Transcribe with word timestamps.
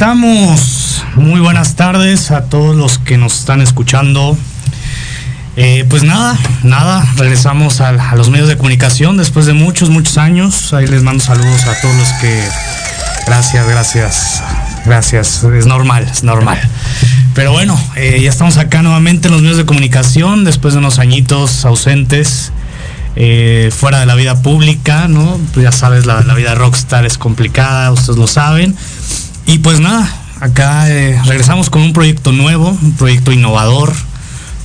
Estamos? 0.00 1.04
Muy 1.16 1.40
buenas 1.40 1.76
tardes 1.76 2.30
a 2.30 2.44
todos 2.44 2.74
los 2.74 2.96
que 2.96 3.18
nos 3.18 3.40
están 3.40 3.60
escuchando. 3.60 4.34
Eh, 5.56 5.84
pues 5.90 6.04
nada, 6.04 6.38
nada, 6.62 7.06
regresamos 7.18 7.82
a, 7.82 7.90
a 7.90 8.16
los 8.16 8.30
medios 8.30 8.48
de 8.48 8.56
comunicación 8.56 9.18
después 9.18 9.44
de 9.44 9.52
muchos, 9.52 9.90
muchos 9.90 10.16
años. 10.16 10.72
Ahí 10.72 10.86
les 10.86 11.02
mando 11.02 11.22
saludos 11.22 11.66
a 11.66 11.78
todos 11.82 11.94
los 11.96 12.08
que... 12.14 12.42
Gracias, 13.26 13.68
gracias, 13.68 14.42
gracias. 14.86 15.44
Es 15.44 15.66
normal, 15.66 16.08
es 16.10 16.24
normal. 16.24 16.58
Pero 17.34 17.52
bueno, 17.52 17.78
eh, 17.94 18.20
ya 18.22 18.30
estamos 18.30 18.56
acá 18.56 18.80
nuevamente 18.80 19.28
en 19.28 19.34
los 19.34 19.42
medios 19.42 19.58
de 19.58 19.66
comunicación 19.66 20.44
después 20.44 20.72
de 20.72 20.78
unos 20.78 20.98
añitos 20.98 21.66
ausentes. 21.66 22.52
eh, 23.16 23.70
fuera 23.76 24.00
de 24.00 24.06
la 24.06 24.14
vida 24.14 24.40
pública, 24.40 25.08
¿no? 25.08 25.38
Pues 25.52 25.64
ya 25.64 25.72
sabes, 25.72 26.06
la, 26.06 26.22
la 26.22 26.34
vida 26.34 26.54
rockstar 26.54 27.04
es 27.04 27.18
complicada, 27.18 27.90
ustedes 27.92 28.18
lo 28.18 28.26
saben. 28.26 28.74
Y 29.46 29.58
pues 29.58 29.80
nada, 29.80 30.08
acá 30.40 30.88
eh, 30.90 31.20
regresamos 31.26 31.70
con 31.70 31.82
un 31.82 31.92
proyecto 31.92 32.32
nuevo, 32.32 32.70
un 32.70 32.92
proyecto 32.92 33.32
innovador, 33.32 33.92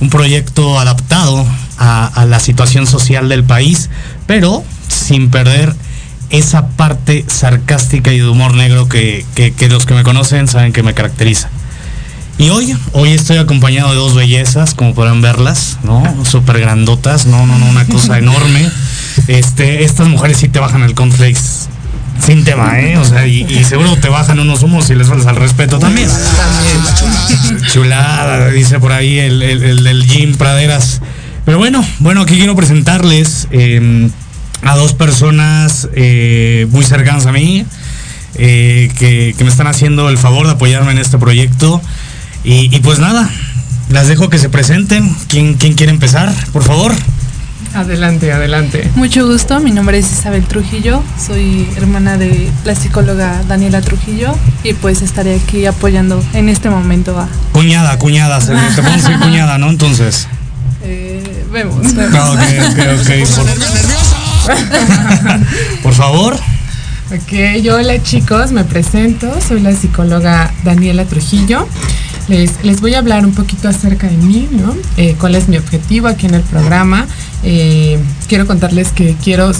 un 0.00 0.10
proyecto 0.10 0.78
adaptado 0.78 1.46
a, 1.78 2.06
a 2.06 2.24
la 2.26 2.38
situación 2.40 2.86
social 2.86 3.28
del 3.28 3.44
país, 3.44 3.90
pero 4.26 4.62
sin 4.88 5.30
perder 5.30 5.74
esa 6.30 6.68
parte 6.68 7.24
sarcástica 7.28 8.12
y 8.12 8.18
de 8.18 8.28
humor 8.28 8.54
negro 8.54 8.88
que, 8.88 9.24
que- 9.34 9.52
que 9.52 9.68
los 9.68 9.86
que 9.86 9.94
me 9.94 10.02
conocen 10.02 10.48
saben 10.48 10.72
que 10.72 10.82
me 10.82 10.94
caracteriza. 10.94 11.48
Y 12.38 12.50
hoy, 12.50 12.76
hoy 12.92 13.10
estoy 13.12 13.38
acompañado 13.38 13.90
de 13.90 13.96
dos 13.96 14.14
bellezas, 14.14 14.74
como 14.74 14.92
podrán 14.94 15.22
verlas, 15.22 15.78
¿no? 15.84 16.02
Súper 16.26 16.60
grandotas, 16.60 17.24
no, 17.26 17.46
no, 17.46 17.58
no, 17.58 17.66
una 17.66 17.86
cosa 17.86 18.18
enorme. 18.18 18.68
Este, 19.28 19.84
estas 19.84 20.08
mujeres 20.08 20.36
sí 20.36 20.48
te 20.48 20.58
bajan 20.58 20.82
el 20.82 20.94
cornflakes 20.94 21.65
sin 22.24 22.44
tema, 22.44 22.80
¿eh? 22.80 22.96
O 22.98 23.04
sea, 23.04 23.26
y, 23.26 23.42
y 23.42 23.64
seguro 23.64 23.96
te 23.96 24.08
bajan 24.08 24.38
unos 24.40 24.62
humos 24.62 24.90
y 24.90 24.94
les 24.94 25.08
faltas 25.08 25.26
al 25.26 25.36
respeto 25.36 25.78
también. 25.78 26.08
Chulada, 27.72 28.48
dice 28.50 28.78
por 28.80 28.92
ahí 28.92 29.18
el, 29.18 29.42
el, 29.42 29.62
el 29.62 29.84
del 29.84 30.04
Jim 30.04 30.36
Praderas. 30.36 31.00
Pero 31.44 31.58
bueno, 31.58 31.84
bueno, 32.00 32.22
aquí 32.22 32.36
quiero 32.36 32.56
presentarles 32.56 33.46
eh, 33.52 34.10
a 34.62 34.76
dos 34.76 34.94
personas 34.94 35.88
eh, 35.94 36.66
muy 36.70 36.84
cercanas 36.84 37.26
a 37.26 37.32
mí, 37.32 37.64
eh, 38.34 38.90
que, 38.98 39.34
que 39.38 39.44
me 39.44 39.50
están 39.50 39.68
haciendo 39.68 40.08
el 40.08 40.18
favor 40.18 40.46
de 40.46 40.52
apoyarme 40.54 40.92
en 40.92 40.98
este 40.98 41.18
proyecto. 41.18 41.80
Y, 42.42 42.74
y 42.74 42.80
pues 42.80 42.98
nada, 42.98 43.30
las 43.90 44.08
dejo 44.08 44.28
que 44.28 44.38
se 44.38 44.48
presenten. 44.48 45.14
¿Quién, 45.28 45.54
quién 45.54 45.74
quiere 45.74 45.92
empezar, 45.92 46.32
por 46.52 46.64
favor? 46.64 46.92
Adelante, 47.76 48.32
adelante. 48.32 48.90
Mucho 48.94 49.26
gusto, 49.26 49.60
mi 49.60 49.70
nombre 49.70 49.98
es 49.98 50.10
Isabel 50.10 50.44
Trujillo, 50.44 51.02
soy 51.24 51.68
hermana 51.76 52.16
de 52.16 52.48
la 52.64 52.74
psicóloga 52.74 53.42
Daniela 53.46 53.82
Trujillo 53.82 54.34
y 54.64 54.72
pues 54.72 55.02
estaré 55.02 55.36
aquí 55.36 55.66
apoyando 55.66 56.24
en 56.32 56.48
este 56.48 56.70
momento 56.70 57.18
a... 57.20 57.28
Cuñada, 57.52 57.98
cuñada, 57.98 58.40
se, 58.40 58.54
te 58.54 58.80
puedo 58.82 58.96
decir 58.96 59.18
cuñada, 59.18 59.58
¿no? 59.58 59.68
Entonces. 59.68 60.26
eh, 60.84 61.44
vemos. 61.52 61.84
Ah, 62.14 62.30
ok, 62.32 62.40
ok, 62.70 62.78
ok. 62.98 63.10
Por, 64.46 64.56
por 65.82 65.92
favor. 65.94 66.34
Ok, 67.14 67.60
yo 67.62 67.76
hola 67.76 68.02
chicos, 68.02 68.52
me 68.52 68.64
presento, 68.64 69.30
soy 69.46 69.60
la 69.60 69.72
psicóloga 69.74 70.50
Daniela 70.64 71.04
Trujillo. 71.04 71.68
Les, 72.28 72.80
voy 72.80 72.94
a 72.94 72.98
hablar 72.98 73.24
un 73.24 73.32
poquito 73.34 73.68
acerca 73.68 74.08
de 74.08 74.16
mí, 74.16 74.48
¿no? 74.50 74.74
Eh, 74.96 75.14
¿Cuál 75.18 75.36
es 75.36 75.48
mi 75.48 75.56
objetivo 75.58 76.08
aquí 76.08 76.26
en 76.26 76.34
el 76.34 76.42
programa? 76.42 77.06
Eh, 77.44 77.98
quiero 78.28 78.46
contarles 78.48 78.88
que 78.88 79.14
quiero 79.22 79.52
eh, 79.52 79.54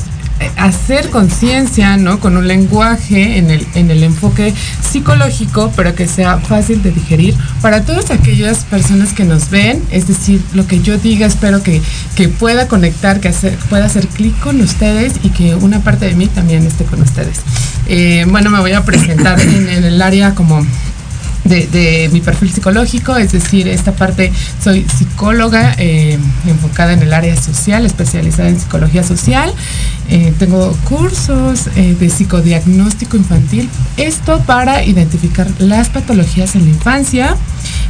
hacer 0.57 1.11
conciencia, 1.11 1.97
¿no? 1.97 2.19
Con 2.19 2.37
un 2.37 2.49
lenguaje 2.49 3.39
en 3.39 3.51
el, 3.53 3.65
en 3.77 3.93
el 3.93 4.03
enfoque 4.03 4.53
psicológico, 4.83 5.73
pero 5.77 5.95
que 5.95 6.09
sea 6.09 6.39
fácil 6.39 6.83
de 6.83 6.91
digerir 6.91 7.37
para 7.63 7.83
todas 7.85 8.11
aquellas 8.11 8.65
personas 8.65 9.13
que 9.13 9.23
nos 9.25 9.49
ven. 9.51 9.81
Es 9.93 10.09
decir, 10.09 10.43
lo 10.53 10.67
que 10.67 10.81
yo 10.81 10.99
diga, 10.99 11.29
espero 11.29 11.63
que, 11.63 11.81
que 12.17 12.29
pueda 12.29 12.67
conectar, 12.67 13.21
que 13.21 13.29
hacer- 13.29 13.57
pueda 13.71 13.85
hacer 13.85 14.09
clic 14.09 14.37
con 14.41 14.61
ustedes 14.61 15.13
y 15.23 15.29
que 15.31 15.55
una 15.55 15.81
parte 15.85 16.07
de 16.07 16.17
mí 16.17 16.27
también 16.27 16.67
esté 16.67 16.85
con 16.85 17.01
ustedes. 17.01 17.43
Bueno, 18.29 18.51
me 18.51 18.59
voy 18.59 18.73
a 18.73 18.85
presentar 18.85 19.41
en, 19.41 19.69
en 19.69 19.85
el 19.85 20.03
área 20.03 20.35
como 20.35 20.67
de, 21.49 22.09
mi 22.13 22.21
perfil 22.21 22.51
psicológico, 22.51 23.17
es 23.17 23.33
decir, 23.33 23.69
esta 23.69 23.93
parte 23.93 24.33
soy 24.63 24.85
psicóloga 24.85 25.75
eh, 25.79 26.19
enfocada 26.47 26.93
en 26.93 27.03
el 27.03 27.13
área 27.13 27.37
social, 27.41 27.87
especializada 27.87 28.49
en 28.49 28.61
psicología 28.61 29.03
social. 29.03 29.53
Eh, 30.09 30.33
tengo 30.39 30.73
cursos 30.85 31.69
eh, 31.77 31.97
de 31.99 32.11
psicodiagnóstico 32.11 33.17
infantil, 33.17 33.69
esto 33.97 34.41
para 34.47 34.85
identificar 34.85 35.49
las 35.59 35.89
patologías 35.89 36.55
en 36.55 36.65
la 36.65 36.71
infancia. 36.71 37.37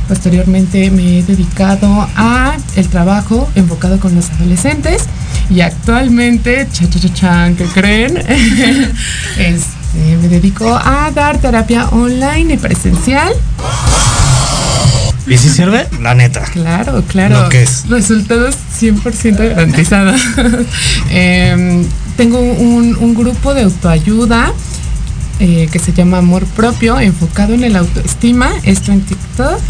Posteriormente 0.09 0.91
me 0.91 1.19
he 1.19 1.23
dedicado 1.23 2.09
a 2.17 2.57
el 2.77 2.89
trabajo 2.89 3.51
enfocado 3.55 3.99
con 3.99 4.15
los 4.15 4.31
adolescentes 4.31 5.05
y 5.51 5.61
actualmente, 5.61 6.67
cha 6.73 6.89
cha 6.89 7.01
cha 7.01 7.13
chan, 7.13 7.57
¿qué 7.57 7.65
creen? 7.65 8.17
este, 9.39 9.86
me 10.21 10.29
dedico 10.29 10.75
a 10.75 11.11
dar 11.15 11.39
terapia 11.39 11.89
online 11.89 12.55
y 12.55 12.57
presencial. 12.57 13.33
¿Y 15.27 15.39
si 15.39 15.49
sirve? 15.49 15.87
La 16.01 16.15
neta. 16.15 16.43
Claro, 16.53 17.03
claro. 17.09 17.43
Lo 17.43 17.49
que 17.49 17.63
es. 17.63 17.89
Resultados 17.89 18.55
100% 18.81 19.37
garantizados. 19.37 20.21
Em, 21.11 21.85
tengo 22.17 22.39
un, 22.39 22.97
un 22.97 23.15
grupo 23.15 23.53
de 23.53 23.63
autoayuda 23.63 24.53
eh, 25.39 25.69
que 25.71 25.79
se 25.79 25.93
llama 25.93 26.19
Amor 26.19 26.47
Propio, 26.47 26.99
enfocado 26.99 27.53
en 27.53 27.65
el 27.65 27.77
autoestima, 27.77 28.51
esto 28.63 28.93
en 28.93 29.03
TikTok. 29.03 29.61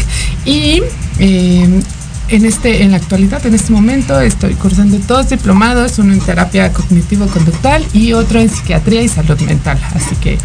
Y 0.45 0.81
em, 1.19 1.81
en, 2.29 2.45
este, 2.45 2.83
en 2.83 2.91
la 2.91 2.97
actualidad, 2.97 3.45
en 3.45 3.53
este 3.53 3.71
momento, 3.71 4.19
estoy 4.19 4.53
cursando 4.55 4.97
dos 5.07 5.29
diplomados, 5.29 5.99
uno 5.99 6.13
en 6.13 6.19
terapia 6.19 6.71
cognitivo-conductual 6.73 7.85
y 7.93 8.13
otro 8.13 8.39
en 8.39 8.49
psiquiatría 8.49 9.01
y 9.01 9.07
salud 9.07 9.39
mental. 9.41 9.79
Así 9.95 10.15
que 10.17 10.37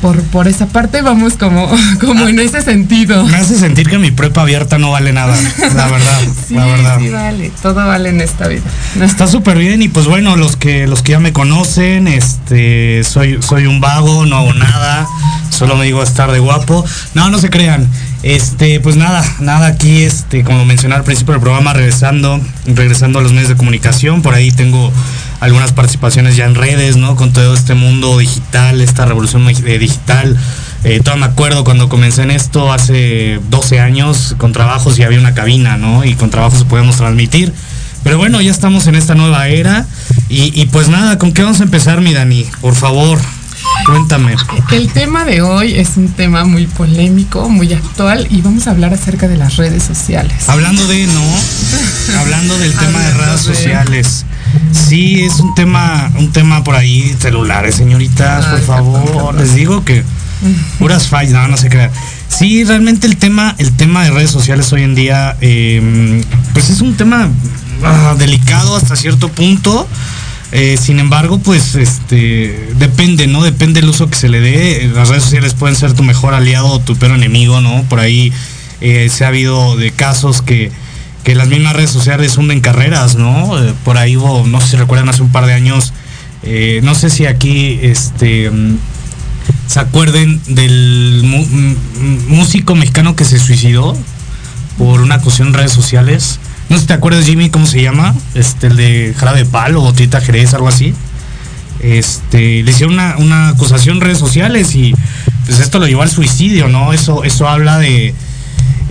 por, 0.00 0.22
por 0.24 0.48
esa 0.48 0.66
parte 0.66 1.02
vamos 1.02 1.34
como, 1.34 1.70
como 2.00 2.28
en 2.28 2.38
ese 2.38 2.62
sentido. 2.62 3.24
Me 3.24 3.36
hace 3.36 3.58
sentir 3.58 3.88
que 3.88 3.98
mi 3.98 4.10
prepa 4.10 4.42
abierta 4.42 4.78
no 4.78 4.90
vale 4.90 5.12
nada, 5.12 5.36
la 5.74 5.88
verdad, 5.88 6.20
Sí, 6.48 6.54
la 6.54 6.66
verdad. 6.66 6.98
sí 7.00 7.08
vale, 7.10 7.52
todo 7.62 7.74
vale 7.74 8.10
en 8.10 8.20
esta 8.20 8.48
vida. 8.48 8.62
Está 9.00 9.26
súper 9.26 9.58
bien 9.58 9.82
y 9.82 9.88
pues 9.88 10.06
bueno, 10.06 10.36
los 10.36 10.56
que 10.56 10.86
los 10.86 11.02
que 11.02 11.12
ya 11.12 11.20
me 11.20 11.32
conocen, 11.32 12.08
este, 12.08 13.02
soy 13.04 13.40
soy 13.42 13.66
un 13.66 13.80
vago, 13.80 14.26
no 14.26 14.36
hago 14.36 14.54
nada, 14.54 15.06
solo 15.50 15.76
me 15.76 15.84
digo 15.84 16.02
estar 16.02 16.32
de 16.32 16.38
guapo. 16.38 16.84
No, 17.14 17.30
no 17.30 17.38
se 17.38 17.50
crean. 17.50 17.88
Este, 18.22 18.78
pues 18.78 18.94
nada, 18.94 19.24
nada 19.40 19.66
aquí, 19.66 20.02
este, 20.02 20.44
como 20.44 20.64
mencioné 20.64 20.94
al 20.94 21.02
principio 21.02 21.32
del 21.32 21.40
programa, 21.40 21.72
regresando, 21.72 22.40
regresando 22.66 23.18
a 23.18 23.22
los 23.22 23.32
medios 23.32 23.48
de 23.48 23.56
comunicación, 23.56 24.22
por 24.22 24.34
ahí 24.34 24.52
tengo 24.52 24.92
algunas 25.40 25.72
participaciones 25.72 26.36
ya 26.36 26.44
en 26.44 26.54
redes, 26.54 26.96
¿no? 26.96 27.16
Con 27.16 27.32
todo 27.32 27.52
este 27.52 27.74
mundo 27.74 28.18
digital, 28.18 28.80
esta 28.80 29.06
revolución 29.06 29.48
eh, 29.48 29.78
digital. 29.78 30.36
Eh, 30.84 31.00
me 31.16 31.26
acuerdo 31.26 31.64
cuando 31.64 31.88
comencé 31.88 32.22
en 32.22 32.30
esto 32.30 32.72
hace 32.72 33.40
12 33.50 33.80
años 33.80 34.36
con 34.38 34.52
trabajos 34.52 34.98
y 34.98 35.02
había 35.02 35.18
una 35.18 35.34
cabina, 35.34 35.76
¿no? 35.76 36.04
Y 36.04 36.14
con 36.14 36.30
trabajos 36.30 36.62
podíamos 36.62 36.98
transmitir. 36.98 37.52
Pero 38.04 38.18
bueno, 38.18 38.40
ya 38.40 38.52
estamos 38.52 38.86
en 38.86 38.94
esta 38.94 39.16
nueva 39.16 39.48
era. 39.48 39.86
Y, 40.28 40.60
y 40.60 40.66
pues 40.66 40.88
nada, 40.88 41.18
¿con 41.18 41.32
qué 41.32 41.42
vamos 41.42 41.60
a 41.60 41.64
empezar, 41.64 42.00
mi 42.00 42.12
Dani? 42.12 42.46
Por 42.60 42.76
favor. 42.76 43.18
Cuéntame. 43.86 44.36
El 44.70 44.92
tema 44.92 45.24
de 45.24 45.42
hoy 45.42 45.74
es 45.74 45.96
un 45.96 46.08
tema 46.12 46.44
muy 46.44 46.66
polémico, 46.66 47.48
muy 47.48 47.72
actual 47.72 48.26
y 48.30 48.40
vamos 48.40 48.66
a 48.68 48.70
hablar 48.70 48.94
acerca 48.94 49.26
de 49.26 49.36
las 49.36 49.56
redes 49.56 49.82
sociales. 49.82 50.48
Hablando 50.48 50.86
de, 50.86 51.06
¿no? 51.08 52.18
Hablando 52.20 52.56
del 52.58 52.72
tema 52.74 53.00
de 53.00 53.10
redes 53.14 53.44
de- 53.46 53.54
sociales. 53.54 54.24
Sí, 54.72 55.22
es 55.24 55.40
un 55.40 55.54
tema, 55.54 56.10
un 56.16 56.30
tema 56.30 56.62
por 56.62 56.76
ahí, 56.76 57.14
celulares, 57.18 57.74
señoritas, 57.74 58.44
por 58.46 58.60
favor. 58.60 59.04
perdón. 59.04 59.38
Les 59.38 59.54
digo 59.54 59.84
que 59.84 60.04
puras 60.78 61.08
fallas, 61.08 61.32
no, 61.32 61.48
no 61.48 61.56
se 61.56 61.68
crean. 61.68 61.90
Sí, 62.28 62.62
realmente 62.64 63.06
el 63.06 63.16
tema, 63.16 63.54
el 63.58 63.72
tema 63.72 64.04
de 64.04 64.10
redes 64.10 64.30
sociales 64.30 64.72
hoy 64.72 64.82
en 64.82 64.94
día, 64.94 65.36
eh, 65.40 66.22
pues 66.52 66.70
es 66.70 66.80
un 66.80 66.94
tema 66.96 67.28
ah, 67.84 68.14
delicado 68.18 68.76
hasta 68.76 68.94
cierto 68.96 69.28
punto. 69.28 69.88
Eh, 70.54 70.76
sin 70.78 70.98
embargo, 71.00 71.38
pues 71.38 71.74
este 71.76 72.68
depende, 72.76 73.26
¿no? 73.26 73.42
Depende 73.42 73.80
del 73.80 73.88
uso 73.88 74.08
que 74.10 74.16
se 74.16 74.28
le 74.28 74.40
dé. 74.40 74.90
Las 74.94 75.08
redes 75.08 75.22
sociales 75.24 75.54
pueden 75.54 75.76
ser 75.76 75.94
tu 75.94 76.02
mejor 76.02 76.34
aliado 76.34 76.66
o 76.68 76.78
tu 76.78 76.94
peor 76.96 77.12
enemigo, 77.12 77.60
¿no? 77.62 77.84
Por 77.88 78.00
ahí 78.00 78.32
eh, 78.82 79.08
se 79.10 79.24
ha 79.24 79.28
habido 79.28 79.76
de 79.76 79.92
casos 79.92 80.42
que, 80.42 80.70
que 81.24 81.34
las 81.34 81.48
mismas 81.48 81.74
redes 81.74 81.90
sociales 81.90 82.36
hunden 82.36 82.60
carreras, 82.60 83.16
¿no? 83.16 83.58
Eh, 83.64 83.72
por 83.84 83.96
ahí 83.96 84.14
no 84.16 84.60
sé 84.60 84.68
si 84.68 84.76
recuerdan, 84.76 85.08
hace 85.08 85.22
un 85.22 85.32
par 85.32 85.46
de 85.46 85.54
años, 85.54 85.92
no 86.82 86.94
sé 86.94 87.08
si 87.08 87.24
aquí 87.24 87.78
este 87.82 88.50
mm, 88.50 88.76
se 89.68 89.80
acuerden 89.80 90.38
del 90.48 91.22
mu- 91.24 91.46
m- 91.50 91.76
m- 91.98 92.18
músico 92.28 92.74
mexicano 92.74 93.16
que 93.16 93.24
se 93.24 93.38
suicidó 93.38 93.96
por 94.76 95.00
una 95.00 95.14
acusación 95.14 95.48
en 95.48 95.54
redes 95.54 95.72
sociales. 95.72 96.40
No 96.68 96.76
sé 96.76 96.82
si 96.82 96.86
te 96.86 96.94
acuerdas, 96.94 97.26
Jimmy, 97.26 97.50
cómo 97.50 97.66
se 97.66 97.82
llama, 97.82 98.14
este, 98.34 98.68
el 98.68 98.76
de 98.76 99.14
Jarabe 99.16 99.44
Palo 99.44 99.82
o 99.82 99.92
Tita 99.92 100.20
Jerez, 100.20 100.54
algo 100.54 100.68
así. 100.68 100.94
Este, 101.80 102.62
le 102.62 102.70
hicieron 102.70 102.94
una, 102.94 103.16
una 103.18 103.48
acusación 103.48 103.96
en 103.96 104.02
redes 104.02 104.18
sociales 104.18 104.74
y 104.74 104.94
pues 105.46 105.58
esto 105.58 105.78
lo 105.78 105.86
llevó 105.86 106.02
al 106.02 106.10
suicidio, 106.10 106.68
¿no? 106.68 106.92
Eso, 106.92 107.24
eso 107.24 107.48
habla 107.48 107.78
de, 107.78 108.14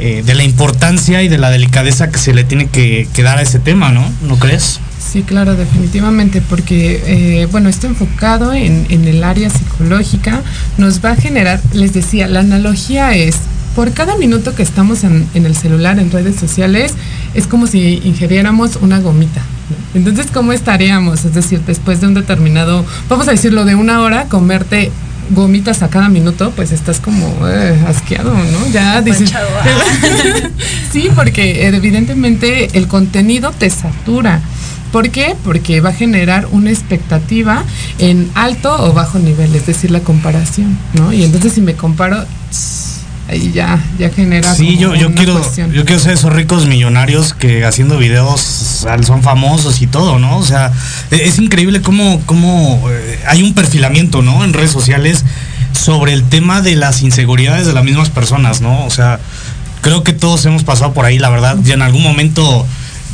eh, 0.03 0.23
de 0.25 0.33
la 0.33 0.43
importancia 0.43 1.21
y 1.21 1.27
de 1.27 1.37
la 1.37 1.51
delicadeza 1.51 2.09
que 2.09 2.17
se 2.17 2.33
le 2.33 2.43
tiene 2.43 2.65
que, 2.67 3.07
dar 3.23 3.37
a 3.37 3.43
ese 3.43 3.59
tema, 3.59 3.91
¿no? 3.91 4.03
¿No 4.23 4.37
crees? 4.37 4.79
Sí, 4.99 5.21
claro, 5.21 5.55
definitivamente, 5.55 6.41
porque, 6.41 7.03
eh, 7.05 7.47
bueno, 7.51 7.69
esto 7.69 7.85
enfocado 7.85 8.51
en, 8.51 8.87
en 8.89 9.07
el 9.07 9.23
área 9.23 9.51
psicológica 9.51 10.41
nos 10.79 11.05
va 11.05 11.11
a 11.11 11.15
generar, 11.15 11.61
les 11.73 11.93
decía, 11.93 12.27
la 12.27 12.39
analogía 12.39 13.13
es, 13.13 13.35
por 13.75 13.93
cada 13.93 14.17
minuto 14.17 14.55
que 14.55 14.63
estamos 14.63 15.03
en, 15.03 15.27
en 15.35 15.45
el 15.45 15.55
celular, 15.55 15.99
en 15.99 16.09
redes 16.09 16.35
sociales, 16.35 16.95
es 17.33 17.47
como 17.47 17.67
si 17.67 18.01
ingiriéramos 18.03 18.77
una 18.77 18.99
gomita. 18.99 19.41
¿no? 19.69 19.99
Entonces, 19.99 20.27
¿cómo 20.31 20.53
estaríamos? 20.53 21.25
Es 21.25 21.33
decir, 21.33 21.61
después 21.65 22.01
de 22.01 22.07
un 22.07 22.13
determinado, 22.13 22.85
vamos 23.09 23.27
a 23.27 23.31
decirlo, 23.31 23.65
de 23.65 23.75
una 23.75 24.01
hora, 24.01 24.25
comerte 24.25 24.91
gomitas 25.31 25.81
a 25.81 25.89
cada 25.89 26.09
minuto, 26.09 26.51
pues 26.55 26.71
estás 26.71 26.99
como 26.99 27.47
eh, 27.47 27.79
asqueado, 27.87 28.33
¿no? 28.33 28.67
Ya 28.71 29.01
dices... 29.01 29.31
Sí, 30.91 31.09
porque 31.15 31.67
evidentemente 31.67 32.77
el 32.77 32.89
contenido 32.89 33.51
te 33.57 33.69
satura. 33.69 34.41
¿Por 34.91 35.09
qué? 35.09 35.37
Porque 35.41 35.79
va 35.79 35.91
a 35.91 35.93
generar 35.93 36.47
una 36.51 36.69
expectativa 36.69 37.63
en 37.97 38.29
alto 38.35 38.75
o 38.77 38.91
bajo 38.91 39.17
nivel, 39.17 39.55
es 39.55 39.65
decir, 39.65 39.89
la 39.89 40.01
comparación, 40.01 40.77
¿no? 40.95 41.13
Y 41.13 41.23
entonces 41.23 41.53
si 41.53 41.61
me 41.61 41.75
comparo, 41.75 42.25
ahí 43.31 43.51
ya, 43.53 43.79
ya 43.97 44.09
genera 44.09 44.53
Sí, 44.53 44.77
yo, 44.77 44.93
yo 44.93 45.13
quiero, 45.15 45.33
cuestión. 45.39 45.71
yo 45.71 45.85
quiero 45.85 46.01
ser 46.01 46.13
esos 46.13 46.33
ricos 46.33 46.65
millonarios 46.67 47.33
que 47.33 47.63
haciendo 47.65 47.97
videos 47.97 48.41
son 48.41 49.23
famosos 49.23 49.81
y 49.81 49.87
todo, 49.87 50.19
¿no? 50.19 50.37
O 50.37 50.45
sea, 50.45 50.71
e- 51.11 51.23
es 51.27 51.39
increíble 51.39 51.81
cómo, 51.81 52.21
cómo 52.25 52.83
eh, 52.91 53.19
hay 53.27 53.41
un 53.43 53.53
perfilamiento, 53.53 54.21
¿no? 54.21 54.43
En 54.43 54.53
redes 54.53 54.71
sociales 54.71 55.23
sobre 55.71 56.13
el 56.13 56.23
tema 56.25 56.61
de 56.61 56.75
las 56.75 57.01
inseguridades 57.01 57.65
de 57.65 57.73
las 57.73 57.83
mismas 57.85 58.09
personas, 58.09 58.59
¿no? 58.61 58.85
O 58.85 58.89
sea, 58.89 59.19
creo 59.81 60.03
que 60.03 60.13
todos 60.13 60.45
hemos 60.45 60.63
pasado 60.63 60.93
por 60.93 61.05
ahí, 61.05 61.17
la 61.17 61.29
verdad, 61.29 61.57
ya 61.63 61.73
en 61.75 61.81
algún 61.81 62.03
momento 62.03 62.67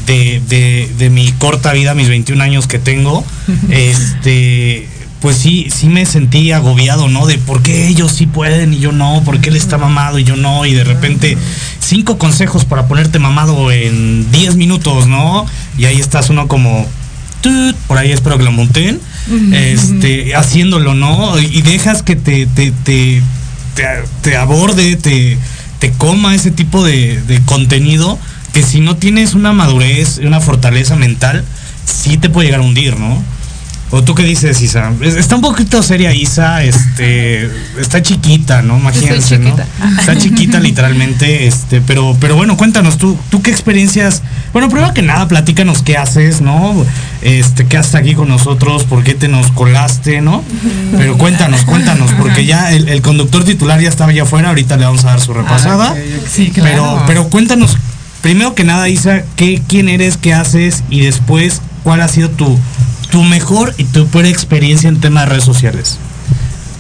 de, 0.07 0.41
de- 0.49 0.89
de 0.97 1.09
mi 1.11 1.31
corta 1.33 1.73
vida, 1.73 1.93
mis 1.93 2.09
21 2.09 2.43
años 2.43 2.65
que 2.67 2.79
tengo, 2.79 3.23
este, 3.69 4.87
pues 5.21 5.37
sí, 5.37 5.67
sí 5.73 5.87
me 5.87 6.05
sentí 6.05 6.51
agobiado, 6.51 7.09
¿no? 7.09 7.25
De 7.25 7.37
por 7.37 7.61
qué 7.61 7.87
ellos 7.87 8.11
sí 8.11 8.27
pueden 8.27 8.73
y 8.73 8.79
yo 8.79 8.91
no, 8.91 9.23
por 9.25 9.39
qué 9.39 9.49
él 9.49 9.55
está 9.55 9.77
mamado 9.77 10.19
y 10.19 10.23
yo 10.23 10.35
no, 10.35 10.65
y 10.65 10.73
de 10.73 10.83
repente 10.83 11.37
cinco 11.79 12.17
consejos 12.17 12.65
para 12.65 12.87
ponerte 12.87 13.17
mamado 13.19 13.71
en 13.71 14.31
10 14.31 14.55
minutos, 14.55 15.07
¿no? 15.07 15.45
Y 15.77 15.85
ahí 15.85 15.99
estás 15.99 16.29
uno 16.29 16.47
como, 16.47 16.87
tut, 17.41 17.75
por 17.87 17.97
ahí 17.97 18.11
espero 18.11 18.37
que 18.37 18.43
lo 18.43 18.51
monten, 18.51 18.99
este, 19.53 20.35
haciéndolo, 20.35 20.93
¿no? 20.93 21.39
Y 21.39 21.61
dejas 21.61 22.03
que 22.03 22.15
te, 22.15 22.45
te, 22.45 22.71
te, 22.71 23.21
te, 23.73 23.83
te 24.21 24.35
aborde, 24.37 24.97
te, 24.97 25.37
te 25.79 25.91
coma 25.93 26.35
ese 26.35 26.51
tipo 26.51 26.83
de, 26.83 27.21
de 27.23 27.41
contenido 27.41 28.19
que 28.53 28.63
si 28.63 28.79
no 28.81 28.97
tienes 28.97 29.33
una 29.33 29.53
madurez, 29.53 30.19
una 30.19 30.41
fortaleza 30.41 30.95
mental, 30.95 31.43
sí 31.85 32.17
te 32.17 32.29
puede 32.29 32.47
llegar 32.47 32.61
a 32.61 32.63
hundir, 32.63 32.99
¿no? 32.99 33.23
¿O 33.89 34.03
tú 34.03 34.15
qué 34.15 34.23
dices, 34.23 34.61
Isa? 34.61 34.91
Es- 35.01 35.15
Está 35.15 35.35
un 35.35 35.41
poquito 35.41 35.81
seria 35.81 36.13
Isa, 36.13 36.61
este, 36.63 37.49
está 37.79 38.01
chiquita, 38.01 38.61
¿no? 38.61 38.77
Imagínense, 38.77 39.37
chiquita. 39.37 39.65
¿no? 39.79 39.99
Está 39.99 40.17
chiquita 40.17 40.59
literalmente, 40.61 41.47
este, 41.47 41.79
pero, 41.79 42.15
pero 42.19 42.35
bueno, 42.35 42.57
cuéntanos, 42.57 42.97
tú, 42.97 43.17
tú 43.29 43.41
qué 43.41 43.49
experiencias, 43.49 44.23
bueno, 44.51 44.67
primero 44.67 44.93
que 44.93 45.03
nada, 45.03 45.25
platícanos 45.29 45.83
qué 45.83 45.95
haces, 45.95 46.41
¿no? 46.41 46.85
Este, 47.21 47.65
qué 47.65 47.77
haces 47.77 47.95
aquí 47.95 48.13
con 48.13 48.27
nosotros, 48.27 48.83
por 48.83 49.05
qué 49.05 49.13
te 49.13 49.29
nos 49.29 49.51
colaste, 49.51 50.19
¿no? 50.19 50.43
Pero 50.97 51.17
cuéntanos, 51.17 51.61
cuéntanos, 51.63 52.11
porque 52.19 52.45
ya 52.45 52.73
el, 52.73 52.89
el 52.89 53.01
conductor 53.01 53.45
titular 53.45 53.79
ya 53.79 53.87
estaba 53.87 54.11
allá 54.11 54.23
afuera, 54.23 54.49
ahorita 54.49 54.75
le 54.75 54.83
vamos 54.83 55.05
a 55.05 55.11
dar 55.11 55.21
su 55.21 55.33
repasada. 55.33 55.95
Ah. 55.95 56.01
Sí, 56.29 56.51
Pero, 56.53 56.65
claro. 56.65 57.03
pero 57.07 57.29
cuéntanos, 57.29 57.77
primero 58.21 58.53
que 58.53 58.65
nada, 58.65 58.89
Isa, 58.89 59.23
¿qué, 59.37 59.61
quién 59.65 59.87
eres, 59.87 60.17
qué 60.17 60.33
haces 60.33 60.83
y 60.89 60.99
después 61.01 61.61
cuál 61.83 62.01
ha 62.01 62.09
sido 62.09 62.29
tu, 62.31 62.59
tu 63.09 63.23
mejor 63.23 63.73
y 63.77 63.83
tu 63.85 64.07
peor 64.07 64.25
experiencia 64.25 64.89
en 64.89 64.99
tema 64.99 65.21
de 65.21 65.25
redes 65.27 65.43
sociales. 65.43 65.97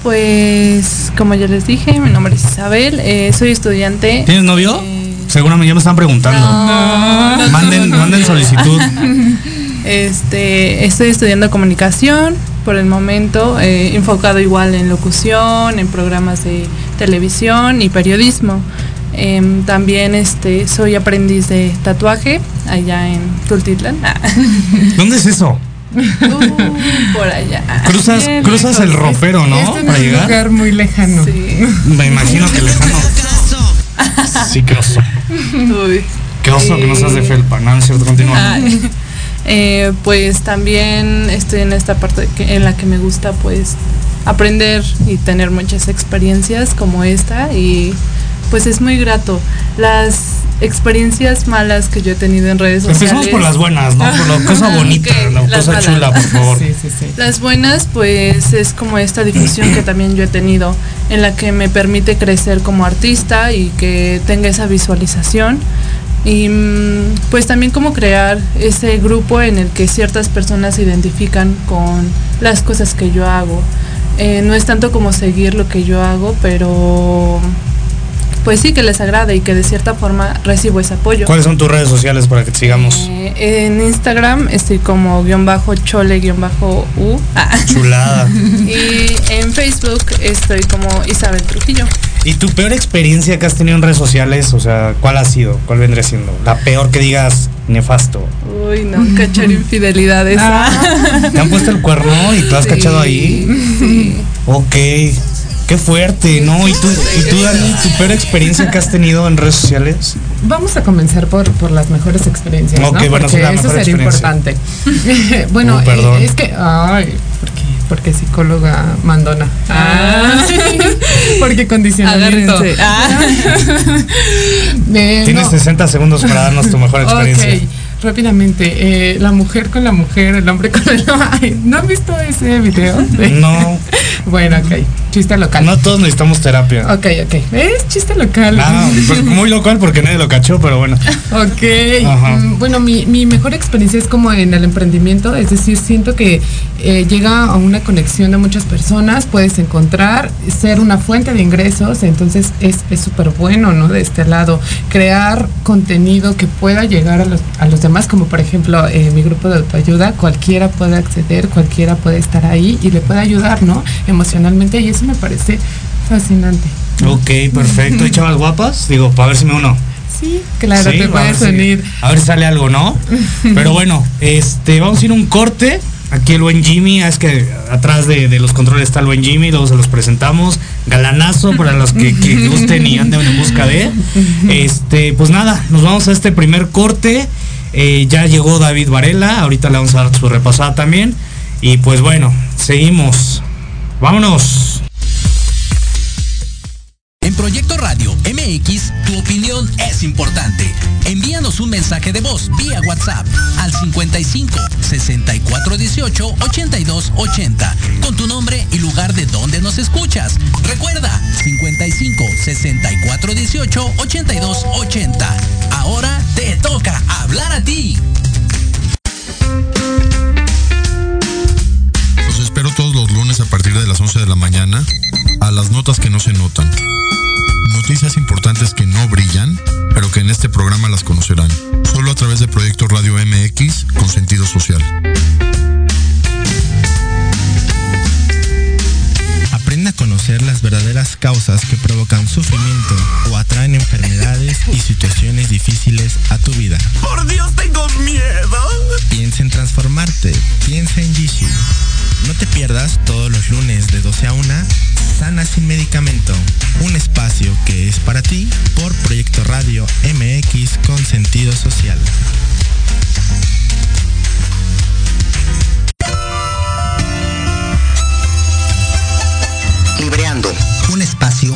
Pues, 0.03 1.11
como 1.17 1.33
ya 1.33 1.47
les 1.47 1.67
dije, 1.67 1.99
mi 1.99 2.09
nombre 2.09 2.35
es 2.35 2.45
Isabel, 2.45 2.99
eh, 3.01 3.33
soy 3.37 3.51
estudiante. 3.51 4.23
¿Tienes 4.25 4.43
novio? 4.43 4.79
Eh, 4.83 5.13
Seguramente 5.27 5.67
ya 5.67 5.73
me 5.73 5.79
están 5.79 5.95
preguntando. 5.95 6.39
no, 6.39 7.37
no, 7.37 7.49
Manden, 7.51 7.89
manden 7.89 8.25
solicitud. 8.25 8.81
Este, 9.85 10.83
estoy 10.85 11.07
estudiando 11.11 11.49
comunicación 11.49 12.35
por 12.65 12.75
el 12.75 12.85
momento, 12.87 13.57
eh, 13.57 13.95
enfocado 13.95 14.41
igual 14.41 14.75
en 14.75 14.89
locución, 14.89 15.79
en 15.79 15.87
programas 15.87 16.43
de 16.43 16.65
televisión 16.97 17.81
y 17.81 17.87
periodismo. 17.87 18.59
Em, 19.13 19.63
también 19.63 20.13
este, 20.13 20.67
soy 20.67 20.95
aprendiz 20.95 21.47
de 21.47 21.73
tatuaje 21.85 22.41
allá 22.69 23.07
en 23.07 23.21
Tultitlán. 23.47 23.95
¿Dónde 24.97 25.15
es 25.15 25.25
eso? 25.25 25.57
Uh, 25.97 27.13
por 27.13 27.27
allá. 27.27 27.63
Cruzas, 27.85 28.25
Bien 28.27 28.43
cruzas 28.43 28.79
el 28.79 28.93
ropero, 28.93 29.47
¿no? 29.47 29.57
Este 29.59 29.79
no 29.83 29.85
Para 29.87 29.97
es 29.97 30.03
un 30.03 30.09
llegar. 30.11 30.23
lugar 30.29 30.49
muy 30.51 30.71
lejano. 30.71 31.23
Sí. 31.25 31.57
Me 31.85 32.05
imagino 32.07 32.51
que 32.51 32.61
lejano. 32.61 32.95
Sí, 34.51 34.63
qué 34.63 34.73
oso. 34.73 34.99
Uy. 35.53 36.03
Qué 36.43 36.51
oso 36.51 36.75
que 36.77 36.87
no 36.87 36.95
seas 36.95 37.13
de 37.13 37.21
felpa. 37.23 37.59
No, 37.59 37.77
es 37.77 37.85
cierto, 37.85 38.05
continúa. 38.05 38.59
Eh, 39.45 39.93
pues 40.03 40.41
también 40.41 41.29
estoy 41.29 41.61
en 41.61 41.71
esta 41.73 41.95
parte 41.95 42.27
que- 42.35 42.55
en 42.55 42.63
la 42.65 42.75
que 42.75 42.85
me 42.85 42.97
gusta 42.97 43.31
pues 43.31 43.75
aprender 44.25 44.83
y 45.07 45.15
tener 45.17 45.51
muchas 45.51 45.87
experiencias 45.87 46.73
como 46.73 47.03
esta 47.05 47.53
y 47.53 47.93
pues 48.49 48.67
es 48.67 48.81
muy 48.81 48.97
grato. 48.97 49.39
Las 49.77 50.37
experiencias 50.59 51.47
malas 51.47 51.87
que 51.87 52.01
yo 52.01 52.13
he 52.13 52.15
tenido 52.15 52.49
en 52.49 52.57
redes 52.57 52.83
sociales. 52.83 53.01
Empecemos 53.11 53.27
por 53.27 53.41
las 53.41 53.57
buenas, 53.57 53.95
¿no? 53.95 54.05
Por 54.11 54.27
la 54.27 54.45
cosa 54.45 54.69
bonita, 54.75 55.11
Ok, 55.11 55.33
la 55.33 55.41
las 55.47 55.65
cosa 55.65 55.71
malas. 55.73 55.85
chula, 55.85 56.11
por 56.13 56.23
favor. 56.23 56.59
Sí, 56.59 56.73
sí, 56.81 56.89
sí. 56.99 57.05
Las 57.15 57.39
buenas, 57.39 57.87
pues 57.93 58.53
es 58.53 58.73
como 58.73 58.97
esta 58.97 59.23
difusión 59.23 59.71
que 59.73 59.83
también 59.83 60.15
yo 60.15 60.23
he 60.23 60.27
tenido, 60.27 60.75
en 61.09 61.21
la 61.21 61.35
que 61.35 61.51
me 61.51 61.69
permite 61.69 62.17
crecer 62.17 62.61
como 62.61 62.85
artista 62.85 63.53
y 63.53 63.69
que 63.77 64.19
tenga 64.25 64.49
esa 64.49 64.65
visualización. 64.65 65.59
Y 66.25 66.49
mm, 66.49 67.15
pues 67.29 67.45
también 67.47 67.71
como 67.71 67.93
crear 67.93 68.39
ese 68.59 68.97
grupo 68.97 69.41
en 69.41 69.57
el 69.59 69.67
que 69.69 69.87
ciertas 69.87 70.27
personas 70.27 70.75
se 70.75 70.83
identifican 70.83 71.55
con 71.67 72.05
las 72.41 72.63
cosas 72.63 72.95
que 72.95 73.11
yo 73.11 73.29
hago. 73.29 73.61
Eh, 74.17 74.41
no 74.43 74.55
es 74.55 74.65
tanto 74.65 74.91
como 74.91 75.13
seguir 75.13 75.53
lo 75.53 75.69
que 75.69 75.83
yo 75.83 76.01
hago, 76.01 76.35
pero 76.41 77.39
pues 78.47 78.61
sí 78.61 78.71
que 78.71 78.81
les 78.81 79.01
agrada 79.01 79.33
y 79.33 79.41
que 79.41 79.53
de 79.53 79.61
cierta 79.61 79.93
forma 79.93 80.33
recibo 80.45 80.79
ese 80.79 80.93
apoyo. 80.93 81.25
¿Cuáles 81.25 81.43
son 81.43 81.57
tus 81.57 81.67
redes 81.67 81.89
sociales 81.89 82.27
para 82.27 82.45
que 82.45 82.51
te 82.51 82.59
sigamos? 82.59 83.09
Eh, 83.09 83.65
en 83.65 83.81
Instagram 83.81 84.47
estoy 84.49 84.79
como 84.79 85.21
guion 85.25 85.45
bajo 85.45 85.75
chole 85.75 86.21
guion 86.21 86.39
bajo 86.39 86.87
u. 86.95 87.19
Ah. 87.35 87.57
Chulada. 87.65 88.25
Y 88.65 89.17
en 89.33 89.51
Facebook 89.51 90.05
estoy 90.21 90.61
como 90.61 90.87
Isabel 91.07 91.41
Trujillo. 91.41 91.85
¿Y 92.23 92.35
tu 92.35 92.47
peor 92.47 92.71
experiencia 92.71 93.37
que 93.37 93.45
has 93.45 93.55
tenido 93.55 93.75
en 93.75 93.81
redes 93.81 93.97
sociales? 93.97 94.53
O 94.53 94.61
sea, 94.61 94.93
¿cuál 95.01 95.17
ha 95.17 95.25
sido? 95.25 95.59
¿Cuál 95.65 95.79
vendría 95.79 96.03
siendo? 96.03 96.31
La 96.45 96.55
peor 96.55 96.89
que 96.89 96.99
digas, 96.99 97.49
nefasto. 97.67 98.25
Uy, 98.65 98.85
no, 98.85 99.05
cachar 99.17 99.51
infidelidades. 99.51 100.39
Ah. 100.41 101.29
¿Te 101.33 101.37
han 101.37 101.49
puesto 101.49 101.71
el 101.71 101.81
cuerno 101.81 102.33
y 102.33 102.43
tú 102.43 102.55
has 102.55 102.63
Sí, 102.63 102.69
cachado 102.69 103.01
ahí? 103.01 103.45
Sí. 103.77 104.21
Ok. 104.45 104.75
Qué 105.67 105.77
fuerte, 105.77 106.39
¿no? 106.41 106.65
¿Y 106.67 106.71
tú, 106.71 106.87
¿Y 107.19 107.29
tú, 107.29 107.41
Dani, 107.41 107.73
tu 107.83 107.89
peor 107.97 108.11
experiencia 108.13 108.71
que 108.71 108.77
has 108.77 108.89
tenido 108.89 109.27
en 109.27 109.35
redes 109.35 109.55
sociales? 109.55 110.15
Vamos 110.43 110.77
a 110.77 110.81
comenzar 110.83 111.27
por, 111.27 111.51
por 111.51 111.71
las 111.71 111.89
mejores 111.89 112.25
experiencias, 112.25 112.79
Ok, 112.85 112.93
¿no? 113.01 113.09
bueno, 113.09 113.27
Porque 113.27 113.43
la 113.43 113.51
eso 113.51 113.69
sería 113.69 113.93
importante. 113.95 114.55
bueno, 115.51 115.77
Oh, 115.79 115.83
perdón. 115.83 116.21
eh, 116.21 116.25
es 116.25 116.31
que, 116.31 116.53
ay, 116.57 117.13
porque, 117.41 117.61
porque 117.89 118.13
psicóloga 118.13 118.85
mandona. 119.03 119.47
Ah. 119.69 120.41
porque 121.39 121.67
condicionamiento. 121.67 122.61
Ah. 122.79 123.19
Eh, 124.93 125.23
Tienes 125.25 125.43
no. 125.43 125.49
60 125.51 125.87
segundos 125.87 126.21
para 126.21 126.43
darnos 126.43 126.69
tu 126.71 126.77
mejor 126.77 127.01
experiencia. 127.01 127.59
Rápidamente. 128.01 129.13
eh, 129.13 129.17
la 129.19 129.31
mujer 129.33 129.69
con 129.69 129.83
la 129.83 129.91
mujer, 129.91 130.35
el 130.35 130.47
hombre 130.47 130.71
con 130.71 130.87
el 130.87 131.07
hombre. 131.09 131.55
¿No 131.63 131.77
han 131.79 131.87
visto 131.87 132.17
ese 132.19 132.59
video? 132.61 132.95
No, 133.41 133.77
Bueno, 134.25 134.57
ok. 134.57 134.71
Chiste 135.17 135.35
local. 135.37 135.65
no 135.65 135.77
todos 135.77 135.99
necesitamos 135.99 136.41
terapia. 136.41 136.93
Ok, 136.93 137.07
ok. 137.25 137.33
Es 137.53 137.87
chiste 137.87 138.13
local. 138.15 138.59
Ah, 138.59 138.87
pues 139.07 139.23
muy 139.23 139.49
local 139.49 139.77
porque 139.79 140.03
nadie 140.03 140.17
lo 140.19 140.27
cachó, 140.27 140.59
pero 140.59 140.77
bueno. 140.77 140.95
Ok. 141.31 142.05
Ajá. 142.05 142.35
Mm, 142.37 142.59
Bueno, 142.59 142.79
mi, 142.79 143.05
mi 143.07 143.25
mejor 143.25 143.53
experiencia 143.55 143.97
es 143.99 144.07
como 144.07 144.31
en 144.31 144.53
el 144.53 144.63
emprendimiento, 144.63 145.35
es 145.35 145.49
decir, 145.49 145.77
siento 145.77 146.15
que 146.15 146.39
eh, 146.83 147.05
llega 147.09 147.45
a 147.45 147.55
una 147.55 147.79
conexión 147.79 148.29
de 148.31 148.37
muchas 148.37 148.63
personas, 148.65 149.25
puedes 149.25 149.57
encontrar, 149.57 150.29
ser 150.59 150.79
una 150.79 150.97
fuente 150.99 151.33
de 151.33 151.41
ingresos, 151.41 152.03
entonces 152.03 152.51
es 152.59 152.77
súper 153.03 153.29
bueno, 153.31 153.73
¿no? 153.73 153.87
De 153.87 154.01
este 154.01 154.23
lado, 154.25 154.59
crear 154.89 155.47
contenido 155.63 156.35
que 156.37 156.45
pueda 156.45 156.83
llegar 156.85 157.21
a 157.21 157.25
los, 157.25 157.41
a 157.59 157.65
los 157.67 157.81
demás, 157.81 158.07
como 158.07 158.25
por 158.25 158.39
ejemplo 158.39 158.87
eh, 158.87 159.11
mi 159.15 159.23
grupo 159.23 159.49
de 159.49 159.57
autoayuda, 159.57 160.11
cualquiera 160.13 160.69
puede 160.69 160.95
acceder, 160.95 161.47
cualquiera 161.49 161.95
puede 161.95 162.17
estar 162.17 162.45
ahí 162.45 162.77
y 162.83 162.91
le 162.91 163.01
puede 163.01 163.19
ayudar, 163.19 163.63
¿no? 163.63 163.83
Emocionalmente 164.05 164.79
y 164.79 164.89
eso 164.89 165.05
me 165.07 165.15
parece 165.15 165.57
fascinante. 166.09 166.67
Ok, 167.05 167.53
perfecto. 167.53 168.05
¿Y 168.05 168.11
chavas 168.11 168.35
guapas? 168.35 168.87
Digo, 168.87 169.11
para 169.11 169.29
ver 169.29 169.37
si 169.37 169.45
me 169.45 169.53
uno. 169.53 169.77
Sí, 170.19 170.41
claro, 170.59 170.91
Sí, 170.91 170.97
te 170.97 171.07
puedes 171.09 171.41
a 171.41 171.51
si-. 171.51 171.81
A 172.01 172.09
ver 172.09 172.19
si 172.19 172.25
sale 172.25 172.45
algo, 172.45 172.69
¿no? 172.69 172.97
Pero 173.43 173.71
bueno, 173.73 174.05
este, 174.19 174.79
vamos 174.79 175.01
a 175.01 175.05
ir 175.05 175.11
a 175.11 175.13
un 175.13 175.25
corte. 175.27 175.79
Aquí 176.09 176.33
el 176.33 176.41
buen 176.41 176.63
Jimmy, 176.63 177.03
es 177.03 177.19
que 177.19 177.49
atrás 177.69 178.07
de, 178.07 178.29
de 178.29 178.39
los 178.39 178.53
controles 178.53 178.87
está 178.87 179.01
el 179.01 179.07
buen 179.07 179.23
Jimmy, 179.23 179.51
luego 179.51 179.67
se 179.67 179.75
los 179.75 179.89
presentamos. 179.89 180.57
Galanazo 180.85 181.51
para 181.57 181.73
los 181.73 181.91
que, 181.91 182.15
que 182.17 182.47
gusten 182.47 182.87
y 182.87 182.97
anden 182.97 183.19
en 183.21 183.37
busca 183.37 183.65
de. 183.67 183.91
Este, 184.49 185.13
pues 185.13 185.29
nada, 185.29 185.61
nos 185.69 185.83
vamos 185.83 186.07
a 186.07 186.13
este 186.13 186.31
primer 186.31 186.69
corte. 186.69 187.27
Eh, 187.73 188.07
ya 188.09 188.25
llegó 188.25 188.57
David 188.57 188.89
Varela, 188.89 189.41
ahorita 189.41 189.69
le 189.69 189.77
vamos 189.77 189.93
a 189.95 190.03
dar 190.03 190.15
su 190.17 190.29
repasada 190.29 190.75
también. 190.75 191.13
Y 191.59 191.77
pues 191.77 191.99
bueno, 192.01 192.33
seguimos. 192.55 193.43
Vámonos. 193.99 194.66
Proyecto 197.37 197.77
Radio 197.77 198.13
MX, 198.25 198.91
tu 199.05 199.19
opinión 199.19 199.69
es 199.77 200.01
importante. 200.01 200.73
Envíanos 201.05 201.59
un 201.59 201.69
mensaje 201.69 202.11
de 202.11 202.19
voz 202.19 202.49
vía 202.57 202.81
WhatsApp 202.81 203.27
al 203.59 203.71
55 203.71 204.57
64 204.81 205.77
18 205.77 206.35
82 206.41 207.13
80 207.15 207.75
con 208.01 208.15
tu 208.15 208.27
nombre 208.27 208.67
y 208.71 208.79
lugar 208.79 209.13
de 209.13 209.27
donde 209.27 209.61
nos 209.61 209.77
escuchas. 209.77 210.37
Recuerda 210.63 211.21
55 211.43 212.23
64 212.43 213.33
18 213.35 213.93
82 213.97 214.65
80. 214.73 215.37
Ahora 215.71 216.19
te 216.35 216.55
toca 216.57 217.01
hablar 217.07 217.51
a 217.51 217.63
ti. 217.63 217.97
Los 222.25 222.39
espero 222.39 222.71
todos 222.71 222.95
los 222.95 223.11
lunes 223.11 223.39
a 223.39 223.45
partir 223.45 223.77
de 223.77 223.85
las 223.85 224.01
11 224.01 224.19
de 224.19 224.25
la 224.25 224.35
mañana 224.35 224.83
a 225.39 225.51
las 225.51 225.69
notas 225.69 225.99
que 225.99 226.09
no 226.09 226.19
se 226.19 226.33
notan. 226.33 226.69
Noticias 227.77 228.17
importantes 228.17 228.73
que 228.73 228.87
no 228.87 229.07
brillan, 229.07 229.55
pero 229.93 230.09
que 230.11 230.19
en 230.19 230.31
este 230.31 230.49
programa 230.49 230.89
las 230.89 231.03
conocerán. 231.03 231.47
Solo 231.93 232.11
a 232.11 232.15
través 232.15 232.39
de 232.39 232.47
Proyecto 232.47 232.87
Radio 232.87 233.13
MX 233.13 233.85
con 233.93 234.09
sentido 234.09 234.47
social. 234.47 234.81
Aprende 239.51 239.91
a 239.91 239.93
conocer 239.93 240.41
las 240.41 240.63
verdaderas 240.63 241.17
causas 241.17 241.67
que 241.67 241.77
provocan 241.77 242.27
sufrimiento 242.27 242.95
o 243.29 243.37
atraen 243.37 243.75
enfermedades 243.75 244.57
y 244.73 244.79
situaciones 244.79 245.49
difíciles 245.49 246.17
a 246.29 246.39
tu 246.39 246.51
vida. 246.53 246.79
Por 246.99 247.27
Dios, 247.27 247.55
tengo 247.55 247.87
miedo. 247.99 248.69
Piensa 249.09 249.43
en 249.43 249.51
transformarte. 249.51 250.33
Piensa 250.65 250.99
en 250.99 251.13
Jishu. 251.13 251.45
No 252.25 252.33
te 252.33 252.47
pierdas 252.47 252.99
todos 253.05 253.31
los 253.31 253.49
lunes 253.51 253.85
de 253.87 254.01
12 254.01 254.27
a 254.27 254.33
1 254.33 254.53
Sana 255.17 255.45
sin 255.45 255.65
medicamento. 255.67 256.33
Un 256.81 256.95
espacio 256.95 257.51
que 257.65 257.89
es 257.89 257.99
para 257.99 258.21
ti 258.21 258.47
por 258.75 258.93
Proyecto 258.93 259.43
Radio 259.45 259.85
MX 260.03 260.77
con 260.85 260.97
sentido 261.03 261.51
social. 261.53 261.97
Libreando, 269.99 270.53
un 270.93 271.01
espacio 271.01 271.55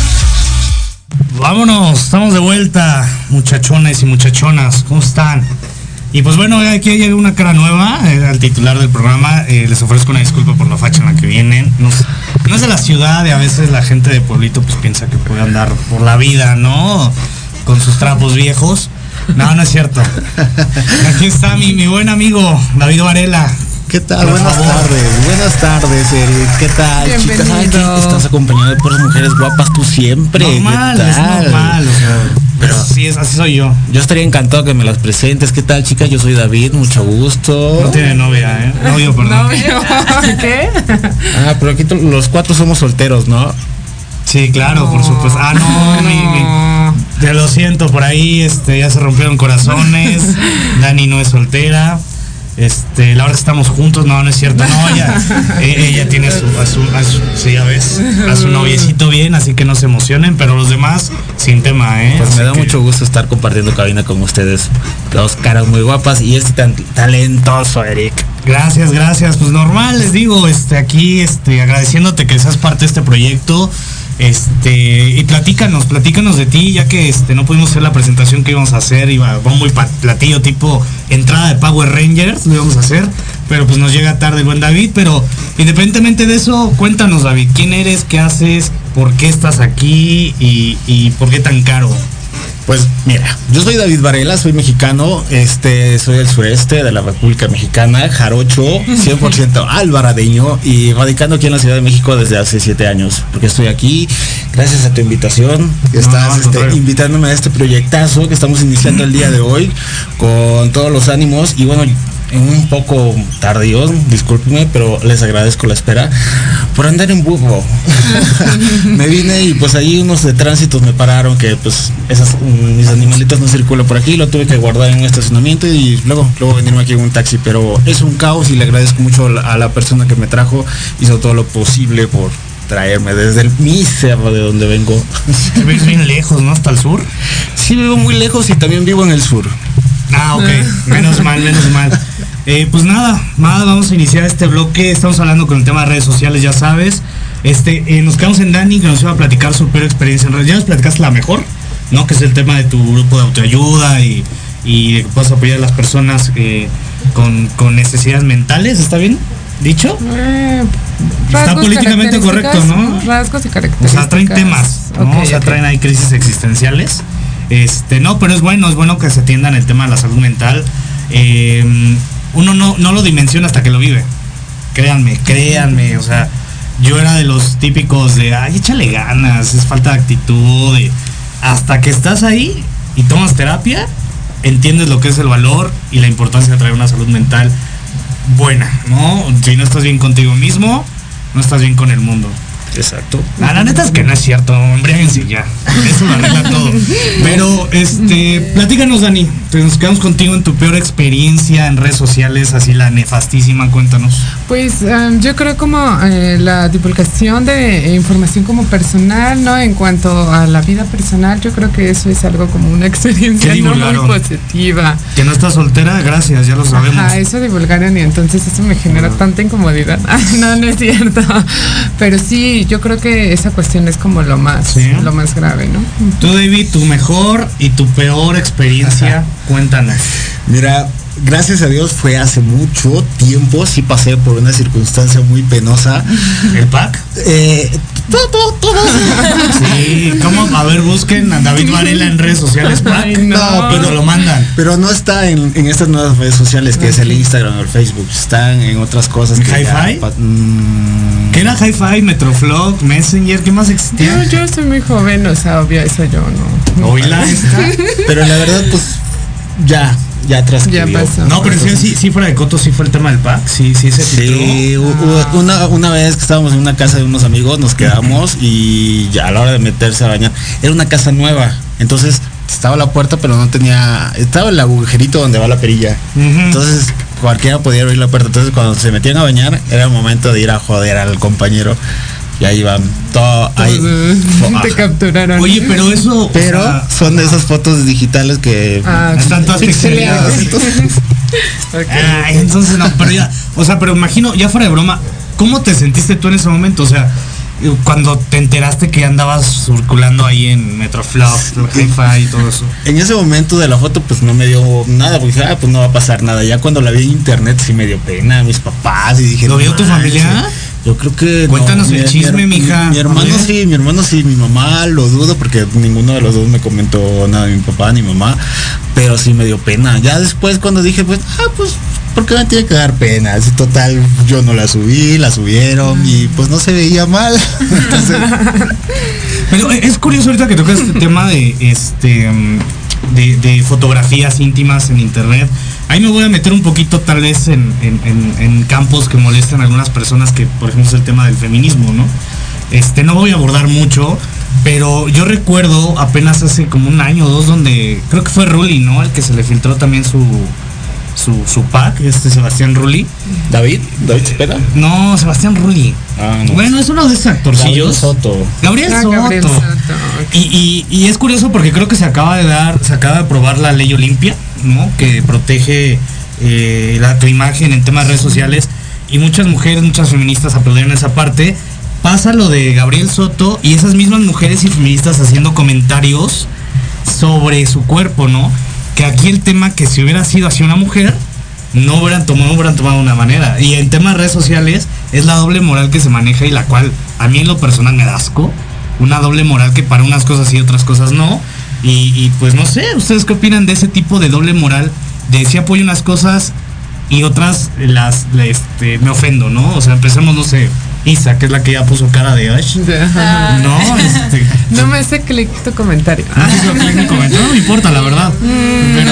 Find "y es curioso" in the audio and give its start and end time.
360.89-361.51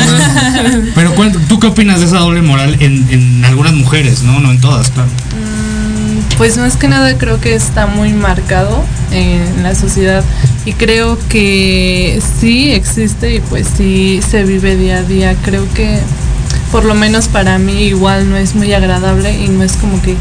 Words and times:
pero 0.96 1.16
¿cuál- 1.16 1.32
¿tú 1.48 1.60
qué 1.60 1.68
opinas 1.68 2.00
de 2.00 2.06
esa 2.06 2.20
doble 2.20 2.42
moral 2.42 2.76
en, 2.80 3.08
en 3.10 3.46
algunas 3.46 3.74
mujeres, 3.74 4.22
no? 4.24 4.40
No 4.40 4.52
en 4.52 4.60
todas, 4.62 4.90
claro. 4.92 5.10
Pues 6.39 6.58
más 6.58 6.78
que 6.78 6.88
nada 6.88 7.17
creo 7.17 7.41
que 7.41 7.54
está 7.54 7.86
muy 7.86 8.13
marcado 8.13 8.82
en 9.12 9.62
la 9.62 9.75
sociedad 9.75 10.23
y 10.63 10.71
creo 10.71 11.19
que 11.28 12.21
sí 12.39 12.71
existe 12.71 13.36
y 13.36 13.39
pues 13.41 13.67
sí 13.75 14.21
se 14.25 14.45
vive 14.45 14.78
día 14.78 14.99
a 14.99 15.04
día. 15.04 15.36
Creo 15.43 15.67
que 15.73 15.99
por 16.71 16.86
lo 16.86 16.95
menos 16.95 17.28
para 17.28 17.60
mí 17.60 17.84
igual 17.84 18.30
no 18.30 18.38
es 18.38 18.56
muy 18.56 18.71
agradable 18.71 19.38
y 19.38 19.49
no 19.49 19.63
es 19.63 19.73
como 19.73 20.02
que 20.02 20.15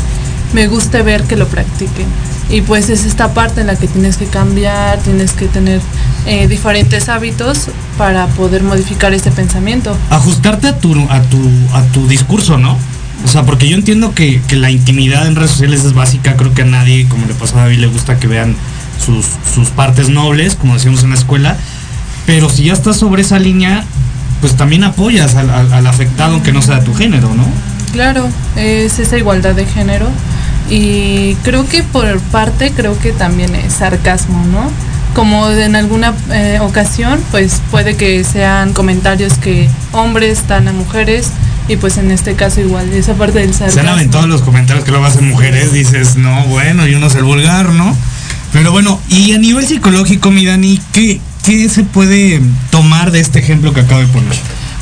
me 0.55 0.67
guste 0.67 1.03
ver 1.03 1.23
que 1.23 1.37
lo 1.37 1.47
practiquen. 1.47 2.07
Y 2.51 2.63
pues 2.63 2.91
es 2.91 3.05
esta 3.05 3.33
parte 3.33 3.61
en 3.61 3.69
la 3.69 3.77
que 3.77 3.87
tienes 3.87 4.17
que 4.17 4.27
cambiar, 4.27 4.99
tienes 4.99 5.35
que 5.35 5.47
tener 5.47 5.81
eh, 6.27 6.49
diferentes 6.49 7.09
hábitos 7.09 7.69
para 7.97 8.27
poder 8.27 8.65
modificar 8.65 9.15
este 9.15 9.31
pensamiento. 9.31 9.97
Ajustarte 10.11 10.67
a 10.67 10.79
tu, 10.79 10.95
a 11.11 11.23
tu, 11.23 11.39
a 11.75 11.83
tu 11.93 12.09
discurso, 12.09 12.59
¿no? 12.59 12.77
O 13.25 13.29
sea, 13.29 13.45
porque 13.45 13.69
yo 13.69 13.77
entiendo 13.77 14.15
que, 14.15 14.41
que 14.49 14.57
la 14.57 14.71
intimidad 14.71 15.27
en 15.27 15.37
redes 15.37 15.51
sociales 15.53 15.85
es 15.85 15.93
básica, 15.93 16.37
creo 16.37 16.55
que 16.55 16.63
a 16.63 16.67
nadie, 16.67 17.09
como 17.09 17.27
le 17.27 17.35
pasó 17.35 17.59
a 17.59 17.63
David, 17.63 17.79
le 17.79 17.87
gusta 17.89 18.19
que 18.19 18.27
vean 18.27 18.55
sus, 19.05 19.27
sus 19.55 19.71
partes 19.71 20.09
nobles, 20.09 20.55
como 20.55 20.75
decíamos 20.75 21.03
en 21.03 21.11
la 21.11 21.17
escuela, 21.17 21.57
pero 22.27 22.49
si 22.49 22.65
ya 22.65 22.73
estás 22.73 22.97
sobre 22.97 23.23
esa 23.23 23.39
línea, 23.39 23.85
pues 24.41 24.57
también 24.57 24.85
apoyas 24.85 25.35
al 25.35 25.87
afectado 25.87 26.35
aunque 26.35 26.53
no 26.53 26.63
sea 26.63 26.77
de 26.77 26.85
tu 26.85 26.95
género, 26.95 27.35
¿no? 27.35 27.45
Claro, 27.93 28.29
es 28.57 28.99
esa 28.99 29.17
igualdad 29.17 29.55
de 29.55 29.67
género 29.67 30.07
y 30.71 31.35
creo 31.37 31.67
que 31.67 31.83
por 31.83 32.19
parte 32.21 32.73
creo 32.73 32.99
que 32.99 33.13
también 33.13 33.55
es 33.55 33.75
sarcasmo, 33.75 34.45
¿no? 34.53 34.71
Como 35.15 35.51
en 35.51 35.75
alguna 35.75 36.15
eh, 36.31 36.59
ocasión, 36.61 37.19
pues 37.31 37.63
puede 37.71 37.97
que 37.97 38.23
sean 38.25 38.75
comentarios 38.75 39.39
que 39.39 39.69
hombres 39.93 40.47
dan 40.47 40.69
a 40.69 40.73
mujeres 40.73 41.31
y 41.69 41.77
pues 41.77 41.99
en 41.99 42.11
este 42.11 42.35
caso 42.35 42.61
igual 42.61 42.91
esa 42.93 43.15
parte 43.15 43.39
del 43.41 43.53
Se 43.55 43.65
han 43.65 43.71
sarcasmo. 43.71 43.93
aventado 43.97 44.27
los 44.27 44.43
comentarios 44.43 44.85
que 44.85 44.91
luego 44.91 45.07
hacen 45.07 45.29
mujeres, 45.29 45.73
dices, 45.73 46.17
no, 46.17 46.45
bueno, 46.47 46.87
y 46.89 46.95
uno 46.95 47.07
es 47.07 47.15
el 47.15 47.25
vulgar, 47.25 47.69
¿no? 47.71 47.95
Pero 48.53 48.73
bueno, 48.73 49.01
y 49.09 49.33
a 49.33 49.39
nivel 49.39 49.67
psicológico, 49.67 50.31
mi 50.31 50.47
Dani, 50.47 50.81
¿qué, 50.93 51.21
qué 51.45 51.69
se 51.69 51.85
puede 51.85 52.41
tomar 52.71 53.11
de 53.11 53.21
este 53.21 53.39
ejemplo 53.39 53.75
que 53.75 53.81
acabo 53.81 54.01
de 54.01 54.07
poner? 54.07 54.35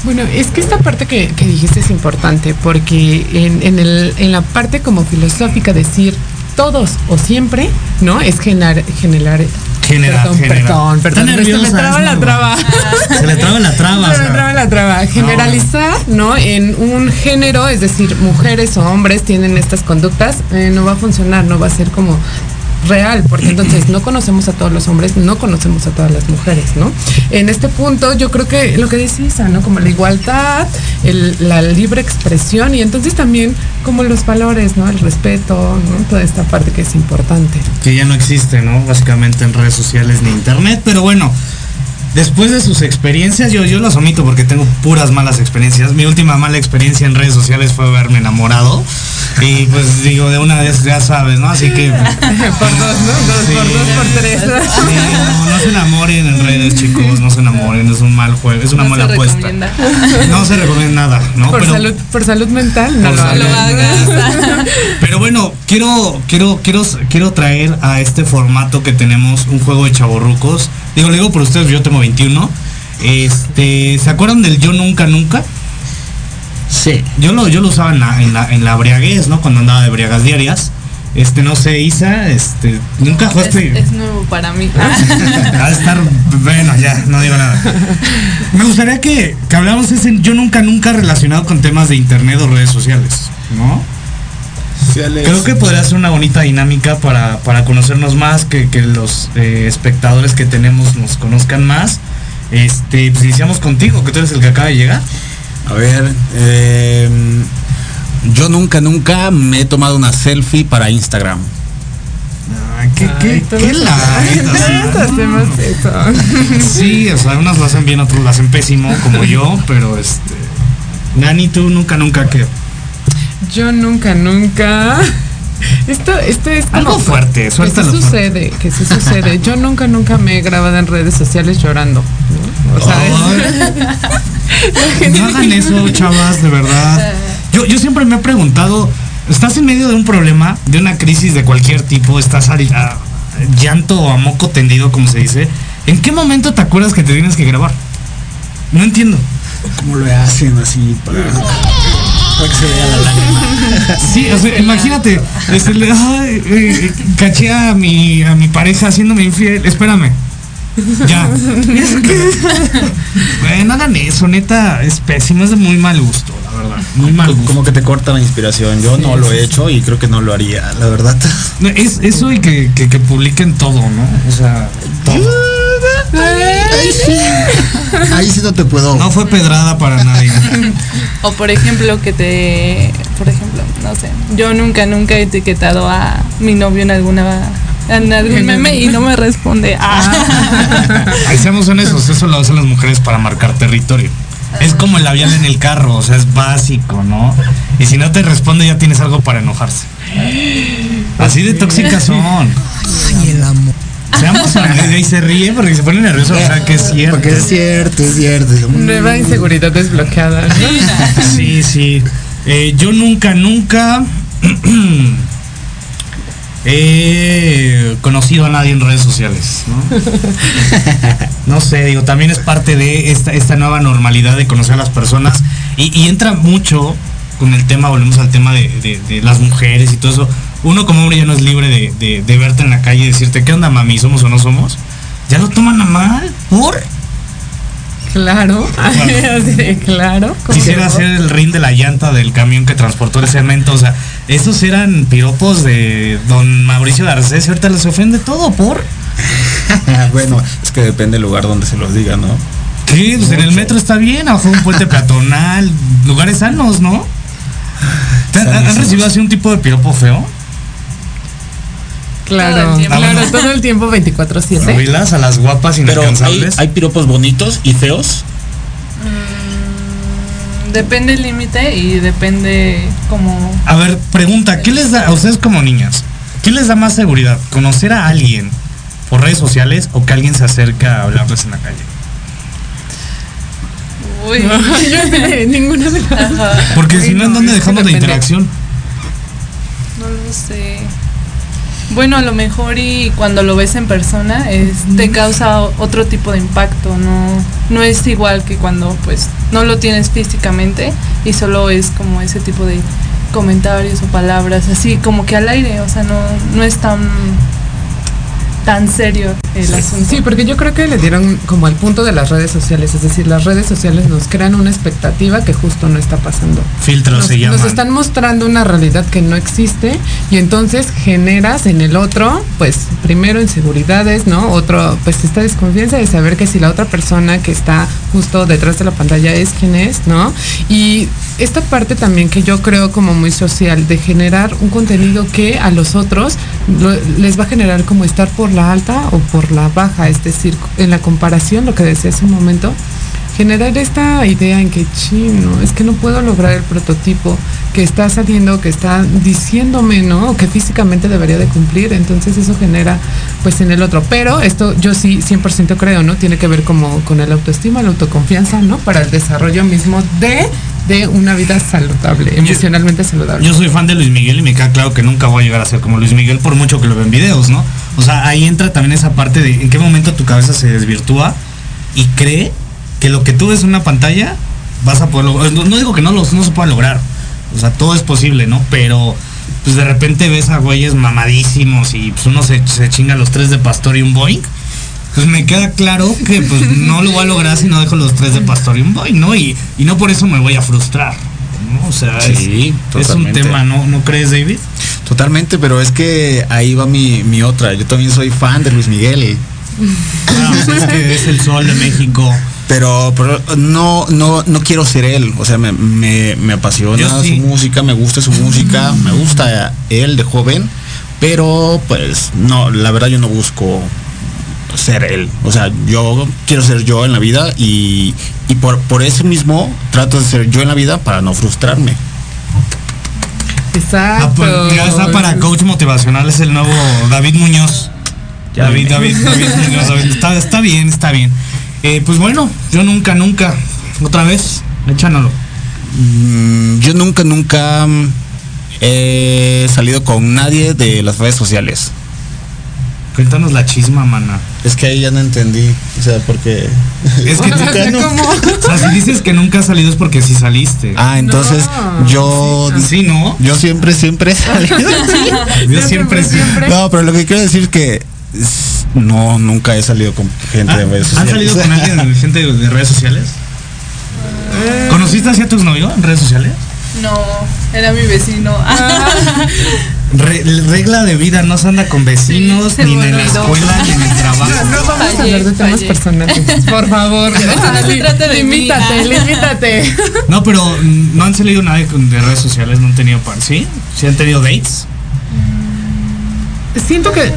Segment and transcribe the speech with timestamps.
[0.05, 4.31] Bueno, es que esta parte que, que dijiste es importante porque en, en, el, en
[4.31, 6.14] la parte como filosófica decir
[6.57, 8.21] todos o siempre, ¿no?
[8.21, 9.40] Es generar, generar
[9.87, 12.57] Generar, perdón, perdón, perdón, Está se me traba la traba.
[13.21, 14.14] Se le traba la traba.
[14.14, 15.07] Se me traba la traba.
[15.07, 16.37] Generalizar, ¿no?
[16.37, 20.97] En un género, es decir, mujeres o hombres tienen estas conductas, eh, no va a
[20.97, 22.19] funcionar, no va a ser como
[22.88, 26.77] real, porque entonces no conocemos a todos los hombres, no conocemos a todas las mujeres,
[26.77, 26.90] ¿no?
[27.31, 29.61] En este punto yo creo que lo que dice Isa, ¿no?
[29.62, 30.66] Como la igualdad,
[31.05, 34.88] el- la libre expresión y entonces también como los valores, ¿no?
[34.88, 36.05] El respeto, ¿no?
[36.09, 37.59] Toda esta parte que es importante.
[37.83, 38.85] que ya no existe, ¿no?
[38.85, 41.33] Básicamente en redes sociales ni internet, pero bueno,
[42.17, 45.93] después de sus experiencias, yo, yo las omito porque tengo puras malas experiencias.
[45.93, 48.83] Mi última mala experiencia en redes sociales fue haberme enamorado.
[49.41, 51.49] Y pues digo, de una vez ya sabes, ¿no?
[51.51, 51.91] Así que...
[51.91, 53.13] por dos, ¿no?
[53.13, 53.53] Dos, Sí.
[53.55, 54.41] por dos, por tres.
[54.41, 54.47] Sí,
[55.13, 58.73] no, no se enamoren en redes, chicos, no se enamoren, es un mal juego, es
[58.73, 59.37] una No mala se apuesta.
[59.37, 59.71] recomienda.
[60.31, 61.51] No se recomienda nada, ¿no?
[61.51, 63.47] Por Pero- salud, por salud mental, no Por lo salud.
[63.47, 64.07] hagas.
[64.09, 64.67] Lo hagas.
[65.01, 69.93] Pero bueno, quiero, quiero, quiero, quiero traer a este formato que tenemos un juego de
[69.93, 70.71] chavorrucos.
[70.95, 72.51] Digo, le digo por ustedes, yo tengo 21.
[73.03, 75.42] Este, ¿se acuerdan del yo nunca nunca?
[76.71, 77.03] Sí.
[77.19, 79.40] Yo lo, yo lo usaba en la, en la, en la briaguez, ¿no?
[79.40, 80.73] Cuando andaba de briagas diarias.
[81.14, 83.79] Este, no sé, Isa, este, nunca Es, jugaste.
[83.79, 84.71] es nuevo para mí.
[84.77, 85.99] Va a estar,
[86.42, 87.59] bueno, ya, no digo nada.
[88.53, 92.49] Me gustaría que, que habláramos ese yo nunca nunca relacionado con temas de internet o
[92.49, 93.83] redes sociales, ¿no?
[94.95, 99.67] Creo que podría ser una bonita dinámica para, para conocernos más, que, que los eh,
[99.69, 102.01] espectadores que tenemos nos conozcan más.
[102.51, 105.03] Este, pues iniciamos contigo, que tú eres el que acaba de llegar.
[105.69, 107.11] A ver, eh,
[108.35, 111.39] yo nunca, nunca me he tomado una selfie para Instagram.
[112.79, 114.41] Ay, ¿Qué, qué, Ay,
[114.93, 115.93] qué hacemos eso.
[116.61, 120.35] Sí, o sea, unas lo hacen bien, otros lo hacen pésimo, como yo, pero este.
[121.17, 122.47] Dani, tú nunca, nunca que.
[123.53, 124.99] Yo nunca, nunca.
[125.87, 129.40] Esto, esto es como Algo fuerte, que sí sucede, que sí sucede.
[129.40, 132.03] Yo nunca, nunca me he grabado en redes sociales llorando.
[132.03, 132.77] ¿no?
[132.77, 133.11] O sea, Ay,
[135.11, 137.14] no hagan eso, chavas, de verdad.
[137.53, 138.90] Yo, yo siempre me he preguntado,
[139.31, 142.99] estás en medio de un problema, de una crisis de cualquier tipo, estás a, a
[143.61, 145.49] llanto o a moco tendido, como se dice.
[145.87, 147.72] ¿En qué momento te acuerdas que te tienes que grabar?
[148.72, 149.16] No entiendo.
[149.77, 151.18] ¿Cómo lo hacen así para,
[152.37, 153.40] para que se vea la lágrima?
[154.14, 160.11] Sí, o sea, imagínate, ay, eh, caché a mi, a mi pareja haciéndome infiel, espérame.
[161.07, 161.29] Ya.
[163.40, 166.77] Bueno, hagan eso, neta, es pésimo, es de muy mal gusto, la verdad.
[166.96, 167.29] Muy mal.
[167.29, 168.83] Como- Como que te corta la inspiración.
[168.83, 171.16] Yo no lo he hecho y creo que no lo haría, la verdad.
[171.77, 174.09] Es eso y que, que, que publiquen todo, ¿no?
[174.29, 174.68] O sea,
[175.05, 175.31] todo.
[176.87, 178.14] Ahí sí.
[178.14, 178.94] Ahí sí no te puedo.
[178.96, 180.33] No fue pedrada para nadie.
[181.22, 186.18] O por ejemplo que te, por ejemplo, no sé, yo nunca, nunca he etiquetado a
[186.38, 187.40] mi novio en alguna,
[187.88, 189.77] en algún meme y no me responde.
[189.81, 191.05] Ah.
[191.29, 194.09] Ahí seamos honestos, eso lo hacen las mujeres para marcar territorio.
[194.61, 197.35] Es como el labial en el carro, o sea, es básico, ¿no?
[197.81, 199.87] Y si no te responde ya tienes algo para enojarse.
[201.18, 202.49] Así de tóxicas son.
[203.09, 203.66] Ay, el amor.
[204.19, 207.16] Seamos honestos, y se ríe porque se pone nervioso, o sea, que es cierto.
[207.16, 208.69] Porque es cierto, es cierto.
[208.69, 210.49] Nueva inseguridad desbloqueada.
[210.49, 210.55] ¿no?
[211.37, 212.03] Sí, sí.
[212.47, 214.03] Eh, yo nunca, nunca
[216.64, 219.99] he conocido a nadie en redes sociales, ¿no?
[221.47, 224.90] No sé, digo, también es parte de esta, esta nueva normalidad de conocer a las
[224.90, 225.45] personas
[225.77, 226.97] y, y entra mucho
[227.38, 230.29] con el tema, volvemos al tema de, de- de las mujeres y todo eso.
[230.62, 233.07] Uno como hombre ya no es libre de, de- de verte en la calle y
[233.09, 233.99] decirte, ¿qué onda, mami?
[233.99, 234.79] ¿Somos o no somos?
[235.29, 236.81] Ya lo toman a mal, ¿por?
[238.12, 238.66] Claro.
[238.79, 239.01] Así
[239.57, 240.35] de, claro.
[240.47, 243.73] ¿cómo Quisiera hacer el ring de la llanta del camión que transportó el cemento.
[243.75, 243.95] O sea,
[244.29, 248.83] esos eran piropos de don Mauricio Garcés y ahorita les ofende todo por.
[250.12, 252.29] bueno, es que depende del lugar donde se los diga, ¿no?
[252.87, 253.16] ¿Qué?
[253.19, 255.71] Pues en el metro está bien, abajo un puente peatonal,
[256.07, 257.05] lugares sanos, ¿no?
[258.33, 260.25] ¿Te- ¿Han, han recibido así un tipo de piropo feo?
[262.27, 262.97] Claro, Todo el tiempo.
[262.99, 264.61] claro, todo el tiempo 24-7.
[264.62, 266.59] ¿Novelas a las guapas Pero hay, inalcanzables?
[266.59, 268.25] hay piropos bonitos y feos.
[270.73, 275.62] Depende el límite y depende como A ver, pregunta, ¿qué les da a ustedes como
[275.62, 276.05] niñas?
[276.43, 277.39] ¿Qué les da más seguridad?
[277.51, 278.51] ¿Conocer a alguien
[279.09, 281.77] por redes sociales o que alguien se acerca a hablarles en la calle?
[284.29, 284.43] uy.
[284.43, 286.33] Yo sé, ninguna de las.
[286.75, 288.47] Porque Uy, si no, ¿en no, dónde dejamos la interacción?
[290.01, 290.81] No lo sé.
[291.90, 296.33] Bueno, a lo mejor y cuando lo ves en persona es, te causa otro tipo
[296.33, 297.29] de impacto, no,
[297.70, 300.92] no es igual que cuando pues no lo tienes físicamente
[301.25, 302.81] y solo es como ese tipo de
[303.33, 306.18] comentarios o palabras, así como que al aire, o sea, no,
[306.55, 306.99] no es tan
[308.67, 310.05] tan serio el asunto.
[310.11, 313.01] Sí, porque yo creo que le dieron como al punto de las redes sociales, es
[313.03, 316.61] decir, las redes sociales nos crean una expectativa que justo no está pasando.
[316.83, 317.57] Filtros Nos, se llaman.
[317.59, 319.99] nos están mostrando una realidad que no existe
[320.31, 324.51] y entonces generas en el otro, pues primero inseguridades, ¿no?
[324.51, 328.79] Otro, pues esta desconfianza de saber que si la otra persona que está justo detrás
[328.81, 330.35] de la pantalla es quien es, ¿no?
[330.69, 335.59] Y esta parte también que yo creo como muy social de generar un contenido que
[335.59, 336.35] a los otros
[336.81, 340.25] lo- les va a generar como estar por la alta o por la baja, es
[340.25, 342.73] decir, en la comparación, lo que decía hace un momento,
[343.37, 347.37] generar esta idea en que chino, es que no puedo lograr el prototipo
[347.75, 350.31] que está saliendo, que está diciéndome, ¿no?
[350.31, 352.99] O que físicamente debería de cumplir, entonces eso genera
[353.42, 356.16] pues en el otro, pero esto yo sí 100% creo, ¿no?
[356.16, 358.79] Tiene que ver como con el autoestima, la autoconfianza, ¿no?
[358.79, 360.49] Para el desarrollo mismo de
[360.88, 363.44] de una vida saludable, emocionalmente saludable.
[363.44, 365.61] Yo soy fan de Luis Miguel y me queda claro que nunca voy a llegar
[365.61, 367.64] a ser como Luis Miguel por mucho que lo vea en videos, ¿no?
[367.96, 371.35] O sea, ahí entra también esa parte de en qué momento tu cabeza se desvirtúa
[371.96, 372.53] y cree
[373.01, 374.37] que lo que tú ves en una pantalla
[374.85, 375.53] vas a poder lograr.
[375.53, 377.01] No, no digo que no, los, no se pueda lograr.
[377.55, 378.63] O sea, todo es posible, ¿no?
[378.71, 379.15] Pero
[379.65, 383.51] pues de repente ves a güeyes mamadísimos y pues uno se, se chinga los tres
[383.51, 384.41] de pastor y un boing.
[385.15, 388.15] Pues me queda claro que pues no lo voy a lograr si no dejo los
[388.15, 389.35] tres de pastor y un boing, ¿no?
[389.35, 391.15] Y, y no por eso me voy a frustrar.
[391.73, 391.89] ¿no?
[391.89, 393.87] O sea, es- Sí, es, un tema, ¿no?
[393.87, 394.59] ¿No crees, David?
[395.09, 397.73] Totalmente, pero es que ahí va mi, mi otra.
[397.75, 399.37] Yo también soy fan de Luis Miguel.
[400.29, 402.31] Ah, pues es que es el sol de México.
[402.69, 405.33] Pero, pero no, no, no quiero ser él.
[405.39, 407.37] O sea, me, me, me apasiona sí.
[407.37, 410.69] su música, me gusta su música, me gusta él de joven.
[411.21, 413.83] Pero pues no, la verdad yo no busco
[414.77, 415.29] ser él.
[415.45, 418.15] O sea, yo quiero ser yo en la vida y,
[418.49, 421.93] y por, por eso mismo trato de ser yo en la vida para no frustrarme.
[421.93, 424.33] Ah, Exacto.
[424.37, 426.73] pues, ya está para coach motivacional, es el nuevo
[427.11, 427.91] David Muñoz.
[428.55, 430.11] David, David, David Muñoz, David.
[430.13, 431.31] Está, está bien, está bien.
[431.88, 433.55] Eh, pues bueno, yo nunca, nunca,
[434.03, 435.31] otra vez, échanoslo.
[435.96, 438.11] Mm, yo nunca, nunca mm,
[438.81, 441.92] he salido con nadie de las redes sociales.
[443.14, 444.40] Cuéntanos la chisma, mana.
[444.64, 445.72] Es que ahí ya no entendí.
[445.96, 446.68] O sea, porque.
[447.25, 447.51] Es que
[447.92, 448.09] nunca.
[448.59, 450.92] O sea, si dices que nunca has salido es porque sí saliste.
[450.96, 452.68] Ah, entonces No, yo.
[452.85, 453.37] Sí, ¿no?
[453.38, 454.77] Yo siempre, siempre he salido.
[455.68, 456.37] Yo siempre, sí.
[456.68, 458.03] No, pero lo que quiero decir es que
[458.97, 461.53] no, nunca he salido con gente Ah, de redes ¿Han sociales.
[461.53, 463.25] salido con alguien de gente de, de redes sociales?
[464.91, 466.53] ¿Conociste así a tu novio en redes sociales?
[467.03, 467.13] No,
[467.75, 468.57] era mi vecino.
[470.15, 473.91] Re- regla de vida, no se anda con vecinos, Sí, ni en la escuela, ni
[473.93, 474.51] en el trabajo.
[474.71, 475.87] No vamos a hablar de temas fallé.
[475.89, 476.39] personales.
[476.71, 477.33] Por favor.
[477.33, 478.57] no se trata de mí.
[478.61, 479.97] limítate, limítate.
[480.29, 483.43] No, pero mm, no han salido nadie con- de redes sociales, no han tenido par,
[483.43, 483.67] ¿sí?
[483.99, 484.87] ¿Sí han tenido dates?
[486.87, 487.33] Siento que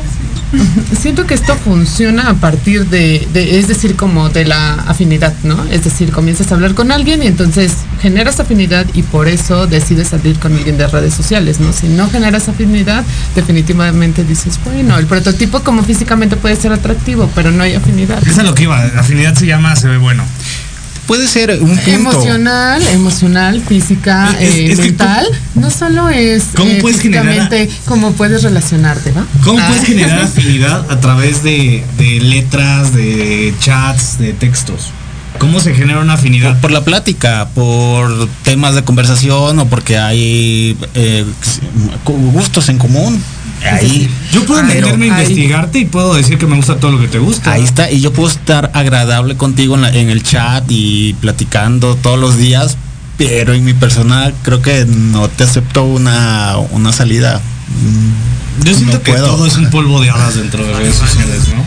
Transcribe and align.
siento 1.00 1.26
que 1.26 1.34
esto 1.34 1.56
funciona 1.56 2.30
a 2.30 2.34
partir 2.36 2.88
de, 2.88 3.28
es 3.34 3.68
decir, 3.68 3.96
como 3.96 4.30
de 4.30 4.46
la 4.46 4.74
afinidad, 4.74 5.34
¿no? 5.44 5.64
Es 5.66 5.84
decir, 5.84 6.12
comienzas 6.12 6.52
a 6.52 6.56
hablar 6.56 6.74
con 6.74 6.92
alguien 6.92 7.24
y 7.24 7.28
entonces 7.28 7.74
generas 8.02 8.40
afinidad 8.40 8.86
y 8.94 9.04
por 9.04 9.28
eso 9.28 9.68
decides 9.68 10.10
salir 10.10 10.40
con 10.40 10.56
alguien 10.56 10.78
de 10.78 10.88
redes 10.88 11.14
sociales, 11.14 11.60
¿no? 11.60 11.74
Si 11.74 11.88
no 11.88 12.10
generas 12.10 12.50
afinidad, 12.50 13.04
definitivamente 13.36 14.24
dices, 14.24 14.60
bueno, 14.64 14.98
el 14.98 15.06
prototipo 15.06 15.62
como 15.62 15.84
físicamente 15.84 16.36
puede 16.36 16.56
ser 16.56 16.72
atractivo, 16.72 17.30
pero 17.36 17.52
no 17.52 17.64
hay 17.64 17.76
afinidad. 17.76 18.26
Esa 18.26 18.42
es 18.42 18.48
lo 18.48 18.56
que 18.56 18.64
iba, 18.64 18.84
afinidad 18.84 19.36
se 19.36 19.46
llama, 19.46 19.76
se 19.76 19.88
ve 19.88 19.98
bueno. 19.98 20.24
Puede 21.10 21.28
ser 21.28 21.50
un 21.60 21.76
punto. 21.76 21.90
Emocional, 21.90 22.86
emocional, 22.94 23.62
física, 23.68 24.30
Es- 24.40 24.54
eh, 24.54 24.72
es 24.74 24.78
mental, 24.78 25.26
no 25.56 25.72
solo 25.72 26.08
es 26.08 26.44
¿Cómo 26.56 26.70
eh, 26.70 26.78
puedes 26.80 27.02
generar 27.02 27.50
cómo 27.86 28.12
puedes 28.12 28.44
relacionarte, 28.44 29.12
¿va? 29.12 29.26
¿Cómo 29.44 29.58
Ah. 29.60 29.70
puedes 29.70 29.86
generar 29.86 30.20
afinidad 30.24 30.86
a 30.92 31.00
través 31.00 31.42
de, 31.42 31.84
de 31.98 32.20
letras, 32.20 32.94
de 32.94 33.56
chats, 33.60 34.20
de 34.20 34.34
textos? 34.34 34.92
¿Cómo 35.40 35.60
se 35.60 35.74
genera 35.74 36.00
una 36.02 36.14
afinidad? 36.14 36.62
Por 36.62 36.70
la 36.70 36.84
plática, 36.86 37.48
por 37.56 38.30
temas 38.44 38.76
de 38.76 38.84
conversación 38.84 39.58
o 39.58 39.66
porque 39.68 39.98
hay 39.98 40.78
eh, 40.94 41.26
gustos 42.06 42.70
en 42.70 42.78
común. 42.78 43.20
Ahí. 43.66 44.10
Yo 44.32 44.46
puedo 44.46 44.64
meterme 44.64 45.10
a 45.10 45.16
ahí- 45.16 45.22
investigarte 45.24 45.80
y 45.80 45.86
puedo 45.86 46.14
decir 46.14 46.38
que 46.38 46.46
me 46.46 46.56
gusta 46.56 46.78
todo 46.78 46.92
lo 46.94 47.00
que 47.00 47.08
te 47.08 47.20
gusta. 47.20 47.52
Ahí 47.54 47.64
está, 47.64 47.92
y 47.92 48.00
yo 48.02 48.14
puedo 48.14 48.30
estar 48.30 48.72
agradable 48.74 49.36
contigo 49.38 49.76
en, 49.76 49.82
la- 49.82 49.90
en 49.94 50.10
el 50.10 50.24
chat 50.24 50.64
y 50.70 51.14
platicando 51.16 51.96
todos 51.96 52.18
los 52.20 52.38
días, 52.38 52.78
pero 53.18 53.54
en 53.54 53.66
mi 53.66 53.74
persona 53.74 54.32
creo 54.44 54.62
que 54.62 54.86
no 54.86 55.28
te 55.28 55.44
acepto 55.44 55.84
una, 55.84 56.56
una 56.72 56.94
salida. 56.94 57.42
Yo 58.64 58.74
siento 58.74 58.98
no 58.98 59.04
que 59.04 59.12
puedo. 59.12 59.26
todo 59.28 59.46
es 59.46 59.56
un 59.58 59.70
polvo 59.70 60.02
de 60.02 60.10
hadas 60.10 60.36
dentro 60.36 60.66
de 60.66 60.74
redes 60.74 60.96
sociales, 60.96 61.42
¿no? 61.56 61.59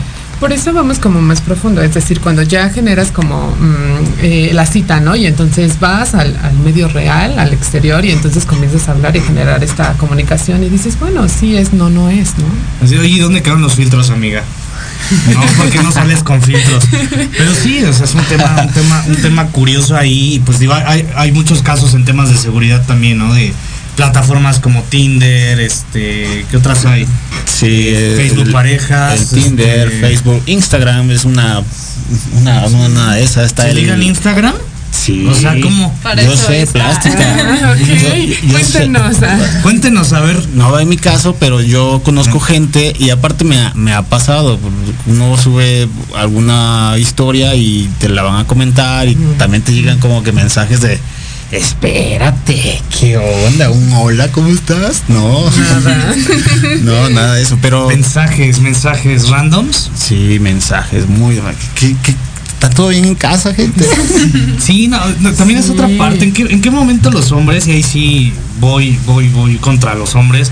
Por 0.43 0.51
eso 0.51 0.73
vamos 0.73 0.99
como 0.99 1.21
más 1.21 1.39
profundo, 1.39 1.81
es 1.81 1.93
decir, 1.93 2.19
cuando 2.19 2.41
ya 2.41 2.67
generas 2.67 3.13
como 3.13 3.47
mm, 3.47 4.23
eh, 4.23 4.49
la 4.51 4.65
cita, 4.65 4.99
¿no? 4.99 5.15
Y 5.15 5.25
entonces 5.25 5.79
vas 5.79 6.13
al, 6.15 6.35
medio 6.65 6.89
real, 6.89 7.39
al 7.39 7.53
exterior, 7.53 8.03
y 8.03 8.11
entonces 8.11 8.45
comienzas 8.45 8.89
a 8.89 8.91
hablar 8.91 9.15
y 9.15 9.21
generar 9.21 9.63
esta 9.63 9.93
comunicación 9.93 10.61
y 10.61 10.67
dices, 10.67 10.99
bueno, 10.99 11.29
sí 11.29 11.55
es, 11.55 11.71
no, 11.71 11.89
no 11.89 12.09
es, 12.09 12.37
¿no? 12.37 12.43
Así, 12.83 12.97
oye, 12.97 13.21
¿dónde 13.21 13.41
quedaron 13.41 13.61
los 13.61 13.75
filtros, 13.75 14.09
amiga? 14.09 14.43
No, 15.33 15.39
porque 15.57 15.81
no 15.81 15.93
sales 15.93 16.23
con 16.23 16.41
filtros. 16.41 16.89
Pero 17.37 17.55
sí, 17.55 17.81
o 17.85 17.93
sea, 17.93 18.03
es 18.03 18.13
un 18.13 18.23
tema, 18.25 18.53
un 18.63 18.73
tema, 18.73 19.03
un 19.07 19.15
tema 19.15 19.47
curioso 19.47 19.95
ahí. 19.95 20.41
Pues 20.45 20.59
digo, 20.59 20.73
hay, 20.73 21.07
hay 21.15 21.31
muchos 21.31 21.61
casos 21.61 21.93
en 21.93 22.03
temas 22.03 22.29
de 22.29 22.37
seguridad 22.37 22.85
también, 22.85 23.17
¿no? 23.17 23.33
De 23.33 23.53
plataformas 23.95 24.59
como 24.59 24.81
Tinder, 24.83 25.59
este, 25.59 26.45
¿qué 26.49 26.57
otras 26.57 26.85
hay? 26.85 27.05
Sí, 27.45 27.67
Eh, 27.89 28.13
Facebook 28.17 28.51
parejas, 28.51 29.19
el 29.33 29.41
Tinder, 29.43 29.87
este- 29.87 29.99
Facebook, 29.99 30.41
Instagram 30.47 31.11
es 31.11 31.25
una 31.25 31.61
una, 32.41 32.65
una 32.67 33.13
de 33.15 33.23
esas 33.23 33.45
está 33.45 33.63
¿Se 33.63 33.71
el 33.71 34.03
Instagram? 34.03 34.53
Sí. 34.91 35.25
O 35.27 35.33
sea, 35.33 35.59
¿cómo? 35.59 35.93
Para 36.03 36.23
Yo 36.23 36.37
sé, 36.37 36.61
está. 36.61 36.73
plástica. 36.73 37.75
Yo- 37.77 38.15
yo 38.15 38.51
Cuéntenos. 38.51 39.15
Cuéntenos, 39.63 40.13
a 40.13 40.19
ver. 40.21 40.47
No 40.53 40.71
va 40.71 40.81
en 40.83 40.89
mi 40.89 40.97
caso, 40.97 41.35
pero 41.39 41.61
yo 41.61 42.01
conozco 42.05 42.39
gente 42.39 42.93
y 42.97 43.09
aparte 43.09 43.43
me 43.43 43.57
ha, 43.59 43.73
me 43.73 43.91
ha 43.93 44.03
pasado. 44.03 44.59
Uno 45.07 45.35
sube 45.37 45.87
alguna 46.15 46.93
historia 46.99 47.55
y 47.55 47.89
te 47.99 48.07
la 48.07 48.21
van 48.21 48.41
a 48.41 48.47
comentar 48.47 49.07
y 49.07 49.15
también 49.37 49.63
te 49.63 49.73
llegan 49.73 49.97
como 49.99 50.21
que 50.23 50.31
mensajes 50.31 50.79
de 50.81 50.99
espérate, 51.53 52.81
¿qué 52.99 53.17
onda? 53.17 53.69
¿Un 53.69 53.93
hola? 53.93 54.31
¿Cómo 54.31 54.49
estás? 54.49 55.03
No. 55.07 55.49
Nada. 55.51 56.15
no, 56.81 57.09
nada 57.09 57.35
de 57.35 57.43
eso, 57.43 57.57
pero 57.61 57.87
Mensajes, 57.87 58.59
mensajes 58.59 59.29
randoms. 59.29 59.91
sí, 59.95 60.37
mensajes 60.39 61.07
muy 61.07 61.39
¿qué, 61.79 61.95
qué- 62.03 62.15
está 62.53 62.69
todo 62.69 62.87
bien 62.89 63.05
en 63.05 63.15
casa, 63.15 63.53
gente? 63.53 63.85
Sí, 64.59 64.87
no, 64.87 64.99
no, 65.19 65.33
también 65.33 65.59
es 65.59 65.69
otra 65.69 65.87
parte. 65.97 66.23
¿En 66.25 66.33
qué, 66.33 66.43
¿En 66.43 66.61
qué 66.61 66.71
momento 66.71 67.11
los 67.11 67.31
hombres, 67.31 67.67
y 67.67 67.71
ahí 67.71 67.83
sí 67.83 68.33
voy, 68.59 68.97
voy, 69.05 69.27
voy 69.29 69.57
contra 69.57 69.93
los 69.95 70.15
hombres, 70.15 70.51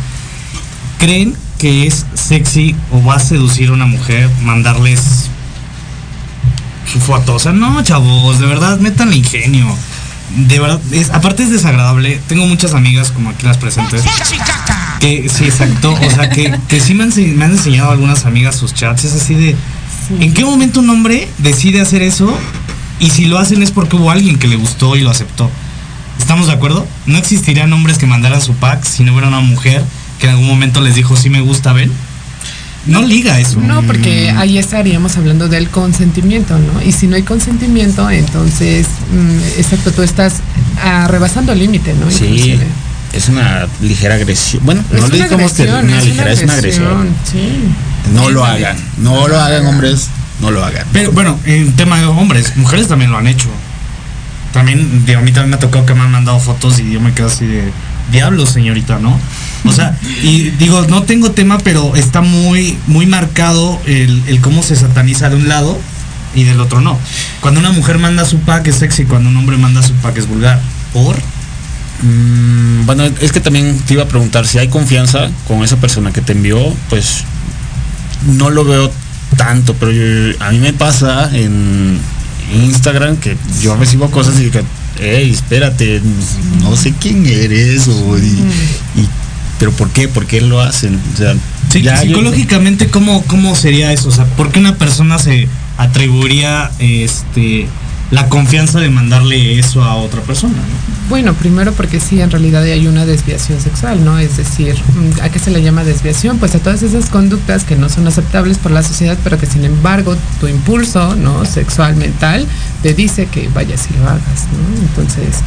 creen 0.99 1.35
que 1.57 1.87
es 1.87 2.05
sexy 2.13 2.75
o 2.91 3.03
va 3.03 3.15
a 3.15 3.19
seducir 3.19 3.69
a 3.69 3.73
una 3.73 3.85
mujer 3.85 4.29
mandarles 4.43 5.29
su 6.91 6.99
foto? 6.99 7.35
O 7.35 7.39
sea, 7.39 7.53
no, 7.53 7.81
chavos, 7.83 8.39
de 8.39 8.45
verdad, 8.45 8.79
métanle 8.79 9.15
ingenio. 9.15 9.65
De 10.35 10.59
verdad, 10.59 10.79
es, 10.91 11.09
aparte 11.09 11.43
es 11.43 11.51
desagradable. 11.51 12.21
Tengo 12.27 12.45
muchas 12.47 12.73
amigas, 12.73 13.11
como 13.11 13.31
aquí 13.31 13.45
las 13.45 13.57
presentes, 13.57 14.03
que 14.99 15.29
sí, 15.29 15.45
exacto. 15.45 15.93
O 15.93 16.09
sea, 16.09 16.29
que, 16.29 16.57
que 16.67 16.79
sí 16.79 16.93
me 16.93 17.03
han, 17.03 17.11
me 17.37 17.45
han 17.45 17.51
enseñado 17.51 17.91
algunas 17.91 18.25
amigas 18.25 18.55
sus 18.55 18.73
chats. 18.73 19.03
Es 19.03 19.13
así 19.13 19.35
de, 19.35 19.55
¿En 20.19 20.33
qué 20.33 20.43
momento 20.43 20.79
un 20.79 20.89
hombre 20.89 21.27
decide 21.37 21.81
hacer 21.81 22.01
eso? 22.01 22.35
Y 22.99 23.09
si 23.09 23.25
lo 23.25 23.39
hacen 23.39 23.63
es 23.63 23.71
porque 23.71 23.95
hubo 23.95 24.11
alguien 24.11 24.37
que 24.37 24.47
le 24.47 24.55
gustó 24.55 24.95
y 24.95 25.01
lo 25.01 25.09
aceptó. 25.09 25.49
¿Estamos 26.19 26.47
de 26.47 26.53
acuerdo? 26.53 26.85
No 27.05 27.17
existirían 27.17 27.71
hombres 27.73 27.97
que 27.97 28.05
mandaran 28.05 28.41
su 28.41 28.53
pack 28.53 28.83
si 28.83 29.03
no 29.03 29.13
hubiera 29.13 29.27
una 29.27 29.39
mujer 29.39 29.83
que 30.19 30.27
en 30.27 30.33
algún 30.33 30.47
momento 30.47 30.81
les 30.81 30.95
dijo, 30.95 31.17
sí 31.17 31.29
me 31.29 31.41
gusta, 31.41 31.73
ven. 31.73 31.91
No 32.85 33.03
liga 33.03 33.39
eso. 33.39 33.59
No, 33.59 33.83
porque 33.83 34.31
ahí 34.31 34.57
estaríamos 34.57 35.15
hablando 35.17 35.47
del 35.47 35.69
consentimiento, 35.69 36.57
¿no? 36.57 36.81
Y 36.81 36.91
si 36.91 37.07
no 37.07 37.15
hay 37.15 37.23
consentimiento, 37.23 38.09
entonces, 38.09 38.87
mm, 39.11 39.59
exacto, 39.59 39.91
tú 39.91 40.01
estás 40.01 40.37
ah, 40.83 41.07
rebasando 41.07 41.51
el 41.51 41.59
límite, 41.59 41.93
¿no? 41.93 42.09
Sí, 42.09 42.25
Inclusive. 42.25 42.65
es 43.13 43.29
una 43.29 43.67
ligera 43.81 44.15
agresión. 44.15 44.65
Bueno, 44.65 44.83
Es 44.91 45.01
no 45.01 45.07
le 45.07 45.23
digamos 45.23 45.53
que 45.53 45.63
una 45.63 46.01
ligera, 46.01 46.31
es 46.31 46.41
una 46.41 46.53
agresión. 46.53 47.09
Sí. 47.31 47.63
No 48.13 48.29
lo 48.31 48.43
hagan, 48.43 48.77
no 48.97 49.27
lo 49.27 49.39
hagan 49.39 49.65
hombres, 49.67 50.07
no 50.39 50.49
lo 50.49 50.65
hagan. 50.65 50.85
Pero 50.91 51.11
bueno, 51.11 51.39
en 51.45 51.73
tema 51.75 51.99
de 51.99 52.05
hombres, 52.05 52.57
mujeres 52.57 52.87
también 52.87 53.11
lo 53.11 53.17
han 53.17 53.27
hecho. 53.27 53.49
También, 54.53 55.05
digo, 55.05 55.19
a 55.19 55.21
mí 55.21 55.31
también 55.31 55.51
me 55.51 55.55
ha 55.55 55.59
tocado 55.59 55.85
que 55.85 55.93
me 55.93 56.01
han 56.01 56.11
mandado 56.11 56.39
fotos 56.39 56.79
y 56.79 56.91
yo 56.91 56.99
me 56.99 57.13
quedo 57.13 57.27
así 57.27 57.45
de 57.45 57.71
diablo, 58.11 58.45
señorita, 58.45 58.99
¿no? 58.99 59.19
O 59.65 59.71
sea, 59.71 59.97
y 60.23 60.49
digo, 60.51 60.85
no 60.89 61.03
tengo 61.03 61.31
tema, 61.31 61.57
pero 61.59 61.95
está 61.95 62.21
muy, 62.21 62.77
muy 62.87 63.05
marcado 63.05 63.79
el, 63.85 64.39
cómo 64.41 64.63
se 64.63 64.75
sataniza 64.75 65.29
de 65.29 65.35
un 65.35 65.47
lado 65.47 65.79
y 66.33 66.43
del 66.43 66.59
otro 66.59 66.81
no. 66.81 66.97
Cuando 67.41 67.59
una 67.59 67.71
mujer 67.71 67.99
manda 67.99 68.25
su 68.25 68.39
pack 68.39 68.67
es 68.67 68.75
sexy, 68.77 69.05
cuando 69.05 69.29
un 69.29 69.37
hombre 69.37 69.57
manda 69.57 69.83
su 69.83 69.93
pack 69.95 70.17
es 70.17 70.27
vulgar. 70.27 70.59
¿Por? 70.93 71.15
Mm, 72.01 72.85
bueno, 72.85 73.03
es 73.03 73.31
que 73.31 73.39
también 73.39 73.77
te 73.79 73.93
iba 73.93 74.03
a 74.03 74.07
preguntar 74.07 74.47
si 74.47 74.57
hay 74.57 74.67
confianza 74.67 75.29
con 75.47 75.63
esa 75.63 75.77
persona 75.77 76.11
que 76.11 76.21
te 76.21 76.33
envió, 76.33 76.73
pues 76.89 77.23
no 78.25 78.49
lo 78.49 78.65
veo 78.65 78.91
tanto, 79.37 79.75
pero 79.75 79.91
a 80.39 80.51
mí 80.51 80.59
me 80.59 80.73
pasa 80.73 81.29
en 81.33 81.99
Instagram 82.53 83.17
que 83.17 83.37
yo 83.61 83.75
recibo 83.77 84.09
cosas 84.09 84.39
y 84.39 84.49
que, 84.49 84.63
hey, 85.01 85.31
espérate, 85.31 86.01
no 86.61 86.75
sé 86.77 86.93
quién 86.99 87.25
eres 87.25 87.87
o 87.87 88.17
y, 88.17 88.21
y- 89.01 89.09
pero 89.59 89.71
¿por 89.73 89.89
qué? 89.89 90.07
¿Por 90.07 90.25
qué 90.25 90.41
lo 90.41 90.59
hacen? 90.61 90.99
O 91.13 91.17
sea, 91.17 91.35
Sí, 91.69 91.81
ya 91.81 91.95
yo- 91.95 92.01
psicológicamente, 92.09 92.87
¿cómo, 92.87 93.23
¿cómo 93.23 93.55
sería 93.55 93.91
eso? 93.93 94.09
O 94.09 94.11
sea, 94.11 94.25
¿por 94.25 94.51
qué 94.51 94.59
una 94.59 94.75
persona 94.75 95.19
se 95.19 95.47
atribuiría 95.77 96.71
este, 96.79 97.67
la 98.09 98.27
confianza 98.27 98.79
de 98.79 98.89
mandarle 98.89 99.59
eso 99.59 99.83
a 99.83 99.95
otra 99.95 100.21
persona? 100.21 100.53
no? 100.55 100.91
Bueno, 101.09 101.33
primero 101.33 101.73
porque 101.73 101.99
sí, 101.99 102.21
en 102.21 102.31
realidad 102.31 102.63
hay 102.63 102.87
una 102.87 103.05
desviación 103.05 103.59
sexual, 103.61 104.03
¿no? 104.05 104.17
Es 104.17 104.37
decir, 104.37 104.75
mm, 104.75 105.21
¿a 105.21 105.29
qué 105.29 105.39
se 105.39 105.51
le 105.51 105.61
llama 105.61 105.83
desviación? 105.83 106.37
Pues 106.39 106.55
a 106.55 106.59
todas 106.59 106.83
esas 106.83 107.09
conductas 107.09 107.63
que 107.65 107.75
no 107.75 107.89
son 107.89 108.07
aceptables 108.07 108.57
por 108.57 108.71
la 108.71 108.81
sociedad, 108.81 109.17
pero 109.23 109.37
que 109.37 109.45
sin 109.45 109.63
embargo 109.65 110.15
tu 110.39 110.47
impulso, 110.47 111.15
¿no? 111.17 111.45
Sexual, 111.45 111.95
mental, 111.97 112.47
te 112.81 112.93
dice 112.93 113.27
que 113.27 113.47
vayas 113.49 113.87
y 113.89 113.97
lo 113.97 114.07
hagas, 114.07 114.47
¿no? 114.51 114.81
Entonces, 114.81 115.37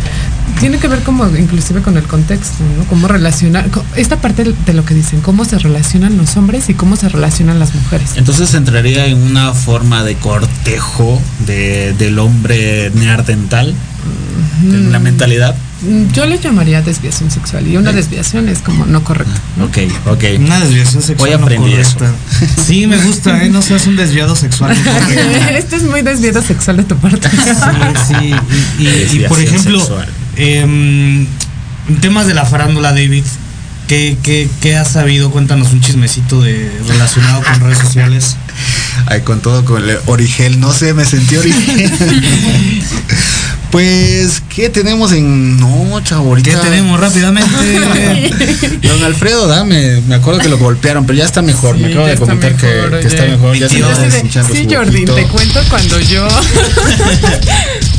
tiene 0.61 0.78
que 0.78 0.89
ver 0.89 1.03
como 1.03 1.26
inclusive 1.37 1.82
con 1.82 1.97
el 1.97 2.05
contexto, 2.05 2.62
¿no? 2.78 2.85
Cómo 2.85 3.09
relacionar, 3.09 3.68
esta 3.97 4.20
parte 4.20 4.45
de 4.45 4.74
lo 4.74 4.85
que 4.85 4.95
dicen, 4.95 5.20
cómo 5.20 5.45
se 5.45 5.59
relacionan 5.59 6.16
los 6.16 6.37
hombres 6.37 6.68
y 6.68 6.74
cómo 6.74 6.97
se 6.97 7.09
relacionan 7.09 7.59
las 7.59 7.74
mujeres. 7.74 8.12
Entonces 8.16 8.55
entraría 8.55 9.07
en 9.07 9.22
una 9.22 9.53
forma 9.53 10.05
de 10.05 10.14
cortejo 10.16 11.20
de, 11.47 11.95
del 11.95 12.18
hombre 12.18 12.91
neardental. 12.95 13.74
En 14.63 14.93
la 14.93 14.99
mentalidad. 14.99 15.55
Mm, 15.83 16.13
Yo 16.13 16.25
le 16.27 16.39
llamaría 16.39 16.81
desviación 16.81 17.31
sexual 17.31 17.67
y 17.67 17.77
una 17.77 17.93
desviación 17.93 18.49
es 18.49 18.61
como 18.61 18.87
no 18.87 19.03
correcto. 19.05 19.33
Ok, 19.63 19.79
ok. 20.07 20.25
Una 20.39 20.61
desviación 20.61 21.03
sexual. 21.03 21.31
Hoy 21.31 21.37
no 21.39 21.43
aprendí 21.45 21.71
correcta. 21.73 22.13
Sí, 22.67 22.87
me 22.87 22.97
gusta, 22.99 23.45
¿eh? 23.45 23.51
No 23.51 23.61
seas 23.63 23.87
un 23.87 23.97
desviado 23.97 24.35
sexual. 24.37 24.75
Esto 25.57 25.77
es 25.77 25.83
muy 25.83 26.03
desviado 26.03 26.41
sexual 26.43 26.79
de 26.79 26.85
tu 26.85 26.97
parte. 26.97 27.29
Sí, 27.29 27.37
sí. 28.09 28.35
Y, 28.79 28.87
y- 28.87 29.25
y, 29.25 29.29
por 29.29 29.41
ejemplo, 29.41 29.87
em, 30.37 31.27
en 31.89 32.01
temas 32.01 32.27
de 32.27 32.35
la 32.35 32.47
farándula, 32.47 32.91
David, 32.93 33.25
¿qué, 33.89 34.17
qué, 34.23 34.49
qué 34.63 34.77
has 34.77 34.93
sabido? 34.93 35.31
Cuéntanos 35.31 35.73
un 35.73 35.81
chismecito 35.83 36.41
de 36.41 36.71
relacionado 36.89 37.43
con 37.43 37.61
redes 37.61 37.79
sociales. 37.79 38.37
Ay, 39.07 39.21
con 39.23 39.41
todo, 39.41 39.65
con 39.67 39.83
el 39.87 39.99
origel, 40.07 40.61
no 40.61 40.73
sé, 40.73 40.95
me 40.95 41.05
sentí 41.05 41.37
origel. 41.37 41.93
pues, 43.75 44.41
¿qué 44.55 44.70
tenemos 44.70 45.11
en. 45.11 45.59
No, 45.59 45.99
ahorita- 45.99 46.49
¿Qué 46.49 46.57
tenemos 46.57 47.01
rápidamente? 47.01 48.79
Don 48.89 49.03
Alfredo, 49.03 49.49
dame, 49.49 50.01
me 50.07 50.14
acuerdo 50.14 50.39
que 50.39 50.49
lo 50.49 50.59
golpearon, 50.59 51.05
pero 51.07 51.18
ya 51.18 51.25
está 51.25 51.43
mejor. 51.43 51.77
me 51.77 51.89
acabo 51.89 52.07
de 52.07 52.14
comentar 52.14 52.55
que, 52.55 52.66
mejor, 52.68 53.01
que 53.01 53.09
está 53.09 53.25
mejor. 53.25 53.57
Ya 53.57 53.68
se 53.68 53.75
sí, 54.53 54.68
Jordi, 54.72 55.05
te 55.07 55.27
cuento 55.27 55.61
cuando 55.68 55.99
yo. 55.99 56.29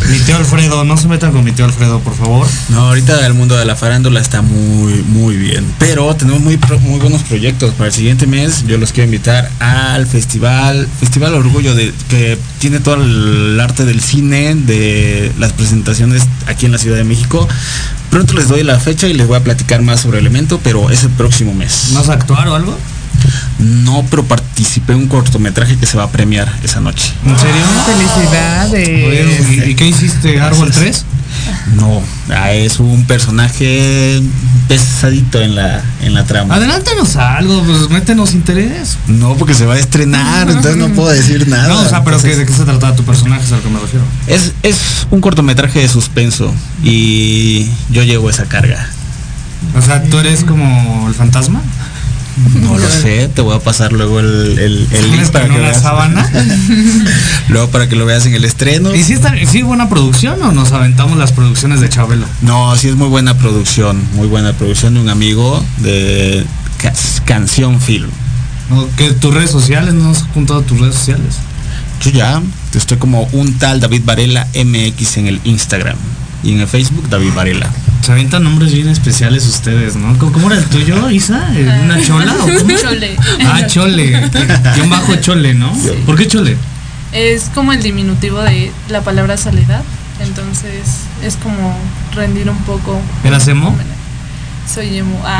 mi 0.10 0.20
tío 0.20 0.38
Alfredo, 0.38 0.84
no 0.84 0.98
se 0.98 1.08
metan 1.08 1.32
con 1.32 1.44
mi 1.44 1.52
tío 1.52 1.66
Alfredo, 1.66 2.00
por 2.00 2.16
favor. 2.16 2.48
No, 2.70 2.88
ahorita 2.88 3.26
el 3.26 3.34
mundo 3.34 3.56
de 3.56 3.66
la 3.66 3.76
farándula 3.76 4.20
está 4.20 4.42
muy, 4.42 4.94
muy 5.08 5.36
bien. 5.36 5.66
Pero 5.80 6.16
tenemos 6.16 6.42
muy, 6.42 6.60
muy 6.82 7.00
buenos 7.00 7.24
proyectos. 7.24 7.74
Para 7.74 7.88
el 7.88 7.94
siguiente 7.94 8.28
mes 8.28 8.66
yo 8.68 8.78
los 8.78 8.92
quiero 8.92 9.06
invitar 9.06 9.50
al 9.60 10.06
festival, 10.08 10.88
Festival 11.00 11.34
Orgullo, 11.34 11.76
de, 11.76 11.94
que 12.10 12.38
tiene 12.60 12.80
todo 12.80 12.96
el 12.96 13.60
arte 13.60 13.86
del 13.86 14.02
cine, 14.02 14.56
de 14.56 15.32
las 15.40 15.54
presentaciones 15.54 16.24
aquí 16.48 16.66
en 16.66 16.72
la 16.72 16.78
Ciudad 16.78 16.98
de 16.98 17.04
México. 17.04 17.48
Pronto 18.10 18.34
les 18.34 18.48
doy 18.48 18.64
la 18.64 18.80
fecha 18.80 19.08
y 19.08 19.14
les 19.14 19.28
voy 19.28 19.38
a 19.38 19.44
platicar 19.44 19.82
más 19.82 20.02
sobre 20.02 20.20
el 20.20 20.28
evento, 20.28 20.60
pero 20.64 20.90
es 20.90 21.04
el 21.04 21.10
próximo 21.10 21.54
mes. 21.54 21.92
¿Vas 21.94 22.10
a 22.10 22.14
actuar 22.14 22.48
o 22.48 22.56
algo? 22.56 22.78
No, 23.60 24.06
pero 24.10 24.24
participé 24.26 24.94
en 24.94 25.00
un 25.00 25.08
cortometraje 25.08 25.78
que 25.78 25.86
se 25.86 25.98
va 25.98 26.04
a 26.04 26.10
premiar 26.12 26.52
esa 26.64 26.82
noche. 26.82 27.14
¿En 27.26 27.38
serio? 27.40 27.62
Felicidades. 27.86 28.88
Oye, 28.88 29.70
¿Y, 29.72 29.76
qué 29.76 29.88
hiciste? 29.88 30.40
¿Árbol 30.40 30.72
3? 30.72 31.06
No, 31.76 32.02
ah, 32.30 32.54
es 32.54 32.80
un 32.80 33.06
personaje 33.06 34.22
pesadito 34.68 35.42
en 35.42 35.56
la, 35.56 35.82
en 36.02 36.14
la 36.14 36.24
trama. 36.24 36.56
Adelántanos 36.56 37.16
algo, 37.18 37.62
pues 37.64 37.90
métenos 37.90 38.34
interés. 38.34 38.98
No, 39.08 39.36
porque 39.36 39.54
se 39.54 39.66
va 39.66 39.74
a 39.76 39.80
estrenar, 39.80 40.50
entonces 40.50 40.78
no 40.78 40.90
puedo 40.90 41.10
decir 41.10 41.48
nada. 41.48 41.68
No, 41.68 41.82
o 41.82 41.90
sea, 41.90 42.04
pero 42.04 42.18
¿qué- 42.22 42.32
Entonces, 42.32 42.38
¿de 42.40 42.46
qué 42.46 42.54
se 42.54 42.64
trataba 42.66 42.96
tu 42.96 43.04
personaje? 43.04 43.44
Es 43.44 43.52
a 43.52 43.58
lo 43.58 43.64
que 43.64 43.70
me 43.70 43.80
refiero. 43.80 44.06
es, 44.28 44.54
es 44.64 45.08
un 45.12 45.22
cortometraje 45.22 45.80
de 45.80 45.88
suspenso 45.88 46.54
y 46.84 47.68
yo 47.90 48.04
llevo 48.04 48.30
esa 48.30 48.46
carga. 48.46 48.88
O 49.78 49.82
sea, 49.82 50.04
¿tú 50.04 50.20
eres 50.20 50.44
como 50.44 51.08
el 51.08 51.14
fantasma? 51.16 51.62
No 52.62 52.78
lo 52.78 52.90
sé, 52.90 53.30
te 53.34 53.42
voy 53.42 53.56
a 53.56 53.60
pasar 53.60 53.94
luego 53.94 54.20
el, 54.20 54.58
el, 54.60 54.60
el 54.60 54.78
link 54.90 55.10
¿Tienes 55.10 55.30
para 55.32 55.48
que 55.48 55.58
veas. 55.58 55.82
sábana? 55.82 56.30
Luego 57.50 57.70
para 57.70 57.88
que 57.88 57.96
lo 57.96 58.06
veas 58.06 58.26
en 58.26 58.34
el 58.34 58.44
estreno. 58.44 58.94
¿Y 58.94 59.04
si 59.04 59.14
está, 59.14 59.34
sí 59.50 59.62
buena 59.62 59.88
producción 59.90 60.42
o 60.42 60.52
nos 60.52 60.72
aventamos 60.74 61.18
las 61.18 61.32
producciones 61.32 61.80
de 61.82 61.88
Chabelo? 61.90 62.26
No, 62.42 62.76
sí 62.76 62.90
es 62.90 62.96
muy 62.96 63.08
buena 63.08 63.38
producción, 63.38 64.02
muy 64.16 64.28
buena 64.28 64.54
producción 64.54 64.96
de 64.96 65.00
un 65.00 65.10
amigo 65.10 65.64
de 65.78 66.46
Ca- 66.82 66.94
Canción 67.26 67.80
Film. 67.80 68.10
¿O 68.72 68.88
que 68.98 69.12
tus 69.12 69.34
redes 69.34 69.52
sociales? 69.52 69.94
¿No 69.94 70.10
has 70.10 70.24
juntado 70.34 70.62
tus 70.62 70.80
redes 70.80 70.96
sociales? 70.96 71.36
Yo 72.04 72.12
ya 72.12 72.42
estoy 72.74 72.98
como 72.98 73.24
un 73.32 73.58
tal 73.58 73.80
David 73.80 74.02
Varela 74.04 74.48
MX 74.56 75.18
en 75.18 75.28
el 75.28 75.40
Instagram 75.46 75.96
y 76.46 76.54
en 76.54 76.62
el 76.62 76.68
Facebook 76.68 77.10
David 77.10 77.34
Varela. 77.34 77.70
Se 78.02 78.12
avientan 78.12 78.44
nombres 78.44 78.72
bien 78.72 78.88
especiales 78.88 79.46
ustedes, 79.48 79.96
¿no? 79.96 80.16
¿Cómo, 80.20 80.32
cómo 80.32 80.52
era 80.52 80.60
el 80.60 80.66
tuyo, 80.66 81.10
Isa? 81.10 81.50
¿Eh, 81.56 81.82
¿Una 81.84 82.02
chola 82.02 82.36
o 82.36 82.42
cómo? 82.42 82.78
Chole. 82.82 83.18
Ah, 83.44 83.66
chole. 83.66 84.30
Guión 84.76 84.90
bajo 84.90 85.16
chole, 85.16 85.56
¿no? 85.56 85.74
¿Por 86.06 86.16
qué 86.16 86.28
chole? 86.28 86.56
Es 87.12 87.50
como 87.54 87.74
el 87.74 87.82
diminutivo 87.82 88.40
de 88.42 88.72
la 88.90 89.02
palabra 89.02 89.38
soledad. 89.38 89.82
Entonces 90.20 91.02
es 91.24 91.36
como 91.38 91.76
rendir 92.14 92.50
un 92.50 92.58
poco. 92.60 93.02
¿Eras 93.24 93.48
emo? 93.48 93.76
Soy 94.74 94.98
emo. 94.98 95.22
Ah. 95.26 95.40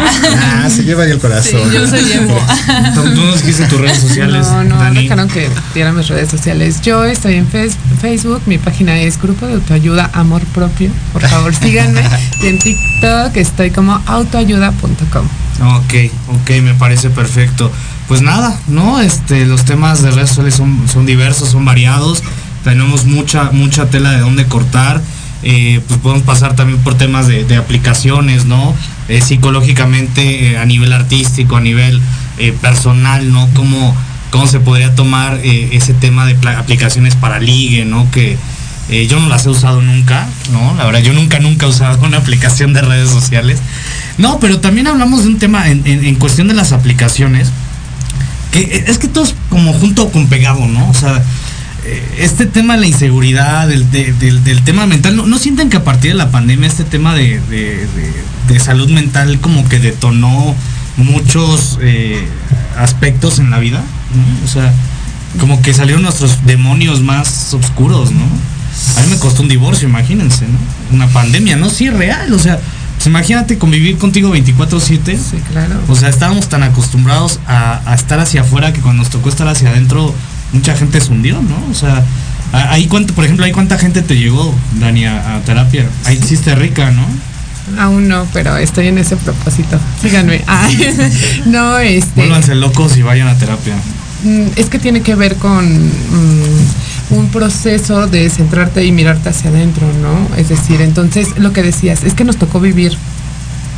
Ah, 0.66 0.70
se 0.70 0.84
lleva 0.84 1.04
el 1.04 1.14
Sí, 1.14 1.20
corazón. 1.20 1.72
yo 1.72 1.88
soy 1.88 2.12
emo. 2.14 2.38
¿Tú 2.94 3.04
tú 3.04 3.10
nos 3.26 3.42
dijiste 3.42 3.66
tus 3.66 3.82
redes 3.82 4.00
sociales, 4.00 4.48
No, 4.48 4.64
no, 4.64 4.78
Dani? 4.78 5.04
dejaron 5.04 5.28
que 5.28 5.50
diera 5.74 5.92
mis 5.92 6.08
redes 6.08 6.30
sociales. 6.30 6.82
Yo 6.82 7.04
estoy 7.04 7.36
en 7.36 7.48
Facebook, 7.48 8.42
mi 8.46 8.58
página 8.58 8.98
es 9.00 9.20
Grupo 9.22 9.46
de 9.48 9.54
Autoayuda 9.56 10.10
Amor 10.14 10.42
Propio. 10.46 10.90
Por 11.12 11.28
favor, 11.28 11.54
síganme. 11.62 12.02
Y 12.44 12.48
en 12.48 12.60
TikTok 12.60 13.36
estoy 13.36 13.72
como 13.72 14.02
autoayuda.com. 14.06 15.28
Ok, 15.78 15.94
ok, 16.30 16.50
me 16.62 16.74
parece 16.76 17.10
perfecto. 17.10 17.72
Pues 18.08 18.22
nada, 18.22 18.58
¿no? 18.68 19.02
Este, 19.02 19.46
los 19.46 19.66
temas 19.66 20.02
de 20.04 20.12
redes 20.12 20.30
sociales 20.30 20.56
son, 20.56 20.88
son 20.88 21.06
diversos, 21.06 21.50
son 21.50 21.66
variados. 21.66 22.24
Tenemos 22.64 23.06
mucha, 23.06 23.52
mucha 23.52 23.90
tela 23.90 24.12
de 24.12 24.20
dónde 24.20 24.46
cortar. 24.46 25.02
Eh, 25.48 25.80
pues 25.88 26.00
podemos 26.00 26.24
pasar 26.24 26.56
también 26.56 26.80
por 26.80 26.96
temas 26.98 27.28
de, 27.28 27.56
aplicaciones, 27.56 28.46
¿no? 28.46 28.74
Eh, 29.10 29.22
psicológicamente, 29.22 30.54
eh, 30.54 30.58
a 30.58 30.66
nivel 30.66 30.92
artístico, 30.92 31.56
a 31.58 31.62
nivel 31.62 32.02
eh, 32.40 32.52
personal, 32.62 33.32
¿no? 33.32 33.48
¿Cómo, 33.54 33.96
cómo 34.32 34.48
se 34.48 34.60
podría 34.60 34.96
tomar 34.96 35.40
ese 35.44 35.94
tema 35.94 36.26
de 36.26 36.36
aplicaciones 36.50 37.16
para 37.16 37.40
ligue, 37.40 37.86
¿no? 37.86 38.10
Que 38.10 38.38
yo 39.08 39.20
no 39.20 39.30
las 39.30 39.46
he 39.46 39.50
usado 39.50 39.82
nunca, 39.82 40.28
¿no? 40.52 40.76
La 40.78 40.86
verdad, 40.86 41.02
yo 41.02 41.14
nunca, 41.14 41.40
nunca 41.40 41.66
he 41.68 41.70
usado 41.70 42.00
una 42.06 42.18
aplicación 42.18 42.74
de 42.74 42.82
redes 42.82 43.10
sociales. 43.12 43.60
No, 44.18 44.40
pero 44.40 44.60
también 44.60 44.88
hablamos 44.88 45.24
de 45.24 45.30
un 45.30 45.38
tema 45.38 45.70
en, 45.70 45.82
en- 45.86 46.06
en 46.06 46.16
cuestión 46.16 46.48
de 46.48 46.56
las 46.56 46.72
aplicaciones, 46.72 47.52
que 48.52 48.84
es 48.88 48.98
que 48.98 49.08
todo 49.08 49.24
es 49.26 49.36
como 49.50 49.74
junto 49.74 50.10
con 50.12 50.28
pegado, 50.28 50.66
¿no? 50.68 50.90
O 50.90 50.94
sea, 50.94 51.22
este 52.18 52.46
tema 52.46 52.76
de 52.76 52.82
la 52.82 52.88
inseguridad, 52.88 53.68
del, 53.68 53.90
de- 53.92 54.14
del- 54.14 54.44
del 54.44 54.64
tema 54.64 54.86
mental, 54.86 55.16
¿no, 55.16 55.26
¿no 55.28 55.38
sienten 55.38 55.70
que 55.70 55.78
a 55.78 55.84
partir 55.84 56.12
de 56.12 56.18
la 56.18 56.32
pandemia 56.32 56.68
este 56.68 56.84
tema 56.84 57.14
de, 57.14 57.40
de- 57.50 57.88
de- 57.88 58.14
de 58.54 58.60
salud 58.60 58.90
mental 58.90 59.40
como 59.40 59.68
que 59.70 59.80
detonó 59.80 60.56
muchos 60.98 61.78
eh, 61.82 62.26
aspectos 62.78 63.40
en 63.40 63.52
la 63.52 63.60
vida? 63.60 63.80
¿no? 63.80 64.46
O 64.46 64.48
sea, 64.52 64.74
como 65.40 65.62
que 65.62 65.74
salieron 65.74 66.04
nuestros 66.04 66.46
demonios 66.46 67.02
más 67.02 67.54
oscuros, 67.54 68.12
¿no? 68.12 68.24
A 68.98 69.02
mí 69.04 69.10
me 69.12 69.18
costó 69.20 69.42
un 69.42 69.48
divorcio, 69.50 69.88
imagínense, 69.88 70.46
¿no? 70.48 70.58
Una 70.96 71.08
pandemia, 71.08 71.56
¿no? 71.58 71.70
Sí, 71.70 71.90
real, 71.90 72.32
o 72.34 72.40
sea, 72.40 72.60
pues 72.96 73.08
imagínate 73.08 73.58
convivir 73.58 73.98
contigo 73.98 74.34
24/7. 74.36 75.18
Sí, 75.18 75.38
claro. 75.52 75.76
O 75.90 75.96
sea, 75.96 76.10
estábamos 76.10 76.48
tan 76.50 76.64
acostumbrados 76.64 77.40
a, 77.48 77.82
a 77.86 77.96
estar 77.96 78.20
hacia 78.20 78.42
afuera 78.42 78.72
que 78.74 78.80
cuando 78.82 79.04
nos 79.04 79.12
tocó 79.12 79.30
estar 79.30 79.48
hacia 79.48 79.70
adentro, 79.70 80.14
mucha 80.56 80.76
gente 80.76 81.00
se 81.00 81.12
hundió, 81.12 81.42
¿no? 81.42 81.58
O 81.70 81.74
sea, 81.74 82.04
ahí 82.52 82.88
cuánto, 82.88 83.14
por 83.14 83.26
ejemplo, 83.26 83.46
ahí 83.46 83.52
cuánta 83.52 83.78
gente 83.78 84.02
te 84.02 84.16
llegó, 84.16 84.54
Dani, 84.80 85.06
a, 85.06 85.36
a 85.36 85.42
terapia. 85.42 85.86
Ahí 86.06 86.18
hiciste 86.22 86.56
rica, 86.56 86.92
¿no? 86.92 87.06
Aún 87.80 88.08
no, 88.08 88.28
pero 88.32 88.58
estoy 88.58 88.88
en 88.88 88.98
ese 89.00 89.16
propósito. 89.18 89.80
Síganme. 90.02 90.42
Ay, 90.48 90.78
no, 91.46 91.78
este. 91.80 92.12
Vuélvanse 92.16 92.56
locos 92.56 92.96
y 92.98 93.02
vayan 93.02 93.28
a 93.28 93.38
terapia. 93.38 93.76
Mm, 94.24 94.48
Es 94.56 94.68
que 94.70 94.80
tiene 94.80 95.02
que 95.02 95.16
ver 95.16 95.36
con 95.38 95.66
mm, 95.66 97.14
un 97.16 97.30
proceso 97.30 98.08
de 98.08 98.30
centrarte 98.30 98.86
y 98.86 98.92
mirarte 98.92 99.30
hacia 99.30 99.50
adentro, 99.50 99.88
¿no? 100.02 100.36
Es 100.38 100.50
decir, 100.50 100.82
entonces 100.82 101.30
lo 101.38 101.54
que 101.54 101.64
decías, 101.64 102.04
es 102.04 102.14
que 102.14 102.24
nos 102.24 102.38
tocó 102.38 102.60
vivir 102.60 102.98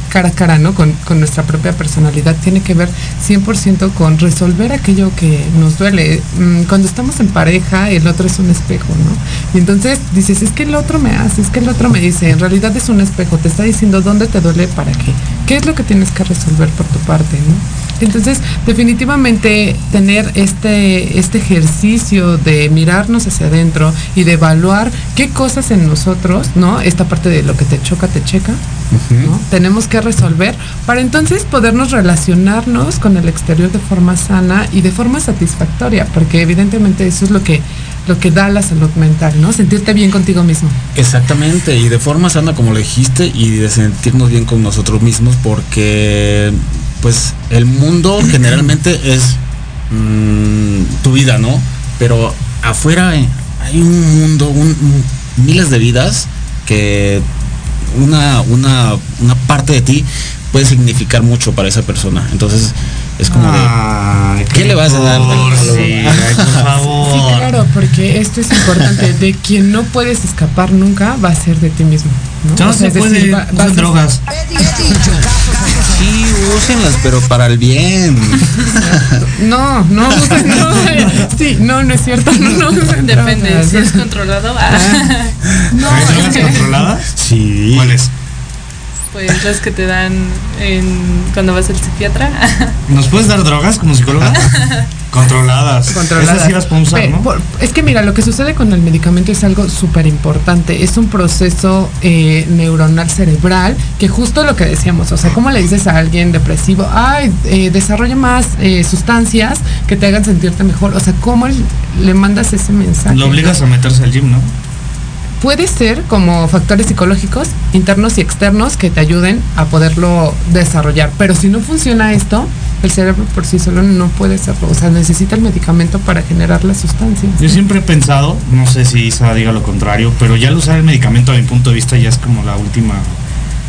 cara 0.09 0.29
a 0.29 0.31
cara, 0.31 0.57
¿no? 0.57 0.73
Con, 0.73 0.91
con 1.05 1.19
nuestra 1.19 1.43
propia 1.43 1.73
personalidad. 1.73 2.35
Tiene 2.37 2.61
que 2.61 2.73
ver 2.73 2.89
100% 3.27 3.93
con 3.93 4.19
resolver 4.19 4.71
aquello 4.73 5.11
que 5.15 5.43
nos 5.59 5.77
duele. 5.77 6.21
Mm, 6.37 6.63
Cuando 6.63 6.87
estamos 6.87 7.19
en 7.19 7.27
pareja, 7.27 7.89
el 7.89 8.07
otro 8.07 8.27
es 8.27 8.39
un 8.39 8.49
espejo, 8.49 8.87
¿no? 8.87 9.57
Y 9.57 9.59
entonces 9.59 9.99
dices, 10.13 10.41
es 10.41 10.51
que 10.51 10.63
el 10.63 10.75
otro 10.75 10.99
me 10.99 11.11
hace, 11.11 11.41
es 11.41 11.49
que 11.49 11.59
el 11.59 11.69
otro 11.69 11.89
me 11.89 11.99
dice, 11.99 12.29
en 12.29 12.39
realidad 12.39 12.75
es 12.75 12.89
un 12.89 13.01
espejo, 13.01 13.37
te 13.37 13.47
está 13.47 13.63
diciendo 13.63 14.01
dónde 14.01 14.27
te 14.27 14.41
duele, 14.41 14.67
para 14.67 14.91
qué. 14.91 15.13
¿Qué 15.45 15.57
es 15.57 15.65
lo 15.65 15.75
que 15.75 15.83
tienes 15.83 16.11
que 16.11 16.23
resolver 16.23 16.69
por 16.69 16.85
tu 16.87 16.99
parte, 16.99 17.37
¿no? 17.37 17.87
Entonces, 17.99 18.39
definitivamente 18.65 19.75
tener 19.91 20.31
este, 20.35 21.17
este 21.17 21.39
ejercicio 21.39 22.37
de 22.37 22.69
mirarnos 22.69 23.25
hacia 23.25 23.47
adentro 23.47 23.91
y 24.15 24.23
de 24.23 24.33
evaluar 24.33 24.91
qué 25.15 25.29
cosas 25.29 25.71
en 25.71 25.87
nosotros, 25.87 26.51
¿no? 26.55 26.79
Esta 26.79 27.05
parte 27.05 27.29
de 27.29 27.41
lo 27.41 27.57
que 27.57 27.65
te 27.65 27.81
choca, 27.81 28.07
te 28.07 28.23
checa, 28.23 28.53
¿no? 29.25 29.39
Tenemos 29.51 29.87
que 29.87 29.99
resolver 30.01 30.55
para 30.85 31.01
entonces 31.01 31.43
podernos 31.43 31.91
relacionarnos 31.91 32.99
con 32.99 33.17
el 33.17 33.27
exterior 33.27 33.71
de 33.71 33.79
forma 33.79 34.15
sana 34.17 34.67
y 34.71 34.81
de 34.81 34.91
forma 34.91 35.19
satisfactoria, 35.19 36.05
porque 36.13 36.41
evidentemente 36.41 37.07
eso 37.07 37.25
es 37.25 37.31
lo 37.31 37.43
que 37.43 37.61
lo 38.07 38.17
que 38.19 38.31
da 38.31 38.47
la 38.47 38.61
salud 38.61 38.89
mental, 38.95 39.33
¿no? 39.41 39.51
Sentirte 39.51 39.93
bien 39.93 40.11
contigo 40.11 40.41
mismo. 40.41 40.69
Exactamente, 40.95 41.75
y 41.77 41.89
de 41.89 41.99
forma 41.99 42.29
sana 42.29 42.53
como 42.55 42.71
lo 42.71 42.77
dijiste 42.77 43.29
y 43.35 43.49
de 43.57 43.69
sentirnos 43.69 44.29
bien 44.29 44.45
con 44.45 44.63
nosotros 44.63 45.01
mismos 45.01 45.35
porque 45.43 46.53
pues 47.01 47.33
el 47.49 47.65
mundo 47.65 48.19
generalmente 48.31 49.13
es 49.13 49.35
mm, 49.91 50.83
tu 51.03 51.11
vida, 51.13 51.37
¿no? 51.37 51.59
Pero 51.99 52.33
afuera 52.63 53.15
eh, 53.17 53.27
hay 53.63 53.81
un 53.81 54.19
mundo, 54.21 54.47
un- 54.49 54.67
un- 54.81 55.03
miles 55.45 55.69
de 55.69 55.79
vidas 55.79 56.27
que 56.65 57.21
una, 57.99 58.41
una, 58.41 58.93
una 59.21 59.35
parte 59.47 59.73
de 59.73 59.81
ti 59.81 60.05
puede 60.51 60.65
significar 60.65 61.23
mucho 61.23 61.51
para 61.53 61.67
esa 61.67 61.81
persona. 61.81 62.27
Entonces, 62.31 62.73
es 63.19 63.29
como 63.29 63.51
de. 63.51 64.45
¿Qué 64.53 64.65
le 64.65 64.75
vas 64.75 64.93
a 64.93 64.99
dar? 64.99 65.21
Sí, 65.21 66.03
por 66.35 66.45
favor. 66.63 67.13
Sí, 67.13 67.35
claro, 67.37 67.65
porque 67.73 68.19
esto 68.19 68.41
es 68.41 68.51
importante. 68.51 69.13
De 69.13 69.33
quien 69.33 69.71
no 69.71 69.83
puedes 69.83 70.23
escapar 70.25 70.71
nunca 70.71 71.15
va 71.23 71.29
a 71.29 71.35
ser 71.35 71.59
de 71.59 71.69
ti 71.69 71.83
mismo. 71.83 72.11
No, 72.49 72.55
Ya 72.55 72.65
no 72.65 72.71
O 72.71 72.73
sea, 72.73 72.91
se 72.91 72.99
decir, 72.99 73.31
puede 73.31 73.31
va- 73.31 73.63
a- 73.63 73.67
drogas. 73.69 74.21
Sí, 75.97 76.25
úsenlas, 76.55 76.95
pero 77.03 77.21
para 77.21 77.47
el 77.47 77.57
bien. 77.57 78.17
No, 79.39 79.83
no, 79.83 80.09
usen, 80.09 80.47
no, 80.47 80.71
sí, 81.37 81.57
no, 81.59 81.83
no 81.83 81.93
es 81.93 82.03
cierto, 82.03 82.31
no, 82.31 82.71
no 82.71 82.81
Depende, 83.03 83.63
si 83.63 83.77
es 83.77 83.91
controlado, 83.91 84.55
ah, 84.57 84.71
No, 85.73 85.91
¿Hay 85.91 86.05
drogas 86.05 86.37
controladas? 86.37 87.13
Sí. 87.15 87.73
¿Cuáles? 87.75 88.09
pues 89.17 89.43
las 89.43 89.59
que 89.61 89.71
te 89.71 89.85
dan 89.87 90.13
en, 90.59 91.23
cuando 91.33 91.53
vas 91.53 91.69
al 91.69 91.75
psiquiatra. 91.75 92.29
¿Nos 92.89 93.07
puedes 93.07 93.27
dar 93.27 93.43
drogas 93.43 93.79
como 93.79 93.95
psicóloga? 93.95 94.31
Controladas. 95.17 95.91
controladas. 95.93 96.35
Esas 96.35 96.47
sí 96.47 96.51
las 96.53 96.65
podemos 96.65 96.89
usar, 96.89 97.09
¿no? 97.09 97.35
es 97.59 97.73
que 97.73 97.83
mira, 97.83 98.01
lo 98.01 98.13
que 98.13 98.21
sucede 98.21 98.53
con 98.53 98.71
el 98.73 98.81
medicamento 98.81 99.31
es 99.31 99.43
algo 99.43 99.67
súper 99.69 100.07
importante. 100.07 100.83
Es 100.83 100.97
un 100.97 101.07
proceso 101.07 101.89
eh, 102.01 102.45
neuronal 102.49 103.09
cerebral 103.09 103.75
que 103.99 104.07
justo 104.07 104.43
lo 104.43 104.55
que 104.55 104.65
decíamos, 104.65 105.11
o 105.11 105.17
sea, 105.17 105.31
¿cómo 105.31 105.51
le 105.51 105.61
dices 105.61 105.87
a 105.87 105.97
alguien 105.97 106.31
depresivo, 106.31 106.87
ay, 106.91 107.33
eh, 107.45 107.69
desarrolla 107.71 108.15
más 108.15 108.47
eh, 108.59 108.83
sustancias 108.83 109.59
que 109.87 109.95
te 109.95 110.07
hagan 110.07 110.25
sentirte 110.25 110.63
mejor? 110.63 110.95
O 110.95 110.99
sea, 110.99 111.13
¿cómo 111.21 111.47
le 111.47 112.13
mandas 112.13 112.53
ese 112.53 112.71
mensaje? 112.71 113.15
Lo 113.15 113.27
obligas 113.27 113.61
a 113.61 113.65
meterse 113.65 114.03
al 114.03 114.11
gym, 114.11 114.31
¿no? 114.31 114.39
Puede 115.41 115.67
ser 115.67 116.01
como 116.03 116.47
factores 116.47 116.87
psicológicos 116.87 117.49
internos 117.73 118.17
y 118.17 118.21
externos 118.21 118.75
que 118.75 118.89
te 118.89 118.99
ayuden 118.99 119.39
a 119.55 119.65
poderlo 119.65 120.33
desarrollar. 120.51 121.11
Pero 121.17 121.35
si 121.35 121.47
no 121.47 121.59
funciona 121.59 122.13
esto, 122.13 122.47
el 122.83 122.91
cerebro 122.91 123.23
por 123.35 123.45
sí 123.45 123.59
solo 123.59 123.83
no 123.83 124.07
puede 124.07 124.35
hacerlo. 124.35 124.67
O 124.71 124.73
sea, 124.73 124.89
necesita 124.89 125.35
el 125.35 125.41
medicamento 125.41 125.99
para 125.99 126.21
generar 126.23 126.63
las 126.63 126.77
sustancias. 126.77 127.31
Yo 127.39 127.49
siempre 127.49 127.79
he 127.79 127.81
pensado, 127.81 128.35
no 128.51 128.65
sé 128.65 128.85
si 128.85 129.05
Isa 129.05 129.33
diga 129.33 129.51
lo 129.51 129.61
contrario, 129.63 130.11
pero 130.19 130.35
ya 130.35 130.49
al 130.49 130.57
usar 130.57 130.77
el 130.77 130.83
medicamento 130.83 131.31
a 131.31 131.35
mi 131.35 131.43
punto 131.43 131.69
de 131.69 131.75
vista 131.75 131.97
ya 131.97 132.09
es 132.09 132.17
como 132.17 132.43
la 132.43 132.55
última, 132.57 132.95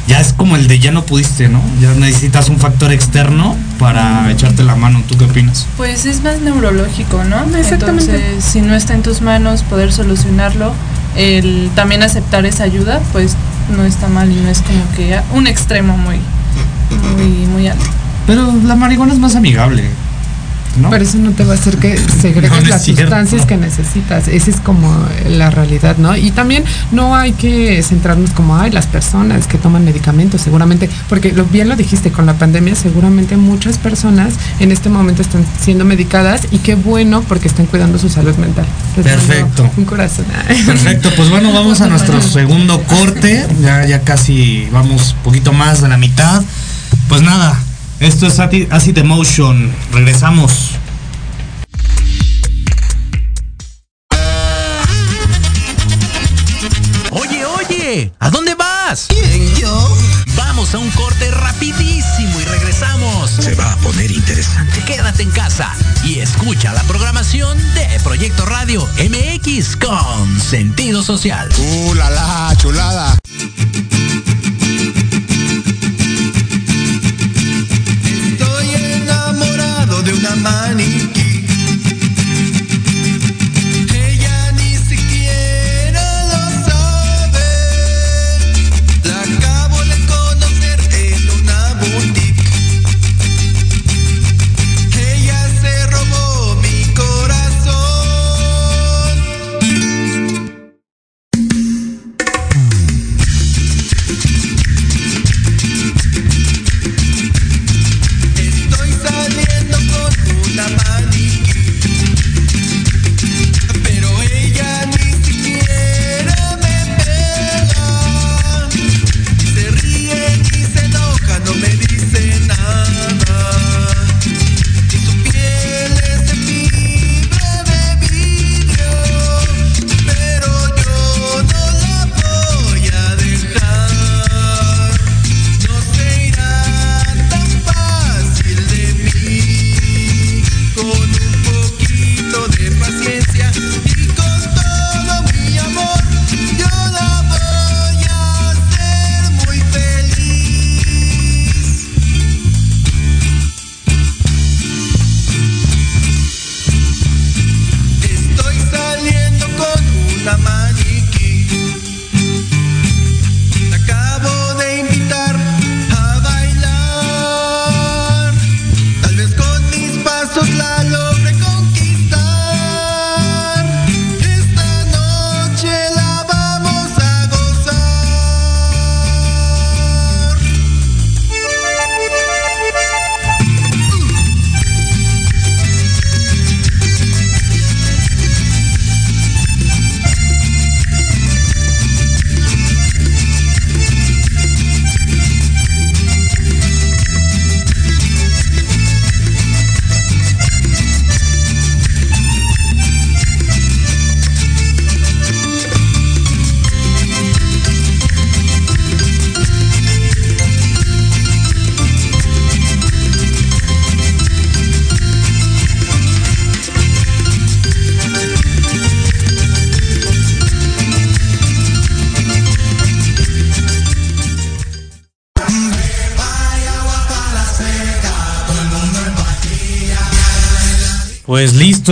ya 0.06 0.20
es 0.20 0.32
como 0.32 0.56
el 0.56 0.68
de 0.68 0.78
ya 0.78 0.90
no 0.90 1.04
pudiste, 1.04 1.48
¿no? 1.48 1.60
Ya 1.80 1.92
necesitas 1.94 2.48
un 2.48 2.58
factor 2.58 2.92
externo 2.92 3.56
para 3.78 4.30
echarte 4.30 4.62
la 4.62 4.74
mano. 4.74 5.02
¿Tú 5.06 5.18
qué 5.18 5.26
opinas? 5.26 5.66
Pues 5.76 6.06
es 6.06 6.22
más 6.22 6.40
neurológico, 6.40 7.24
¿no? 7.24 7.44
Exactamente. 7.56 8.14
Entonces, 8.14 8.44
si 8.44 8.62
no 8.62 8.74
está 8.74 8.94
en 8.94 9.02
tus 9.02 9.20
manos 9.20 9.62
poder 9.64 9.92
solucionarlo, 9.92 10.72
el 11.16 11.70
también 11.74 12.02
aceptar 12.02 12.44
esa 12.46 12.64
ayuda, 12.64 13.00
pues 13.12 13.36
no 13.76 13.84
está 13.84 14.08
mal 14.08 14.30
y 14.30 14.36
no 14.36 14.48
es 14.48 14.62
como 14.62 14.84
que 14.96 15.18
un 15.34 15.46
extremo 15.46 15.96
muy, 15.96 16.20
muy, 17.16 17.46
muy 17.46 17.68
alto. 17.68 17.84
Pero 18.26 18.52
la 18.64 18.76
marihuana 18.76 19.12
es 19.12 19.18
más 19.18 19.36
amigable, 19.36 19.84
¿no? 20.76 20.90
Pero 20.90 21.04
eso 21.04 21.18
no 21.18 21.32
te 21.32 21.44
va 21.44 21.54
a 21.54 21.56
hacer 21.56 21.76
que 21.78 21.98
segregues 22.20 22.50
No, 22.50 22.68
las 22.68 22.84
cierto. 22.84 23.02
sustancias 23.02 23.46
que 23.46 23.56
necesitas. 23.56 24.28
Esa 24.28 24.50
es 24.50 24.60
como 24.60 24.94
la 25.28 25.50
realidad, 25.50 25.96
¿no? 25.98 26.16
Y 26.16 26.30
también 26.30 26.64
no 26.92 27.14
hay 27.16 27.32
que 27.32 27.82
centrarnos 27.82 28.30
como, 28.30 28.56
ay, 28.56 28.70
las 28.70 28.86
personas 28.86 29.46
que 29.46 29.58
toman 29.58 29.84
medicamentos, 29.84 30.40
seguramente, 30.40 30.88
porque 31.08 31.32
lo, 31.32 31.44
bien 31.44 31.68
lo 31.68 31.76
dijiste, 31.76 32.10
con 32.12 32.26
la 32.26 32.34
pandemia 32.34 32.74
seguramente 32.74 33.36
muchas 33.36 33.78
personas 33.78 34.34
en 34.60 34.72
este 34.72 34.88
momento 34.88 35.22
están 35.22 35.44
siendo 35.60 35.84
medicadas 35.84 36.42
y 36.50 36.58
qué 36.58 36.74
bueno 36.74 37.22
porque 37.22 37.48
están 37.48 37.66
cuidando 37.66 37.98
su 37.98 38.08
salud 38.08 38.36
mental. 38.36 38.66
Perfecto. 38.94 39.70
Un 39.76 39.84
corazón. 39.84 40.26
Perfecto, 40.66 41.10
pues 41.16 41.30
bueno, 41.30 41.52
vamos 41.52 41.80
a 41.80 41.88
nuestro 41.88 42.20
segundo 42.22 42.82
corte. 42.82 43.46
Ya, 43.62 43.86
ya 43.86 44.00
casi 44.02 44.68
vamos 44.72 45.14
un 45.16 45.22
poquito 45.24 45.52
más 45.52 45.80
de 45.82 45.88
la 45.88 45.96
mitad. 45.96 46.42
Pues 47.08 47.22
nada, 47.22 47.58
esto 48.00 48.26
es 48.26 48.38
Acid 48.38 48.98
Emotion. 48.98 49.74
Regresamos. 49.92 50.72
Oye, 57.10 57.44
oye, 57.44 58.12
¿a 58.20 58.30
dónde 58.30 58.54
vas? 58.54 59.06
¿Quién, 59.08 59.54
yo? 59.56 59.96
Vamos 60.36 60.74
a 60.74 60.78
un 60.78 60.90
corte 60.90 61.30
rapidísimo 61.30 62.40
y 62.40 62.44
regresamos. 62.44 63.30
Se 63.30 63.54
va 63.54 63.72
a 63.72 63.76
poner 63.78 64.10
interesante. 64.10 64.80
Quédate 64.84 65.22
en 65.22 65.30
casa 65.30 65.74
y 66.04 66.20
escucha 66.20 66.72
la 66.72 66.82
programación 66.84 67.58
de 67.74 67.86
Proyecto 68.04 68.46
Radio 68.46 68.86
MX 68.98 69.76
con 69.76 70.40
sentido 70.40 71.02
social. 71.02 71.48
¡Uh, 71.58 71.94
la, 71.94 72.10
la, 72.10 72.54
chulada! 72.56 73.18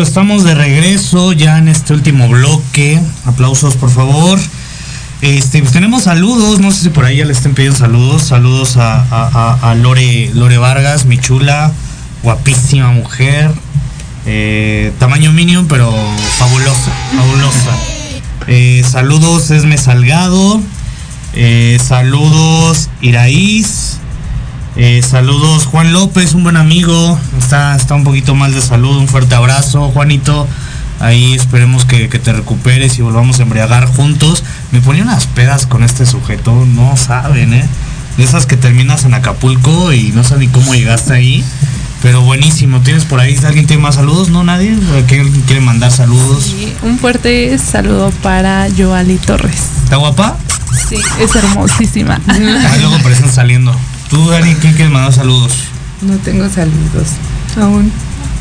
Estamos 0.02 0.44
de 0.44 0.54
regreso 0.54 1.32
ya 1.32 1.58
en 1.58 1.68
este 1.68 1.92
último 1.94 2.28
bloque. 2.28 3.00
Aplausos, 3.24 3.76
por 3.76 3.90
favor. 3.90 4.38
Este, 5.22 5.60
pues 5.60 5.72
tenemos 5.72 6.04
saludos, 6.04 6.60
no 6.60 6.70
sé 6.72 6.82
si 6.82 6.88
por 6.90 7.04
ahí 7.04 7.18
ya 7.18 7.24
le 7.24 7.32
estén 7.32 7.54
pidiendo 7.54 7.78
saludos. 7.78 8.22
Saludos 8.22 8.76
a, 8.78 9.74
Lore, 9.80 10.30
Lore 10.34 10.58
Vargas, 10.58 11.04
mi 11.06 11.18
chula, 11.18 11.72
guapísima 12.22 12.90
mujer. 12.92 13.50
eh, 14.26 14.92
tamaño 14.98 15.32
minion, 15.32 15.66
pero 15.68 15.92
fabulosa, 16.38 16.92
fabulosa. 17.16 17.76
Eh, 18.48 18.84
saludos 18.88 19.50
Esme 19.50 19.78
Salgado. 19.78 20.60
eh, 21.34 21.78
saludos 21.82 22.88
Iraíz. 23.00 23.98
Saludos 25.02 25.64
Juan 25.64 25.92
López, 25.94 26.34
un 26.34 26.42
buen 26.42 26.56
amigo. 26.58 27.18
Está, 27.46 27.76
está 27.76 27.94
un 27.94 28.02
poquito 28.02 28.34
mal 28.34 28.52
de 28.52 28.60
salud. 28.60 28.96
Un 28.96 29.06
fuerte 29.06 29.36
abrazo, 29.36 29.90
Juanito. 29.90 30.48
Ahí 30.98 31.32
esperemos 31.34 31.84
que, 31.84 32.08
que 32.08 32.18
te 32.18 32.32
recuperes 32.32 32.98
y 32.98 33.02
volvamos 33.02 33.38
a 33.38 33.44
embriagar 33.44 33.86
juntos. 33.86 34.42
Me 34.72 34.80
ponía 34.80 35.04
unas 35.04 35.28
pedas 35.28 35.64
con 35.64 35.84
este 35.84 36.06
sujeto, 36.06 36.52
no 36.66 36.96
saben, 36.96 37.54
¿eh? 37.54 37.68
De 38.16 38.24
esas 38.24 38.46
que 38.46 38.56
terminas 38.56 39.04
en 39.04 39.14
Acapulco 39.14 39.92
y 39.92 40.10
no 40.10 40.24
sabes 40.24 40.48
ni 40.48 40.48
cómo 40.48 40.74
llegaste 40.74 41.12
ahí. 41.12 41.44
Pero 42.02 42.20
buenísimo. 42.22 42.80
¿Tienes 42.80 43.04
por 43.04 43.20
ahí? 43.20 43.38
¿Alguien 43.46 43.68
tiene 43.68 43.80
más 43.80 43.94
saludos? 43.94 44.28
¿No? 44.28 44.42
¿Nadie? 44.42 44.76
¿Quién 45.06 45.30
quiere 45.42 45.60
mandar 45.60 45.92
saludos? 45.92 46.48
Y 46.48 46.74
un 46.82 46.98
fuerte 46.98 47.56
saludo 47.58 48.10
para 48.24 48.66
Joali 48.76 49.18
Torres. 49.18 49.68
¿Está 49.84 49.98
guapa? 49.98 50.36
Sí, 50.88 50.96
es 51.20 51.36
hermosísima. 51.36 52.20
Ah, 52.26 52.76
luego 52.80 52.98
parecen 53.04 53.30
saliendo. 53.30 53.72
¿Tú, 54.10 54.30
Dani, 54.30 54.56
quién 54.56 54.72
quieres 54.72 54.92
mandar 54.92 55.12
saludos? 55.12 55.52
No 56.02 56.16
tengo 56.16 56.48
saludos 56.50 57.10
aún. 57.62 57.92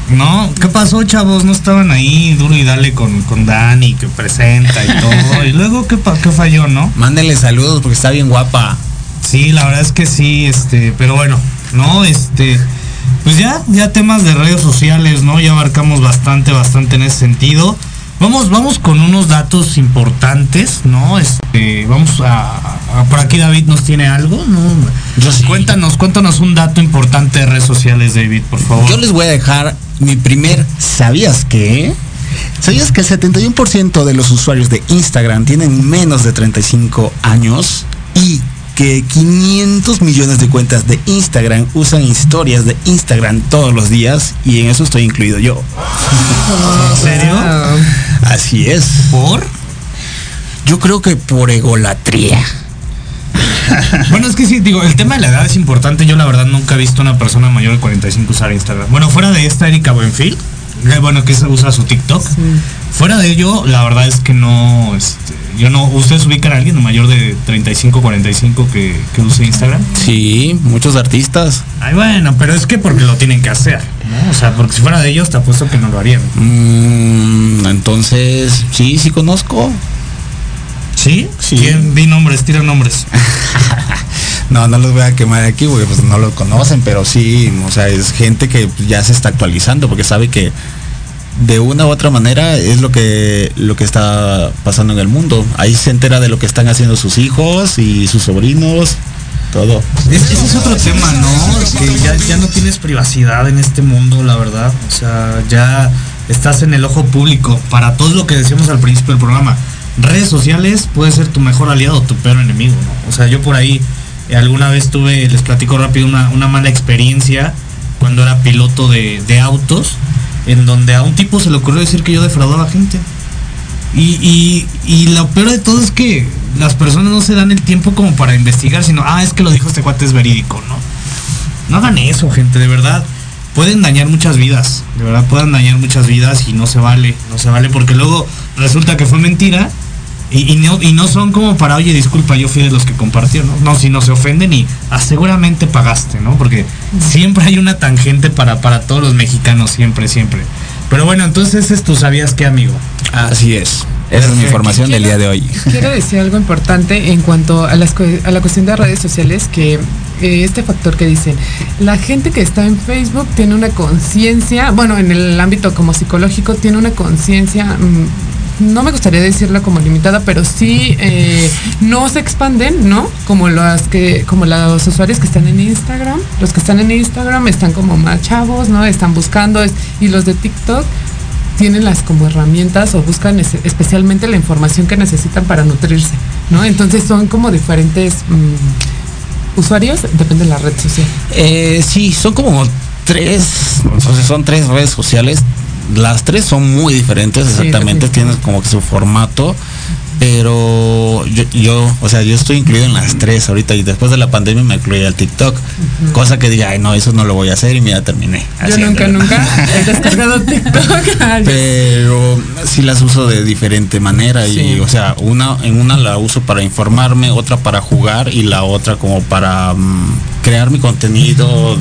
No, 0.09 0.53
¿qué 0.61 0.67
pasó, 0.67 1.03
chavos? 1.03 1.45
No 1.45 1.51
estaban 1.51 1.89
ahí 1.89 2.35
duro 2.35 2.55
y 2.55 2.63
dale 2.63 2.93
con, 2.93 3.21
con 3.23 3.45
Dani, 3.45 3.95
que 3.95 4.07
presenta 4.07 4.83
y 4.83 4.87
todo. 4.87 5.43
Y 5.45 5.51
luego, 5.51 5.87
¿qué, 5.87 5.97
qué 6.21 6.31
falló, 6.31 6.67
no? 6.67 6.91
Mándenle 6.95 7.35
saludos 7.35 7.81
porque 7.81 7.95
está 7.95 8.11
bien 8.11 8.29
guapa. 8.29 8.77
Sí, 9.21 9.51
la 9.51 9.65
verdad 9.65 9.81
es 9.81 9.91
que 9.91 10.05
sí, 10.05 10.45
este, 10.45 10.93
pero 10.97 11.15
bueno, 11.15 11.39
no, 11.73 12.05
este, 12.05 12.59
pues 13.23 13.37
ya, 13.37 13.61
ya 13.67 13.91
temas 13.91 14.23
de 14.23 14.35
redes 14.35 14.61
sociales, 14.61 15.23
¿no? 15.23 15.39
Ya 15.39 15.51
abarcamos 15.51 16.01
bastante, 16.01 16.51
bastante 16.51 16.95
en 16.95 17.03
ese 17.03 17.17
sentido. 17.17 17.75
Vamos, 18.19 18.49
vamos 18.49 18.79
con 18.79 18.99
unos 19.01 19.27
datos 19.27 19.77
importantes, 19.77 20.81
¿no? 20.85 21.19
Este, 21.19 21.85
vamos 21.85 22.21
a, 22.21 22.55
a- 22.99 23.03
por 23.09 23.19
aquí 23.19 23.37
David 23.37 23.65
nos 23.65 23.83
tiene 23.83 24.07
algo, 24.07 24.43
¿no? 24.47 24.59
Yo 25.17 25.31
sí. 25.31 25.43
Cuéntanos, 25.43 25.97
cuéntanos 25.97 26.39
un 26.39 26.55
dato 26.55 26.81
importante 26.81 27.39
de 27.39 27.45
redes 27.45 27.65
sociales, 27.65 28.15
David, 28.15 28.41
por 28.49 28.59
favor. 28.59 28.89
Yo 28.89 28.97
les 28.97 29.11
voy 29.11 29.25
a 29.25 29.29
dejar 29.29 29.75
mi 29.99 30.15
primer 30.15 30.65
¿Sabías 30.79 31.45
qué? 31.45 31.93
¿Sabías 32.59 32.91
que 32.91 33.01
el 33.01 33.07
71% 33.07 34.03
de 34.05 34.13
los 34.13 34.31
usuarios 34.31 34.69
de 34.69 34.81
Instagram 34.89 35.45
tienen 35.45 35.87
menos 35.87 36.23
de 36.23 36.33
35 36.33 37.13
años? 37.21 37.85
Y 38.15 38.41
que 38.75 39.03
500 39.03 40.01
millones 40.01 40.39
de 40.39 40.49
cuentas 40.49 40.85
de 40.87 40.99
Instagram 41.05 41.65
usan 41.73 42.03
historias 42.03 42.65
de 42.65 42.75
Instagram 42.85 43.39
todos 43.49 43.73
los 43.73 43.89
días 43.89 44.35
y 44.43 44.59
en 44.59 44.67
eso 44.67 44.83
estoy 44.83 45.03
incluido 45.03 45.39
yo. 45.39 45.61
¿En 46.91 46.97
serio? 46.97 47.35
Así 48.23 48.69
es. 48.69 48.85
¿Por? 49.11 49.43
Yo 50.65 50.79
creo 50.79 51.01
que 51.01 51.15
por 51.15 51.51
egolatría. 51.51 52.39
Bueno, 54.11 54.27
es 54.27 54.35
que 54.35 54.45
sí, 54.45 54.59
digo, 54.59 54.83
el 54.83 54.95
tema 54.95 55.15
de 55.15 55.21
la 55.21 55.29
edad 55.29 55.45
es 55.45 55.55
importante. 55.55 56.05
Yo 56.05 56.15
la 56.15 56.25
verdad 56.25 56.45
nunca 56.45 56.75
he 56.75 56.77
visto 56.77 57.01
a 57.01 57.03
una 57.03 57.17
persona 57.17 57.49
mayor 57.49 57.73
de 57.73 57.79
45 57.79 58.31
usar 58.31 58.51
Instagram. 58.51 58.91
Bueno, 58.91 59.09
fuera 59.09 59.31
de 59.31 59.45
esta 59.47 59.67
Erika 59.67 59.91
Buenfil, 59.91 60.37
bueno, 61.01 61.23
que 61.23 61.33
se 61.33 61.47
usa 61.47 61.71
su 61.71 61.83
TikTok. 61.83 62.23
Fuera 62.91 63.17
de 63.17 63.29
ello, 63.29 63.65
la 63.65 63.83
verdad 63.83 64.07
es 64.07 64.19
que 64.19 64.33
no, 64.33 64.95
este, 64.95 65.33
yo 65.57 65.69
no, 65.69 65.85
¿ustedes 65.87 66.25
ubican 66.25 66.53
a 66.53 66.57
alguien 66.57 66.81
mayor 66.81 67.07
de 67.07 67.35
35, 67.45 68.01
45 68.01 68.67
que, 68.71 68.95
que 69.13 69.21
use 69.21 69.43
Instagram? 69.43 69.81
Sí, 69.93 70.57
muchos 70.63 70.95
artistas. 70.95 71.63
Ay, 71.81 71.93
bueno, 71.93 72.35
pero 72.37 72.53
es 72.53 72.65
que 72.67 72.77
porque 72.77 73.01
lo 73.01 73.15
tienen 73.15 73.41
que 73.41 73.49
hacer, 73.49 73.81
¿no? 74.09 74.31
O 74.31 74.33
sea, 74.33 74.55
porque 74.55 74.73
si 74.73 74.81
fuera 74.81 74.99
de 75.01 75.09
ellos, 75.09 75.29
te 75.29 75.37
apuesto 75.37 75.69
que 75.69 75.77
no 75.77 75.89
lo 75.89 75.99
harían. 75.99 76.21
Mm, 76.35 77.65
entonces, 77.67 78.65
sí, 78.71 78.97
sí 78.97 79.11
conozco. 79.11 79.71
¿Sí? 80.95 81.27
Sí. 81.39 81.57
¿Quién? 81.57 81.93
Di 81.93 82.07
nombres, 82.07 82.43
tira 82.43 82.63
nombres. 82.63 83.05
No, 84.49 84.67
no 84.67 84.77
los 84.77 84.91
voy 84.93 85.01
a 85.01 85.15
quemar 85.15 85.43
aquí 85.43 85.65
porque 85.67 85.85
pues 85.85 86.03
no 86.03 86.17
lo 86.19 86.31
conocen, 86.31 86.81
pero 86.81 87.03
sí, 87.03 87.51
o 87.67 87.71
sea, 87.71 87.87
es 87.87 88.11
gente 88.11 88.47
que 88.47 88.69
ya 88.87 89.03
se 89.03 89.11
está 89.11 89.29
actualizando 89.29 89.87
porque 89.89 90.03
sabe 90.03 90.27
que 90.29 90.51
de 91.41 91.59
una 91.59 91.85
u 91.85 91.89
otra 91.89 92.09
manera 92.11 92.55
es 92.55 92.79
lo 92.79 92.91
que 92.91 93.51
lo 93.57 93.75
que 93.75 93.83
está 93.83 94.51
pasando 94.63 94.93
en 94.93 94.99
el 94.99 95.07
mundo. 95.07 95.43
Ahí 95.57 95.73
se 95.75 95.89
entera 95.89 96.19
de 96.19 96.29
lo 96.29 96.37
que 96.39 96.45
están 96.45 96.67
haciendo 96.67 96.95
sus 96.95 97.17
hijos 97.17 97.77
y 97.79 98.07
sus 98.07 98.21
sobrinos, 98.23 98.95
todo. 99.51 99.81
Es- 100.11 100.31
ese 100.31 100.45
es 100.45 100.55
otro 100.55 100.75
tema, 100.77 101.11
¿no? 101.13 101.29
Que 101.79 101.93
ya, 102.03 102.15
ya 102.15 102.37
no 102.37 102.47
tienes 102.47 102.77
privacidad 102.77 103.49
en 103.49 103.57
este 103.57 103.81
mundo, 103.81 104.23
la 104.23 104.35
verdad. 104.37 104.71
O 104.87 104.91
sea, 104.91 105.41
ya 105.49 105.91
estás 106.29 106.61
en 106.61 106.73
el 106.73 106.85
ojo 106.85 107.03
público 107.05 107.59
para 107.71 107.97
todo 107.97 108.09
lo 108.13 108.27
que 108.27 108.35
decíamos 108.35 108.69
al 108.69 108.79
principio 108.79 109.15
del 109.15 109.19
programa. 109.23 109.57
Redes 109.97 110.29
sociales 110.29 110.87
puede 110.93 111.11
ser 111.11 111.27
tu 111.27 111.39
mejor 111.39 111.69
aliado 111.69 111.97
o 111.97 112.01
tu 112.01 112.15
peor 112.15 112.37
enemigo, 112.37 112.75
¿no? 112.75 113.09
O 113.09 113.11
sea, 113.11 113.27
yo 113.27 113.41
por 113.41 113.55
ahí 113.55 113.81
alguna 114.33 114.69
vez 114.69 114.89
tuve, 114.89 115.27
les 115.27 115.41
platico 115.41 115.77
rápido, 115.77 116.07
una, 116.07 116.29
una 116.29 116.47
mala 116.47 116.69
experiencia 116.69 117.53
cuando 117.99 118.23
era 118.23 118.39
piloto 118.39 118.87
de, 118.87 119.21
de 119.27 119.39
autos, 119.39 119.97
en 120.47 120.65
donde 120.65 120.95
a 120.95 121.03
un 121.03 121.15
tipo 121.15 121.39
se 121.39 121.49
le 121.49 121.57
ocurrió 121.57 121.81
decir 121.81 122.03
que 122.03 122.13
yo 122.13 122.21
defraudaba 122.21 122.69
gente. 122.69 122.99
Y, 123.93 124.17
y, 124.21 124.67
y 124.85 125.07
lo 125.07 125.27
peor 125.29 125.49
de 125.49 125.59
todo 125.59 125.81
es 125.81 125.91
que 125.91 126.27
las 126.59 126.73
personas 126.73 127.11
no 127.11 127.21
se 127.21 127.35
dan 127.35 127.51
el 127.51 127.61
tiempo 127.61 127.93
como 127.93 128.15
para 128.15 128.35
investigar, 128.35 128.83
sino, 128.83 129.03
ah, 129.05 129.23
es 129.23 129.33
que 129.33 129.43
lo 129.43 129.51
dijo 129.51 129.67
este 129.67 129.81
cuate 129.81 130.05
es 130.05 130.13
verídico, 130.13 130.61
¿no? 130.67 130.75
No 131.69 131.77
hagan 131.77 131.97
eso, 131.97 132.29
gente, 132.29 132.59
de 132.59 132.67
verdad. 132.67 133.03
Pueden 133.53 133.81
dañar 133.81 134.07
muchas 134.07 134.35
vidas, 134.35 134.83
de 134.97 135.05
verdad 135.05 135.23
pueden 135.29 135.53
dañar 135.53 135.77
muchas 135.77 136.07
vidas 136.07 136.49
y 136.49 136.53
no 136.53 136.67
se 136.67 136.77
vale, 136.79 137.15
no 137.29 137.37
se 137.37 137.49
vale 137.49 137.69
porque 137.69 137.95
luego 137.95 138.27
resulta 138.57 138.97
que 138.97 139.05
fue 139.05 139.17
mentira 139.17 139.69
y, 140.31 140.53
y 140.53 140.55
no, 140.57 140.81
y 140.81 140.93
no 140.93 141.07
son 141.07 141.31
como 141.31 141.55
para, 141.57 141.75
oye, 141.75 141.93
disculpa, 141.93 142.35
yo 142.35 142.47
fui 142.47 142.63
de 142.63 142.71
los 142.71 142.85
que 142.85 142.93
compartió, 142.93 143.43
¿no? 143.43 143.53
No, 143.63 143.75
si 143.77 143.89
no 143.89 144.01
se 144.01 144.11
ofenden 144.11 144.53
y 144.53 144.67
ah, 144.89 144.99
seguramente 144.99 145.67
pagaste, 145.67 146.19
¿no? 146.19 146.37
Porque 146.37 146.65
siempre 146.99 147.45
hay 147.45 147.57
una 147.57 147.77
tangente 147.77 148.29
para, 148.29 148.61
para 148.61 148.81
todos 148.81 149.01
los 149.01 149.13
mexicanos, 149.13 149.71
siempre, 149.71 150.07
siempre. 150.07 150.41
Pero 150.89 151.05
bueno, 151.05 151.23
entonces 151.23 151.71
es 151.71 151.83
tú 151.83 151.95
sabías 151.95 152.33
qué, 152.33 152.45
amigo. 152.45 152.73
Así 153.11 153.55
es. 153.55 153.85
Esa 154.11 154.29
es 154.29 154.35
mi 154.35 154.43
información 154.43 154.91
del 154.91 155.03
día 155.03 155.17
de 155.17 155.27
hoy. 155.27 155.41
Quiero 155.71 155.89
decir 155.89 156.19
algo 156.19 156.37
importante 156.37 157.11
en 157.11 157.21
cuanto 157.21 157.65
a, 157.65 157.75
las, 157.75 157.95
a 158.23 158.31
la 158.31 158.39
cuestión 158.39 158.65
de 158.65 158.75
redes 158.75 158.99
sociales, 158.99 159.49
que 159.51 159.79
eh, 160.21 160.43
este 160.43 160.63
factor 160.63 160.95
que 160.95 161.05
dicen, 161.05 161.35
la 161.79 161.97
gente 161.97 162.31
que 162.31 162.41
está 162.41 162.65
en 162.65 162.77
Facebook 162.77 163.27
tiene 163.35 163.55
una 163.55 163.69
conciencia, 163.69 164.71
bueno, 164.71 164.97
en 164.97 165.11
el 165.11 165.39
ámbito 165.39 165.73
como 165.73 165.93
psicológico, 165.93 166.53
tiene 166.55 166.77
una 166.77 166.91
conciencia, 166.91 167.65
mm, 167.65 168.05
no 168.59 168.83
me 168.83 168.91
gustaría 168.91 169.21
decirla 169.21 169.61
como 169.61 169.79
limitada, 169.79 170.21
pero 170.21 170.45
sí 170.45 170.95
eh, 170.99 171.49
no 171.81 172.07
se 172.09 172.19
expanden, 172.19 172.89
¿no? 172.89 173.09
Como 173.25 173.49
las 173.49 173.83
que, 173.83 174.23
como 174.25 174.45
los 174.45 174.87
usuarios 174.87 175.19
que 175.19 175.27
están 175.27 175.47
en 175.47 175.59
Instagram, 175.59 176.19
los 176.39 176.53
que 176.53 176.59
están 176.59 176.79
en 176.79 176.91
Instagram 176.91 177.47
están 177.47 177.73
como 177.73 177.97
más 177.97 178.21
chavos, 178.21 178.69
¿no? 178.69 178.85
Están 178.85 179.13
buscando, 179.13 179.63
y 179.99 180.07
los 180.07 180.25
de 180.25 180.33
TikTok 180.33 180.85
tienen 181.57 181.85
las 181.85 182.01
como 182.01 182.27
herramientas 182.27 182.95
o 182.95 183.01
buscan 183.01 183.39
especialmente 183.39 184.27
la 184.27 184.35
información 184.35 184.87
que 184.87 184.97
necesitan 184.97 185.45
para 185.45 185.63
nutrirse, 185.63 186.13
¿no? 186.49 186.63
Entonces 186.63 187.03
son 187.03 187.27
como 187.27 187.51
diferentes 187.51 188.15
mm, 188.29 189.59
usuarios, 189.59 190.01
depende 190.17 190.43
de 190.45 190.49
la 190.49 190.57
red 190.57 190.73
social. 190.77 191.07
Eh, 191.31 191.83
sí, 191.85 192.11
son 192.11 192.33
como 192.33 192.65
tres, 193.05 193.81
sea, 193.99 194.23
son 194.25 194.43
tres 194.43 194.67
redes 194.67 194.89
sociales. 194.89 195.39
Las 195.93 196.23
tres 196.23 196.45
son 196.45 196.75
muy 196.75 196.93
diferentes, 196.93 197.45
Sí, 197.45 197.51
exactamente, 197.51 198.07
definitivamente. 198.07 198.09
tienen 198.09 198.37
como 198.37 198.61
que 198.61 198.69
su 198.69 198.81
formato, 198.81 199.55
pero 200.19 201.25
yo, 201.27 201.43
yo, 201.53 201.95
o 202.01 202.09
sea, 202.09 202.21
yo 202.23 202.33
estoy 202.35 202.57
incluido 202.57 202.85
en 202.85 202.93
las 202.93 203.17
tres 203.17 203.47
ahorita 203.49 203.75
y 203.75 203.83
después 203.83 204.09
de 204.11 204.17
la 204.17 204.31
pandemia 204.31 204.63
me 204.63 204.75
incluí 204.75 205.03
al 205.03 205.13
TikTok, 205.13 205.55
cosa 206.13 206.39
que 206.39 206.49
diga, 206.49 206.69
ay 206.69 206.79
no, 206.79 206.93
eso 206.93 207.11
no 207.11 207.25
lo 207.25 207.33
voy 207.33 207.49
a 207.49 207.53
hacer 207.53 207.75
y 207.75 207.81
me 207.81 207.91
ya 207.91 208.01
terminé. 208.01 208.43
Yo 208.69 208.77
nunca, 208.77 209.07
nunca 209.07 209.45
he 209.77 209.83
descargado 209.83 210.41
TikTok. 210.45 210.83
Pero 211.45 212.39
sí 212.65 212.81
las 212.81 213.01
uso 213.01 213.27
de 213.27 213.43
diferente 213.43 213.99
manera 213.99 214.47
y 214.47 214.55
Sí. 214.55 214.79
o 214.79 214.87
sea 214.87 215.15
una 215.19 215.57
en 215.63 215.79
una 215.81 215.97
la 215.97 216.17
uso 216.17 216.39
para 216.41 216.63
informarme 216.63 217.29
otra 217.29 217.57
para 217.57 217.81
jugar 217.81 218.33
y 218.33 218.43
la 218.43 218.63
otra 218.63 218.95
como 218.95 219.21
para 219.21 219.73
mm, 219.73 220.17
crear 220.43 220.71
mi 220.71 220.79
contenido 220.79 221.77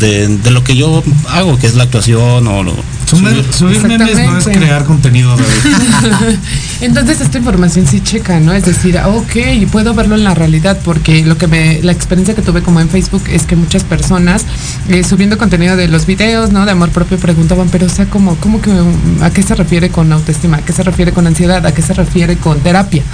de, 0.00 0.28
de 0.28 0.50
lo 0.50 0.64
que 0.64 0.76
yo 0.76 1.02
hago 1.28 1.58
que 1.58 1.66
es 1.66 1.74
la 1.74 1.84
actuación 1.84 2.46
o 2.48 2.62
lo- 2.62 2.95
Subir, 3.06 3.44
subir 3.52 3.86
memes 3.86 4.18
no 4.18 4.38
es 4.38 4.44
crear 4.44 4.84
contenido, 4.84 5.36
David. 5.36 6.38
Entonces 6.80 7.20
esta 7.20 7.38
información 7.38 7.86
sí 7.86 8.00
checa, 8.00 8.40
¿no? 8.40 8.52
Es 8.52 8.64
decir, 8.64 8.98
ok, 8.98 9.70
puedo 9.70 9.94
verlo 9.94 10.16
en 10.16 10.24
la 10.24 10.34
realidad 10.34 10.78
porque 10.84 11.24
lo 11.24 11.38
que 11.38 11.46
me, 11.46 11.80
la 11.82 11.92
experiencia 11.92 12.34
que 12.34 12.42
tuve 12.42 12.62
como 12.62 12.80
en 12.80 12.88
Facebook 12.88 13.22
es 13.30 13.44
que 13.44 13.54
muchas 13.54 13.84
personas 13.84 14.44
eh, 14.88 15.04
subiendo 15.04 15.38
contenido 15.38 15.76
de 15.76 15.86
los 15.86 16.06
videos, 16.06 16.50
¿no? 16.50 16.64
De 16.64 16.72
amor 16.72 16.90
propio 16.90 17.16
preguntaban, 17.18 17.68
pero 17.70 17.86
o 17.86 17.90
sea, 17.90 18.06
¿cómo, 18.06 18.36
cómo 18.36 18.60
que, 18.60 18.72
a 19.22 19.30
qué 19.30 19.42
se 19.42 19.54
refiere 19.54 19.90
con 19.90 20.12
autoestima? 20.12 20.58
¿A 20.58 20.62
qué 20.62 20.72
se 20.72 20.82
refiere 20.82 21.12
con 21.12 21.26
ansiedad? 21.26 21.64
¿A 21.64 21.72
qué 21.72 21.82
se 21.82 21.94
refiere 21.94 22.36
con 22.36 22.58
terapia? 22.60 23.04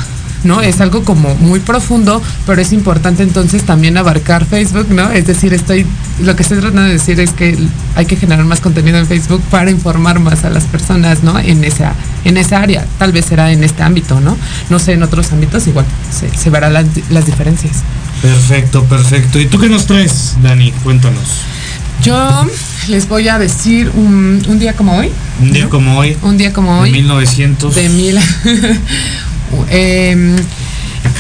¿No? 0.45 0.61
Es 0.61 0.81
algo 0.81 1.05
como 1.05 1.35
muy 1.37 1.61
profundo, 1.61 2.23
pero 2.47 2.61
es 2.61 2.73
importante 2.73 3.23
entonces 3.23 3.65
también 3.65 3.97
abarcar 3.97 4.45
Facebook, 4.45 4.89
¿no? 4.91 5.11
Es 5.11 5.27
decir, 5.27 5.53
estoy, 5.55 5.87
lo 6.23 6.37
que 6.37 6.43
estoy 6.43 6.59
tratando 6.59 6.83
de 6.83 6.93
decir 6.95 7.21
es 7.21 7.31
que 7.31 7.59
hay 7.95 8.07
que 8.07 8.17
generar 8.17 8.45
más 8.45 8.61
contenido 8.61 8.99
en 8.99 9.07
Facebook 9.07 9.43
para 9.51 9.71
informar 9.71 10.21
más 10.21 10.45
a 10.45 10.51
las 10.51 10.65
personas, 10.65 11.23
¿no? 11.23 11.39
En 11.39 11.65
esa, 11.65 11.95
en 12.25 12.37
esa 12.37 12.61
área. 12.61 12.87
Tal 12.99 13.13
vez 13.13 13.27
será 13.27 13.53
en 13.53 13.65
este 13.65 13.83
ámbito, 13.83 14.21
¿no? 14.21 14.37
No 14.71 14.79
sé, 14.79 14.93
en 14.93 15.03
otros 15.03 15.33
ámbitos 15.33 15.67
igual 15.67 15.87
se, 16.11 16.29
se 16.37 16.51
verán 16.51 16.73
las, 16.73 16.87
las 17.11 17.27
diferencias. 17.27 17.77
Perfecto, 18.21 18.85
perfecto. 18.85 19.41
¿Y 19.41 19.47
tú 19.47 19.59
qué 19.59 19.69
nos 19.69 19.87
traes, 19.87 20.37
Dani? 20.43 20.73
Cuéntanos. 20.85 21.43
Yo 22.03 22.47
les 22.89 23.09
voy 23.09 23.29
a 23.29 23.39
decir 23.39 23.91
un, 23.95 24.43
un 24.49 24.59
día 24.59 24.75
como 24.75 24.97
hoy. 24.97 25.11
Un 25.41 25.53
día 25.53 25.69
como 25.69 25.99
hoy, 25.99 26.17
Un 26.23 26.37
día 26.37 26.53
como 26.53 26.75
de 26.77 26.81
hoy. 26.81 26.93
1900. 26.93 27.75
de 27.75 27.89
mil. 27.89 28.19
Em, 29.71 30.37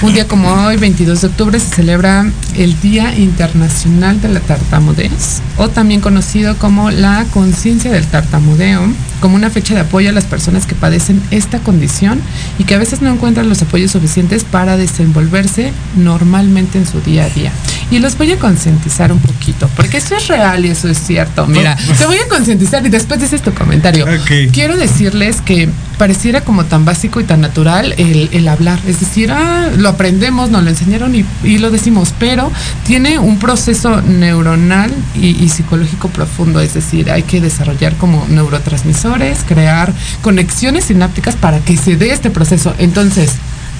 un 0.02 0.12
día 0.12 0.26
como 0.26 0.52
hoy, 0.52 0.76
22 0.76 1.20
de 1.20 1.26
octubre, 1.28 1.60
se 1.60 1.76
celebra 1.76 2.26
el 2.56 2.80
Día 2.80 3.14
Internacional 3.16 4.20
de 4.20 4.28
la 4.28 4.40
Tartamudez, 4.40 5.40
o 5.56 5.68
también 5.68 6.00
conocido 6.00 6.56
como 6.58 6.90
la 6.90 7.24
conciencia 7.32 7.90
del 7.92 8.06
tartamudeo, 8.06 8.82
como 9.20 9.36
una 9.36 9.50
fecha 9.50 9.74
de 9.74 9.80
apoyo 9.80 10.10
a 10.10 10.12
las 10.12 10.24
personas 10.24 10.66
que 10.66 10.74
padecen 10.74 11.22
esta 11.30 11.60
condición 11.60 12.20
y 12.58 12.64
que 12.64 12.74
a 12.74 12.78
veces 12.78 13.00
no 13.00 13.12
encuentran 13.12 13.48
los 13.48 13.62
apoyos 13.62 13.92
suficientes 13.92 14.42
para 14.42 14.76
desenvolverse 14.76 15.72
normalmente 15.96 16.78
en 16.78 16.86
su 16.86 17.00
día 17.00 17.26
a 17.26 17.28
día. 17.28 17.52
Y 17.90 18.00
los 18.00 18.18
voy 18.18 18.32
a 18.32 18.38
concientizar 18.38 19.12
un 19.12 19.20
poquito, 19.20 19.70
porque 19.76 19.98
eso 19.98 20.16
es 20.16 20.26
real 20.26 20.64
y 20.64 20.70
eso 20.70 20.88
es 20.88 20.98
cierto. 20.98 21.46
Mira, 21.46 21.76
te 21.76 22.06
voy 22.06 22.16
a 22.16 22.28
concientizar 22.28 22.84
y 22.84 22.88
después 22.88 23.20
dices 23.20 23.42
tu 23.42 23.52
comentario. 23.54 24.06
Quiero 24.52 24.76
decirles 24.76 25.40
que 25.40 25.68
pareciera 25.98 26.40
como 26.40 26.64
tan 26.64 26.84
básico 26.84 27.20
y 27.20 27.24
tan 27.24 27.40
natural 27.42 27.94
el, 27.98 28.28
el 28.32 28.48
hablar. 28.48 28.80
Es 28.88 28.98
decir, 28.98 29.30
ah, 29.30 29.70
lo 29.76 29.88
aprendemos, 29.88 30.50
nos 30.50 30.62
lo 30.62 30.70
enseñaron 30.70 31.14
y, 31.14 31.24
y 31.42 31.58
lo 31.58 31.70
decimos, 31.70 32.14
pero 32.18 32.50
tiene 32.86 33.18
un 33.18 33.38
proceso 33.38 34.00
neuronal 34.02 34.92
y, 35.14 35.42
y 35.42 35.48
psicológico 35.48 36.08
profundo. 36.08 36.60
Es 36.60 36.74
decir, 36.74 37.10
hay 37.10 37.22
que 37.22 37.40
desarrollar 37.40 37.96
como 37.96 38.26
neurotransmisores, 38.28 39.38
crear 39.46 39.92
conexiones 40.22 40.84
sinápticas 40.84 41.36
para 41.36 41.60
que 41.60 41.76
se 41.76 41.96
dé 41.96 42.12
este 42.12 42.30
proceso. 42.30 42.74
Entonces, 42.78 43.32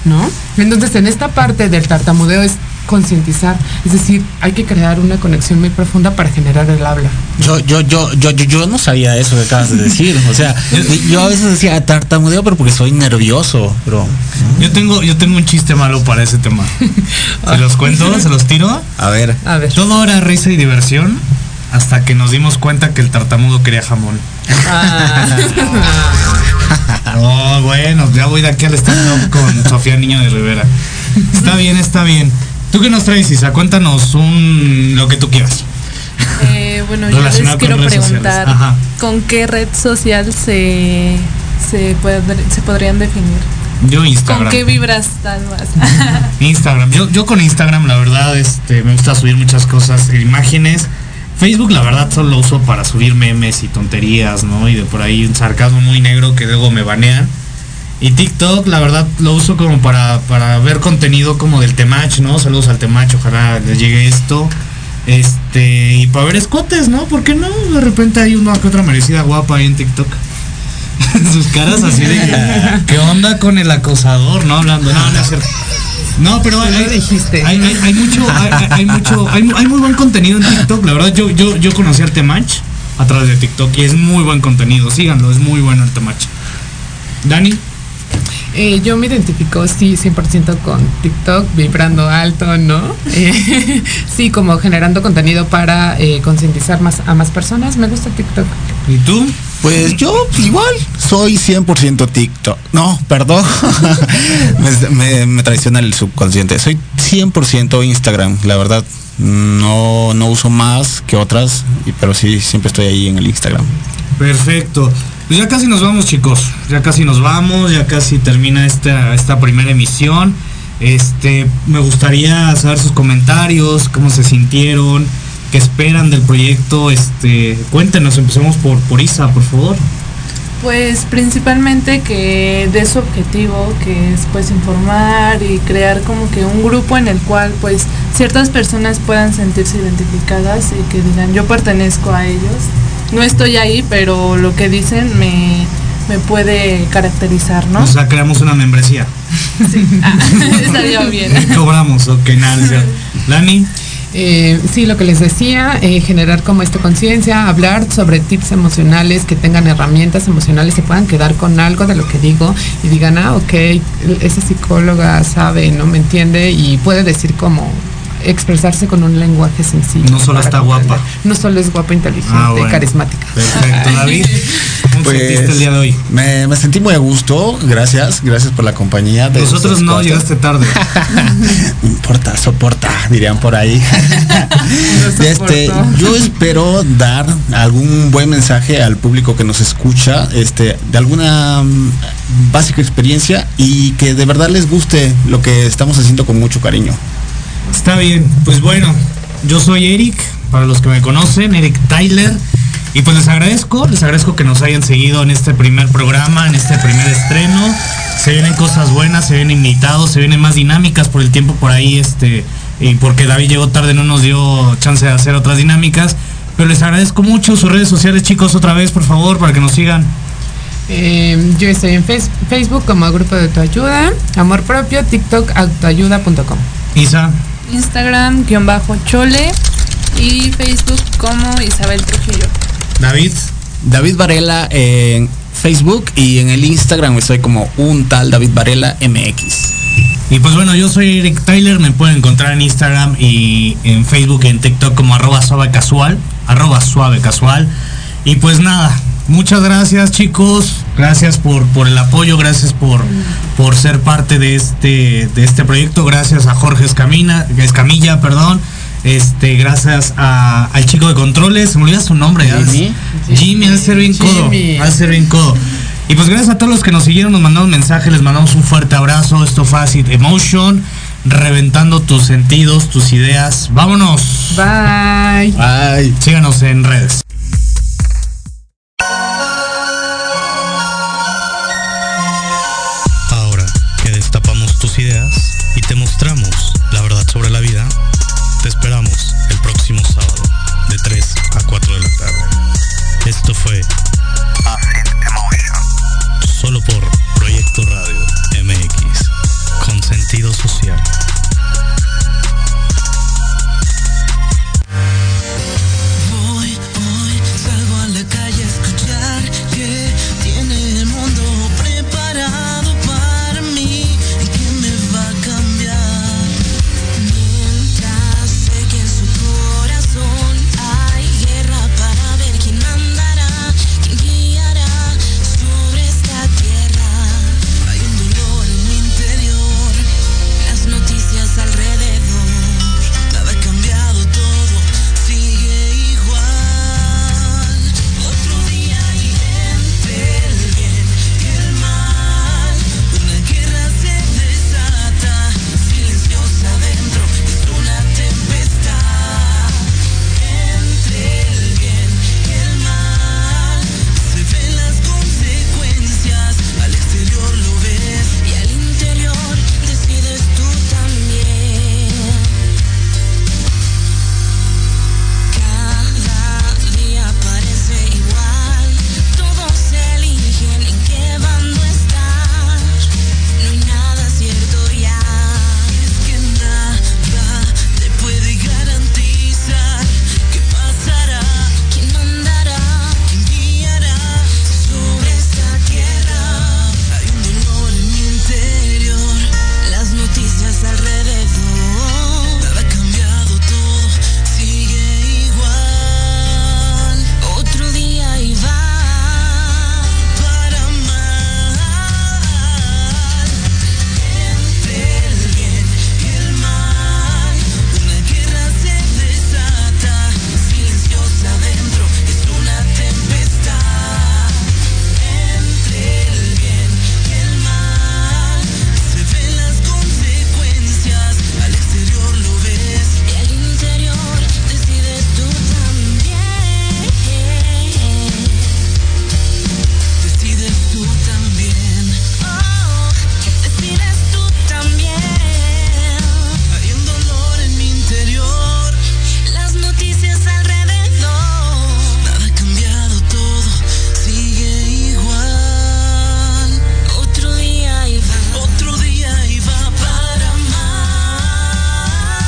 ¿no? 0.05 0.29
Entonces, 0.57 0.95
en 0.95 1.07
esta 1.07 1.29
parte 1.29 1.69
del 1.69 1.87
tartamudeo 1.87 2.41
es 2.41 2.53
concientizar, 2.85 3.57
es 3.85 3.93
decir, 3.93 4.23
hay 4.41 4.51
que 4.51 4.65
crear 4.65 4.99
una 4.99 5.17
conexión 5.17 5.59
muy 5.59 5.69
profunda 5.69 6.15
para 6.15 6.29
generar 6.29 6.69
el 6.69 6.85
habla. 6.85 7.09
Yo, 7.39 7.59
yo, 7.59 7.81
yo, 7.81 8.13
yo, 8.13 8.31
yo, 8.31 8.45
yo 8.45 8.67
no 8.67 8.77
sabía 8.77 9.17
eso 9.17 9.35
que 9.35 9.43
acabas 9.43 9.69
de 9.69 9.77
decir. 9.83 10.19
O 10.29 10.33
sea, 10.33 10.55
yo 11.09 11.21
a 11.21 11.27
veces 11.27 11.51
decía 11.51 11.83
tartamudeo, 11.85 12.43
pero 12.43 12.55
porque 12.55 12.71
soy 12.71 12.91
nervioso, 12.91 13.75
pero. 13.85 14.07
Yo 14.59 14.71
tengo, 14.71 15.01
yo 15.03 15.17
tengo 15.17 15.37
un 15.37 15.45
chiste 15.45 15.75
malo 15.75 16.03
para 16.03 16.23
ese 16.23 16.37
tema. 16.37 16.63
¿Se 17.49 17.57
los 17.57 17.77
cuento? 17.77 18.19
¿Se 18.19 18.29
los 18.29 18.45
tiro? 18.45 18.81
A 18.97 19.09
ver. 19.09 19.35
A 19.45 19.57
ver. 19.57 19.73
Todo 19.73 20.03
era 20.03 20.19
risa 20.19 20.51
y 20.51 20.57
diversión 20.57 21.19
hasta 21.71 22.05
que 22.05 22.13
nos 22.13 22.29
dimos 22.29 22.59
cuenta 22.59 22.93
que 22.93 23.01
el 23.01 23.09
tartamudo 23.09 23.63
quería 23.63 23.81
jamón. 23.81 24.19
No, 27.15 27.61
bueno, 27.61 28.09
ya 28.13 28.25
voy 28.25 28.41
de 28.41 28.47
aquí 28.47 28.65
al 28.65 28.73
stand 28.73 29.29
con 29.29 29.69
Sofía 29.69 29.97
Niño 29.97 30.19
de 30.19 30.29
Rivera. 30.29 30.63
Está 31.33 31.55
bien, 31.55 31.77
está 31.77 32.03
bien. 32.03 32.31
¿Tú 32.73 32.81
qué 32.81 32.89
nos 32.89 33.05
traes, 33.05 33.29
Isa? 33.29 33.53
Cuéntanos 33.53 34.15
un 34.15 34.93
lo 34.95 35.07
que 35.07 35.15
tú 35.15 35.29
quieras. 35.29 35.63
Eh, 36.51 36.83
bueno, 36.87 37.07
yo 37.09 37.21
les 37.21 37.35
quiero 37.57 37.77
preguntar 37.77 38.47
con 38.99 39.21
qué 39.21 39.45
red 39.47 39.67
social 39.79 40.33
se, 40.33 41.15
se, 41.69 41.95
podr- 41.97 42.49
se 42.49 42.61
podrían 42.63 42.97
definir. 42.97 43.37
Yo 43.89 44.03
Instagram. 44.03 44.45
¿Con 44.45 44.51
qué 44.51 44.63
vibras 44.63 45.07
tan 45.21 45.41
más? 45.49 45.67
Instagram. 46.39 46.89
Yo, 46.91 47.07
yo 47.11 47.27
con 47.27 47.39
Instagram, 47.41 47.85
la 47.85 47.97
verdad, 47.97 48.35
este, 48.37 48.83
me 48.83 48.93
gusta 48.93 49.13
subir 49.13 49.35
muchas 49.37 49.67
cosas, 49.67 50.11
imágenes. 50.11 50.87
Facebook, 51.37 51.69
la 51.71 51.81
verdad, 51.81 52.11
solo 52.11 52.29
lo 52.31 52.37
uso 52.39 52.59
para 52.61 52.83
subir 52.85 53.13
memes 53.13 53.61
y 53.63 53.67
tonterías, 53.67 54.43
¿no? 54.43 54.67
Y 54.67 54.73
de 54.75 54.83
por 54.85 55.03
ahí 55.03 55.25
un 55.25 55.35
sarcasmo 55.35 55.79
muy 55.79 56.01
negro 56.01 56.35
que 56.35 56.45
luego 56.45 56.71
me 56.71 56.81
banean. 56.81 57.29
Y 58.03 58.11
TikTok, 58.11 58.67
la 58.67 58.79
verdad, 58.81 59.07
lo 59.19 59.33
uso 59.33 59.55
como 59.55 59.79
para, 59.81 60.19
para 60.27 60.59
ver 60.59 60.79
contenido 60.81 61.37
como 61.37 61.61
del 61.61 61.73
Temach, 61.73 62.19
¿no? 62.19 62.37
Saludos 62.37 62.67
al 62.67 62.77
Temach, 62.77 63.15
ojalá 63.15 63.59
les 63.61 63.79
llegue 63.79 64.07
esto. 64.09 64.49
Este, 65.07 65.95
y 65.95 66.07
para 66.07 66.25
ver 66.25 66.35
escotes, 66.35 66.89
¿no? 66.89 67.05
¿Por 67.05 67.23
qué 67.23 67.33
no? 67.33 67.47
De 67.73 67.79
repente 67.79 68.19
hay 68.19 68.35
una 68.35 68.53
que 68.53 68.67
otra 68.67 68.83
merecida 68.83 69.21
guapa 69.21 69.55
ahí 69.55 69.67
en 69.67 69.75
TikTok. 69.75 70.07
Sus 71.33 71.47
caras 71.47 71.81
así 71.83 72.01
de 72.03 72.19
¿qué 72.87 72.99
onda 72.99 73.39
con 73.39 73.57
el 73.57 73.71
acosador? 73.71 74.45
No 74.45 74.57
hablando, 74.57 74.91
no, 74.93 75.11
no 75.11 75.19
es 75.21 75.27
cierto. 75.29 75.47
No, 76.19 76.41
pero 76.43 76.61
hay, 76.61 76.73
hay- 76.73 76.89
dijiste. 76.89 77.43
hay, 77.45 77.57
hay- 77.83 77.93
mucho, 77.93 78.25
hay, 78.69 78.85
mucho, 78.85 79.29
hay, 79.29 79.43
mu- 79.43 79.55
hay 79.55 79.65
muy 79.67 79.79
buen 79.79 79.93
contenido 79.93 80.39
en 80.39 80.45
TikTok. 80.45 80.85
La 80.85 80.91
verdad, 80.93 81.13
yo, 81.15 81.29
yo, 81.29 81.55
yo 81.55 81.73
conocí 81.73 82.01
al 82.01 82.11
Temach 82.11 82.59
a 82.99 83.07
través 83.07 83.29
de 83.29 83.37
TikTok 83.37 83.77
y 83.77 83.83
es 83.83 83.93
muy 83.95 84.23
buen 84.25 84.41
contenido. 84.41 84.91
Síganlo, 84.91 85.31
es 85.31 85.39
muy 85.39 85.61
bueno 85.61 85.83
el 85.85 85.89
Temach. 85.91 86.17
Dani, 87.23 87.53
Eh, 88.55 88.81
yo 88.83 88.95
me 88.97 89.07
identifico, 89.07 89.67
sí, 89.67 89.95
100% 89.97 90.57
con 90.59 90.79
TikTok, 91.01 91.45
vibrando 91.55 92.07
alto, 92.07 92.57
¿no? 92.57 92.81
Eh, 93.15 93.83
sí, 94.15 94.29
como 94.31 94.57
generando 94.57 95.01
contenido 95.01 95.47
para 95.47 95.99
eh, 95.99 96.21
concientizar 96.23 96.81
más 96.81 97.01
a 97.05 97.13
más 97.15 97.29
personas. 97.31 97.77
Me 97.77 97.87
gusta 97.87 98.09
TikTok. 98.11 98.45
¿y 98.87 98.97
tú? 98.97 99.25
Pues 99.61 99.95
yo 99.97 100.13
igual 100.39 100.73
soy 100.97 101.37
100% 101.37 102.09
TikTok. 102.11 102.57
No, 102.73 102.99
perdón. 103.07 103.43
me, 104.59 104.89
me- 104.89 105.25
me 105.25 105.43
traiciona 105.43 105.79
el 105.79 105.93
subconsciente. 105.93 106.59
Soy 106.59 106.77
100% 106.97 107.85
Instagram, 107.85 108.37
la 108.43 108.57
verdad. 108.57 108.83
No, 109.19 110.13
no 110.13 110.27
uso 110.27 110.49
más 110.49 111.01
que 111.05 111.15
otras, 111.15 111.63
y- 111.85 111.91
pero 111.93 112.13
sí, 112.13 112.39
siempre 112.39 112.67
estoy 112.67 112.85
ahí 112.85 113.07
en 113.07 113.17
el 113.17 113.27
Instagram. 113.27 113.63
Perfecto. 114.19 114.91
Pues 115.33 115.41
ya 115.41 115.49
casi 115.49 115.65
nos 115.65 115.81
vamos, 115.81 116.05
chicos. 116.05 116.51
Ya 116.69 116.83
casi 116.83 117.05
nos 117.05 117.19
vamos, 117.19 117.71
ya 117.71 117.87
casi 117.87 118.19
termina 118.19 118.67
esta, 118.67 119.15
esta 119.15 119.39
primera 119.39 119.71
emisión. 119.71 120.35
Este, 120.79 121.47
me 121.65 121.79
gustaría 121.79 122.55
saber 122.55 122.77
sus 122.77 122.91
comentarios, 122.91 123.89
cómo 123.89 124.11
se 124.11 124.23
sintieron, 124.23 125.07
qué 125.51 125.57
esperan 125.57 126.11
del 126.11 126.21
proyecto. 126.21 126.91
Este, 126.91 127.57
cuéntenos, 127.71 128.19
empecemos 128.19 128.57
por, 128.57 128.77
por 128.81 129.01
Isa, 129.01 129.27
por 129.29 129.41
favor. 129.41 129.75
Pues 130.61 131.07
principalmente 131.09 132.01
que 132.01 132.69
de 132.71 132.85
su 132.85 132.99
objetivo, 132.99 133.73
que 133.83 134.13
es 134.13 134.27
pues 134.31 134.51
informar 134.51 135.41
y 135.41 135.57
crear 135.57 136.01
como 136.01 136.29
que 136.29 136.45
un 136.45 136.63
grupo 136.63 136.95
en 136.95 137.07
el 137.07 137.17
cual 137.17 137.51
pues 137.59 137.87
ciertas 138.13 138.51
personas 138.51 138.99
puedan 138.99 139.33
sentirse 139.33 139.79
identificadas 139.79 140.73
y 140.73 140.91
que 140.91 141.01
digan 141.01 141.33
yo 141.33 141.47
pertenezco 141.47 142.13
a 142.13 142.27
ellos. 142.27 142.69
No 143.13 143.21
estoy 143.21 143.57
ahí, 143.57 143.83
pero 143.89 144.37
lo 144.37 144.55
que 144.55 144.69
dicen 144.69 145.17
me, 145.19 145.65
me 146.09 146.17
puede 146.19 146.85
caracterizar, 146.89 147.67
¿no? 147.67 147.83
O 147.83 147.87
sea, 147.87 148.07
creamos 148.07 148.41
una 148.41 148.53
membresía. 148.53 149.05
Ah, 150.03 150.17
estaría 150.61 150.99
bien. 151.11 151.31
Cobramos, 151.55 152.07
ok, 152.07 152.29
nada. 152.37 152.83
Lani, 153.27 153.65
Eh, 154.15 154.59
sí, 154.71 154.85
lo 154.85 154.95
que 154.95 155.05
les 155.05 155.19
decía, 155.19 155.79
eh, 155.81 155.99
generar 156.01 156.43
como 156.43 156.61
esta 156.61 156.77
conciencia, 156.79 157.47
hablar 157.47 157.91
sobre 157.91 158.19
tips 158.19 158.51
emocionales, 158.51 159.25
que 159.25 159.35
tengan 159.35 159.65
herramientas 159.67 160.27
emocionales, 160.27 160.75
se 160.75 160.83
puedan 160.83 161.07
quedar 161.07 161.33
con 161.35 161.59
algo 161.59 161.87
de 161.87 161.95
lo 161.95 162.07
que 162.07 162.19
digo 162.19 162.53
y 162.83 162.89
digan, 162.89 163.17
ah, 163.17 163.33
ok, 163.35 163.53
esa 164.21 164.41
psicóloga 164.41 165.23
sabe, 165.23 165.71
no 165.71 165.85
me 165.87 165.97
entiende 165.97 166.51
y 166.51 166.77
puede 166.77 167.03
decir 167.03 167.33
como 167.33 167.67
expresarse 168.25 168.87
con 168.87 169.03
un 169.03 169.19
lenguaje 169.19 169.63
sencillo. 169.63 170.09
No 170.09 170.19
solo 170.19 170.39
está 170.39 170.59
comprender. 170.59 170.87
guapa. 170.87 171.03
No 171.23 171.35
solo 171.35 171.59
es 171.59 171.71
guapa, 171.71 171.93
inteligente, 171.93 172.35
Ah, 172.37 172.51
bueno. 172.51 172.69
carismática. 172.69 173.25
perfecto. 173.33 173.89
David, 173.91 174.25
¿cómo 174.91 175.03
Pues, 175.03 175.17
sentiste 175.17 175.51
el 175.51 175.59
día 175.59 175.71
de 175.71 175.77
hoy? 175.79 175.95
Me, 176.09 176.47
me 176.47 176.55
sentí 176.55 176.79
muy 176.79 176.93
a 176.93 176.97
gusto, 176.97 177.57
gracias, 177.63 178.21
gracias 178.23 178.51
por 178.53 178.65
la 178.65 178.73
compañía. 178.73 179.29
de 179.29 179.41
Nosotros 179.41 179.81
no, 179.81 179.93
cuatro. 179.93 180.07
llegaste 180.09 180.35
tarde. 180.35 180.65
No 181.81 181.87
importa, 181.89 182.35
soporta, 182.37 182.89
dirían 183.09 183.39
por 183.39 183.55
ahí. 183.55 183.81
Este, 185.19 185.69
yo 185.97 186.15
espero 186.15 186.83
dar 186.97 187.25
algún 187.53 188.11
buen 188.11 188.29
mensaje 188.29 188.81
al 188.81 188.97
público 188.97 189.35
que 189.35 189.43
nos 189.43 189.61
escucha, 189.61 190.27
este, 190.33 190.77
de 190.91 190.97
alguna 190.97 191.63
mm, 191.63 191.91
básica 192.51 192.81
experiencia 192.81 193.47
y 193.57 193.91
que 193.91 194.13
de 194.13 194.25
verdad 194.25 194.49
les 194.49 194.69
guste 194.69 195.13
lo 195.27 195.41
que 195.41 195.65
estamos 195.65 195.97
haciendo 195.99 196.25
con 196.25 196.39
mucho 196.39 196.61
cariño. 196.61 196.93
Está 197.71 197.95
bien, 197.97 198.25
pues 198.45 198.61
bueno, 198.61 198.93
yo 199.47 199.59
soy 199.59 199.93
Eric, 199.93 200.15
para 200.51 200.65
los 200.65 200.81
que 200.81 200.89
me 200.89 201.01
conocen, 201.01 201.55
Eric 201.55 201.77
Tyler. 201.87 202.33
Y 202.95 203.01
pues 203.01 203.17
les 203.17 203.27
agradezco, 203.27 203.87
les 203.87 204.03
agradezco 204.03 204.35
que 204.35 204.43
nos 204.43 204.61
hayan 204.61 204.83
seguido 204.83 205.23
en 205.23 205.31
este 205.31 205.53
primer 205.55 205.87
programa, 205.89 206.47
en 206.47 206.53
este 206.53 206.77
primer 206.77 207.07
estreno. 207.07 207.73
Se 208.23 208.31
vienen 208.33 208.53
cosas 208.53 208.91
buenas, 208.91 209.27
se 209.27 209.35
vienen 209.35 209.57
invitados, 209.57 210.11
se 210.11 210.19
vienen 210.19 210.39
más 210.39 210.53
dinámicas 210.55 211.09
por 211.09 211.21
el 211.23 211.31
tiempo 211.31 211.55
por 211.55 211.71
ahí, 211.71 211.97
este, 211.97 212.43
y 212.79 212.93
porque 212.95 213.25
David 213.25 213.49
llegó 213.49 213.69
tarde, 213.69 213.95
no 213.95 214.03
nos 214.03 214.21
dio 214.21 214.75
chance 214.75 215.05
de 215.05 215.11
hacer 215.11 215.33
otras 215.33 215.57
dinámicas. 215.57 216.15
Pero 216.55 216.69
les 216.69 216.83
agradezco 216.83 217.23
mucho 217.23 217.57
sus 217.57 217.71
redes 217.71 217.89
sociales, 217.89 218.21
chicos, 218.21 218.53
otra 218.53 218.73
vez, 218.73 218.91
por 218.91 219.03
favor, 219.03 219.39
para 219.39 219.53
que 219.53 219.59
nos 219.59 219.71
sigan. 219.71 220.05
Eh, 220.87 221.53
yo 221.57 221.67
estoy 221.69 221.95
en 221.95 222.03
face- 222.03 222.29
Facebook 222.47 222.85
como 222.85 223.11
Grupo 223.11 223.35
de 223.35 223.45
Autoayuda, 223.45 224.13
Amor 224.37 224.61
Propio, 224.61 225.03
TikTok, 225.03 225.49
autoayuda.com. 225.55 226.57
Isa, 226.93 227.31
Instagram, 227.73 228.45
guion 228.45 228.65
bajo 228.65 228.95
chole 229.05 229.51
y 230.17 230.51
Facebook 230.51 231.01
como 231.17 231.59
Isabel 231.61 232.01
Trujillo. 232.03 232.45
David, 232.99 233.31
David 233.83 234.15
Varela 234.15 234.67
en 234.69 235.27
Facebook 235.53 236.05
y 236.15 236.39
en 236.39 236.49
el 236.49 236.63
Instagram 236.63 237.17
estoy 237.17 237.39
como 237.39 237.67
un 237.77 238.07
tal 238.07 238.29
David 238.29 238.51
Varela 238.53 238.95
MX. 239.01 239.73
Y 240.29 240.39
pues 240.39 240.53
bueno, 240.53 240.75
yo 240.75 240.87
soy 240.87 241.19
Eric 241.19 241.41
Tyler, 241.45 241.79
me 241.79 241.91
pueden 241.91 242.17
encontrar 242.17 242.53
en 242.53 242.61
Instagram 242.61 243.15
y 243.19 243.75
en 243.83 244.05
Facebook 244.05 244.41
y 244.43 244.47
en 244.47 244.59
TikTok 244.59 244.93
como 244.93 245.15
arroba 245.15 245.41
suave 245.41 245.71
casual, 245.71 246.17
arroba 246.47 246.79
suave 246.79 247.19
casual. 247.21 247.67
Y 248.23 248.35
pues 248.35 248.59
nada, 248.59 248.95
muchas 249.27 249.63
gracias 249.63 250.11
chicos, 250.11 250.82
gracias 250.97 251.37
por, 251.37 251.65
por 251.67 251.87
el 251.87 251.97
apoyo, 251.97 252.37
gracias 252.37 252.73
por, 252.73 253.01
por 253.57 253.75
ser 253.75 253.99
parte 254.01 254.39
de 254.39 254.55
este, 254.55 255.29
de 255.33 255.43
este 255.43 255.63
proyecto, 255.65 256.05
gracias 256.05 256.47
a 256.47 256.53
Jorge 256.55 256.85
Escamina, 256.85 257.45
Escamilla, 257.57 258.21
perdón. 258.21 258.59
Este, 259.03 259.55
gracias 259.55 260.13
a- 260.15 260.69
al 260.71 260.85
chico 260.85 261.09
de 261.09 261.13
controles, 261.13 261.71
se 261.71 261.77
me 261.77 261.83
olvida 261.83 261.99
su 261.99 262.15
nombre. 262.15 262.45
Jimmy. 262.45 262.93
Jimmy, 263.35 263.65
codo, 264.17 264.49
Jimmy. 264.49 264.77
al 264.77 264.91
ser 264.93 265.09
bien 265.09 265.25
codo. 265.25 265.57
Y 266.07 266.15
pues 266.15 266.29
gracias 266.29 266.49
a 266.49 266.57
todos 266.57 266.71
los 266.71 266.83
que 266.83 266.91
nos 266.91 267.03
siguieron, 267.03 267.31
nos 267.33 267.41
mandamos 267.41 267.67
mensajes, 267.69 268.11
les 268.13 268.21
mandamos 268.21 268.55
un 268.55 268.63
fuerte 268.63 268.95
abrazo. 268.95 269.43
Esto 269.43 269.65
fue 269.65 269.79
Acid 269.81 270.09
Emotion, 270.09 270.81
reventando 271.25 272.01
tus 272.01 272.23
sentidos, 272.25 272.89
tus 272.89 273.11
ideas. 273.11 273.69
Vámonos. 273.73 274.21
Bye. 274.55 275.53
Ay. 275.59 276.13
Síganos 276.19 276.61
en 276.61 276.83
redes. 276.85 277.23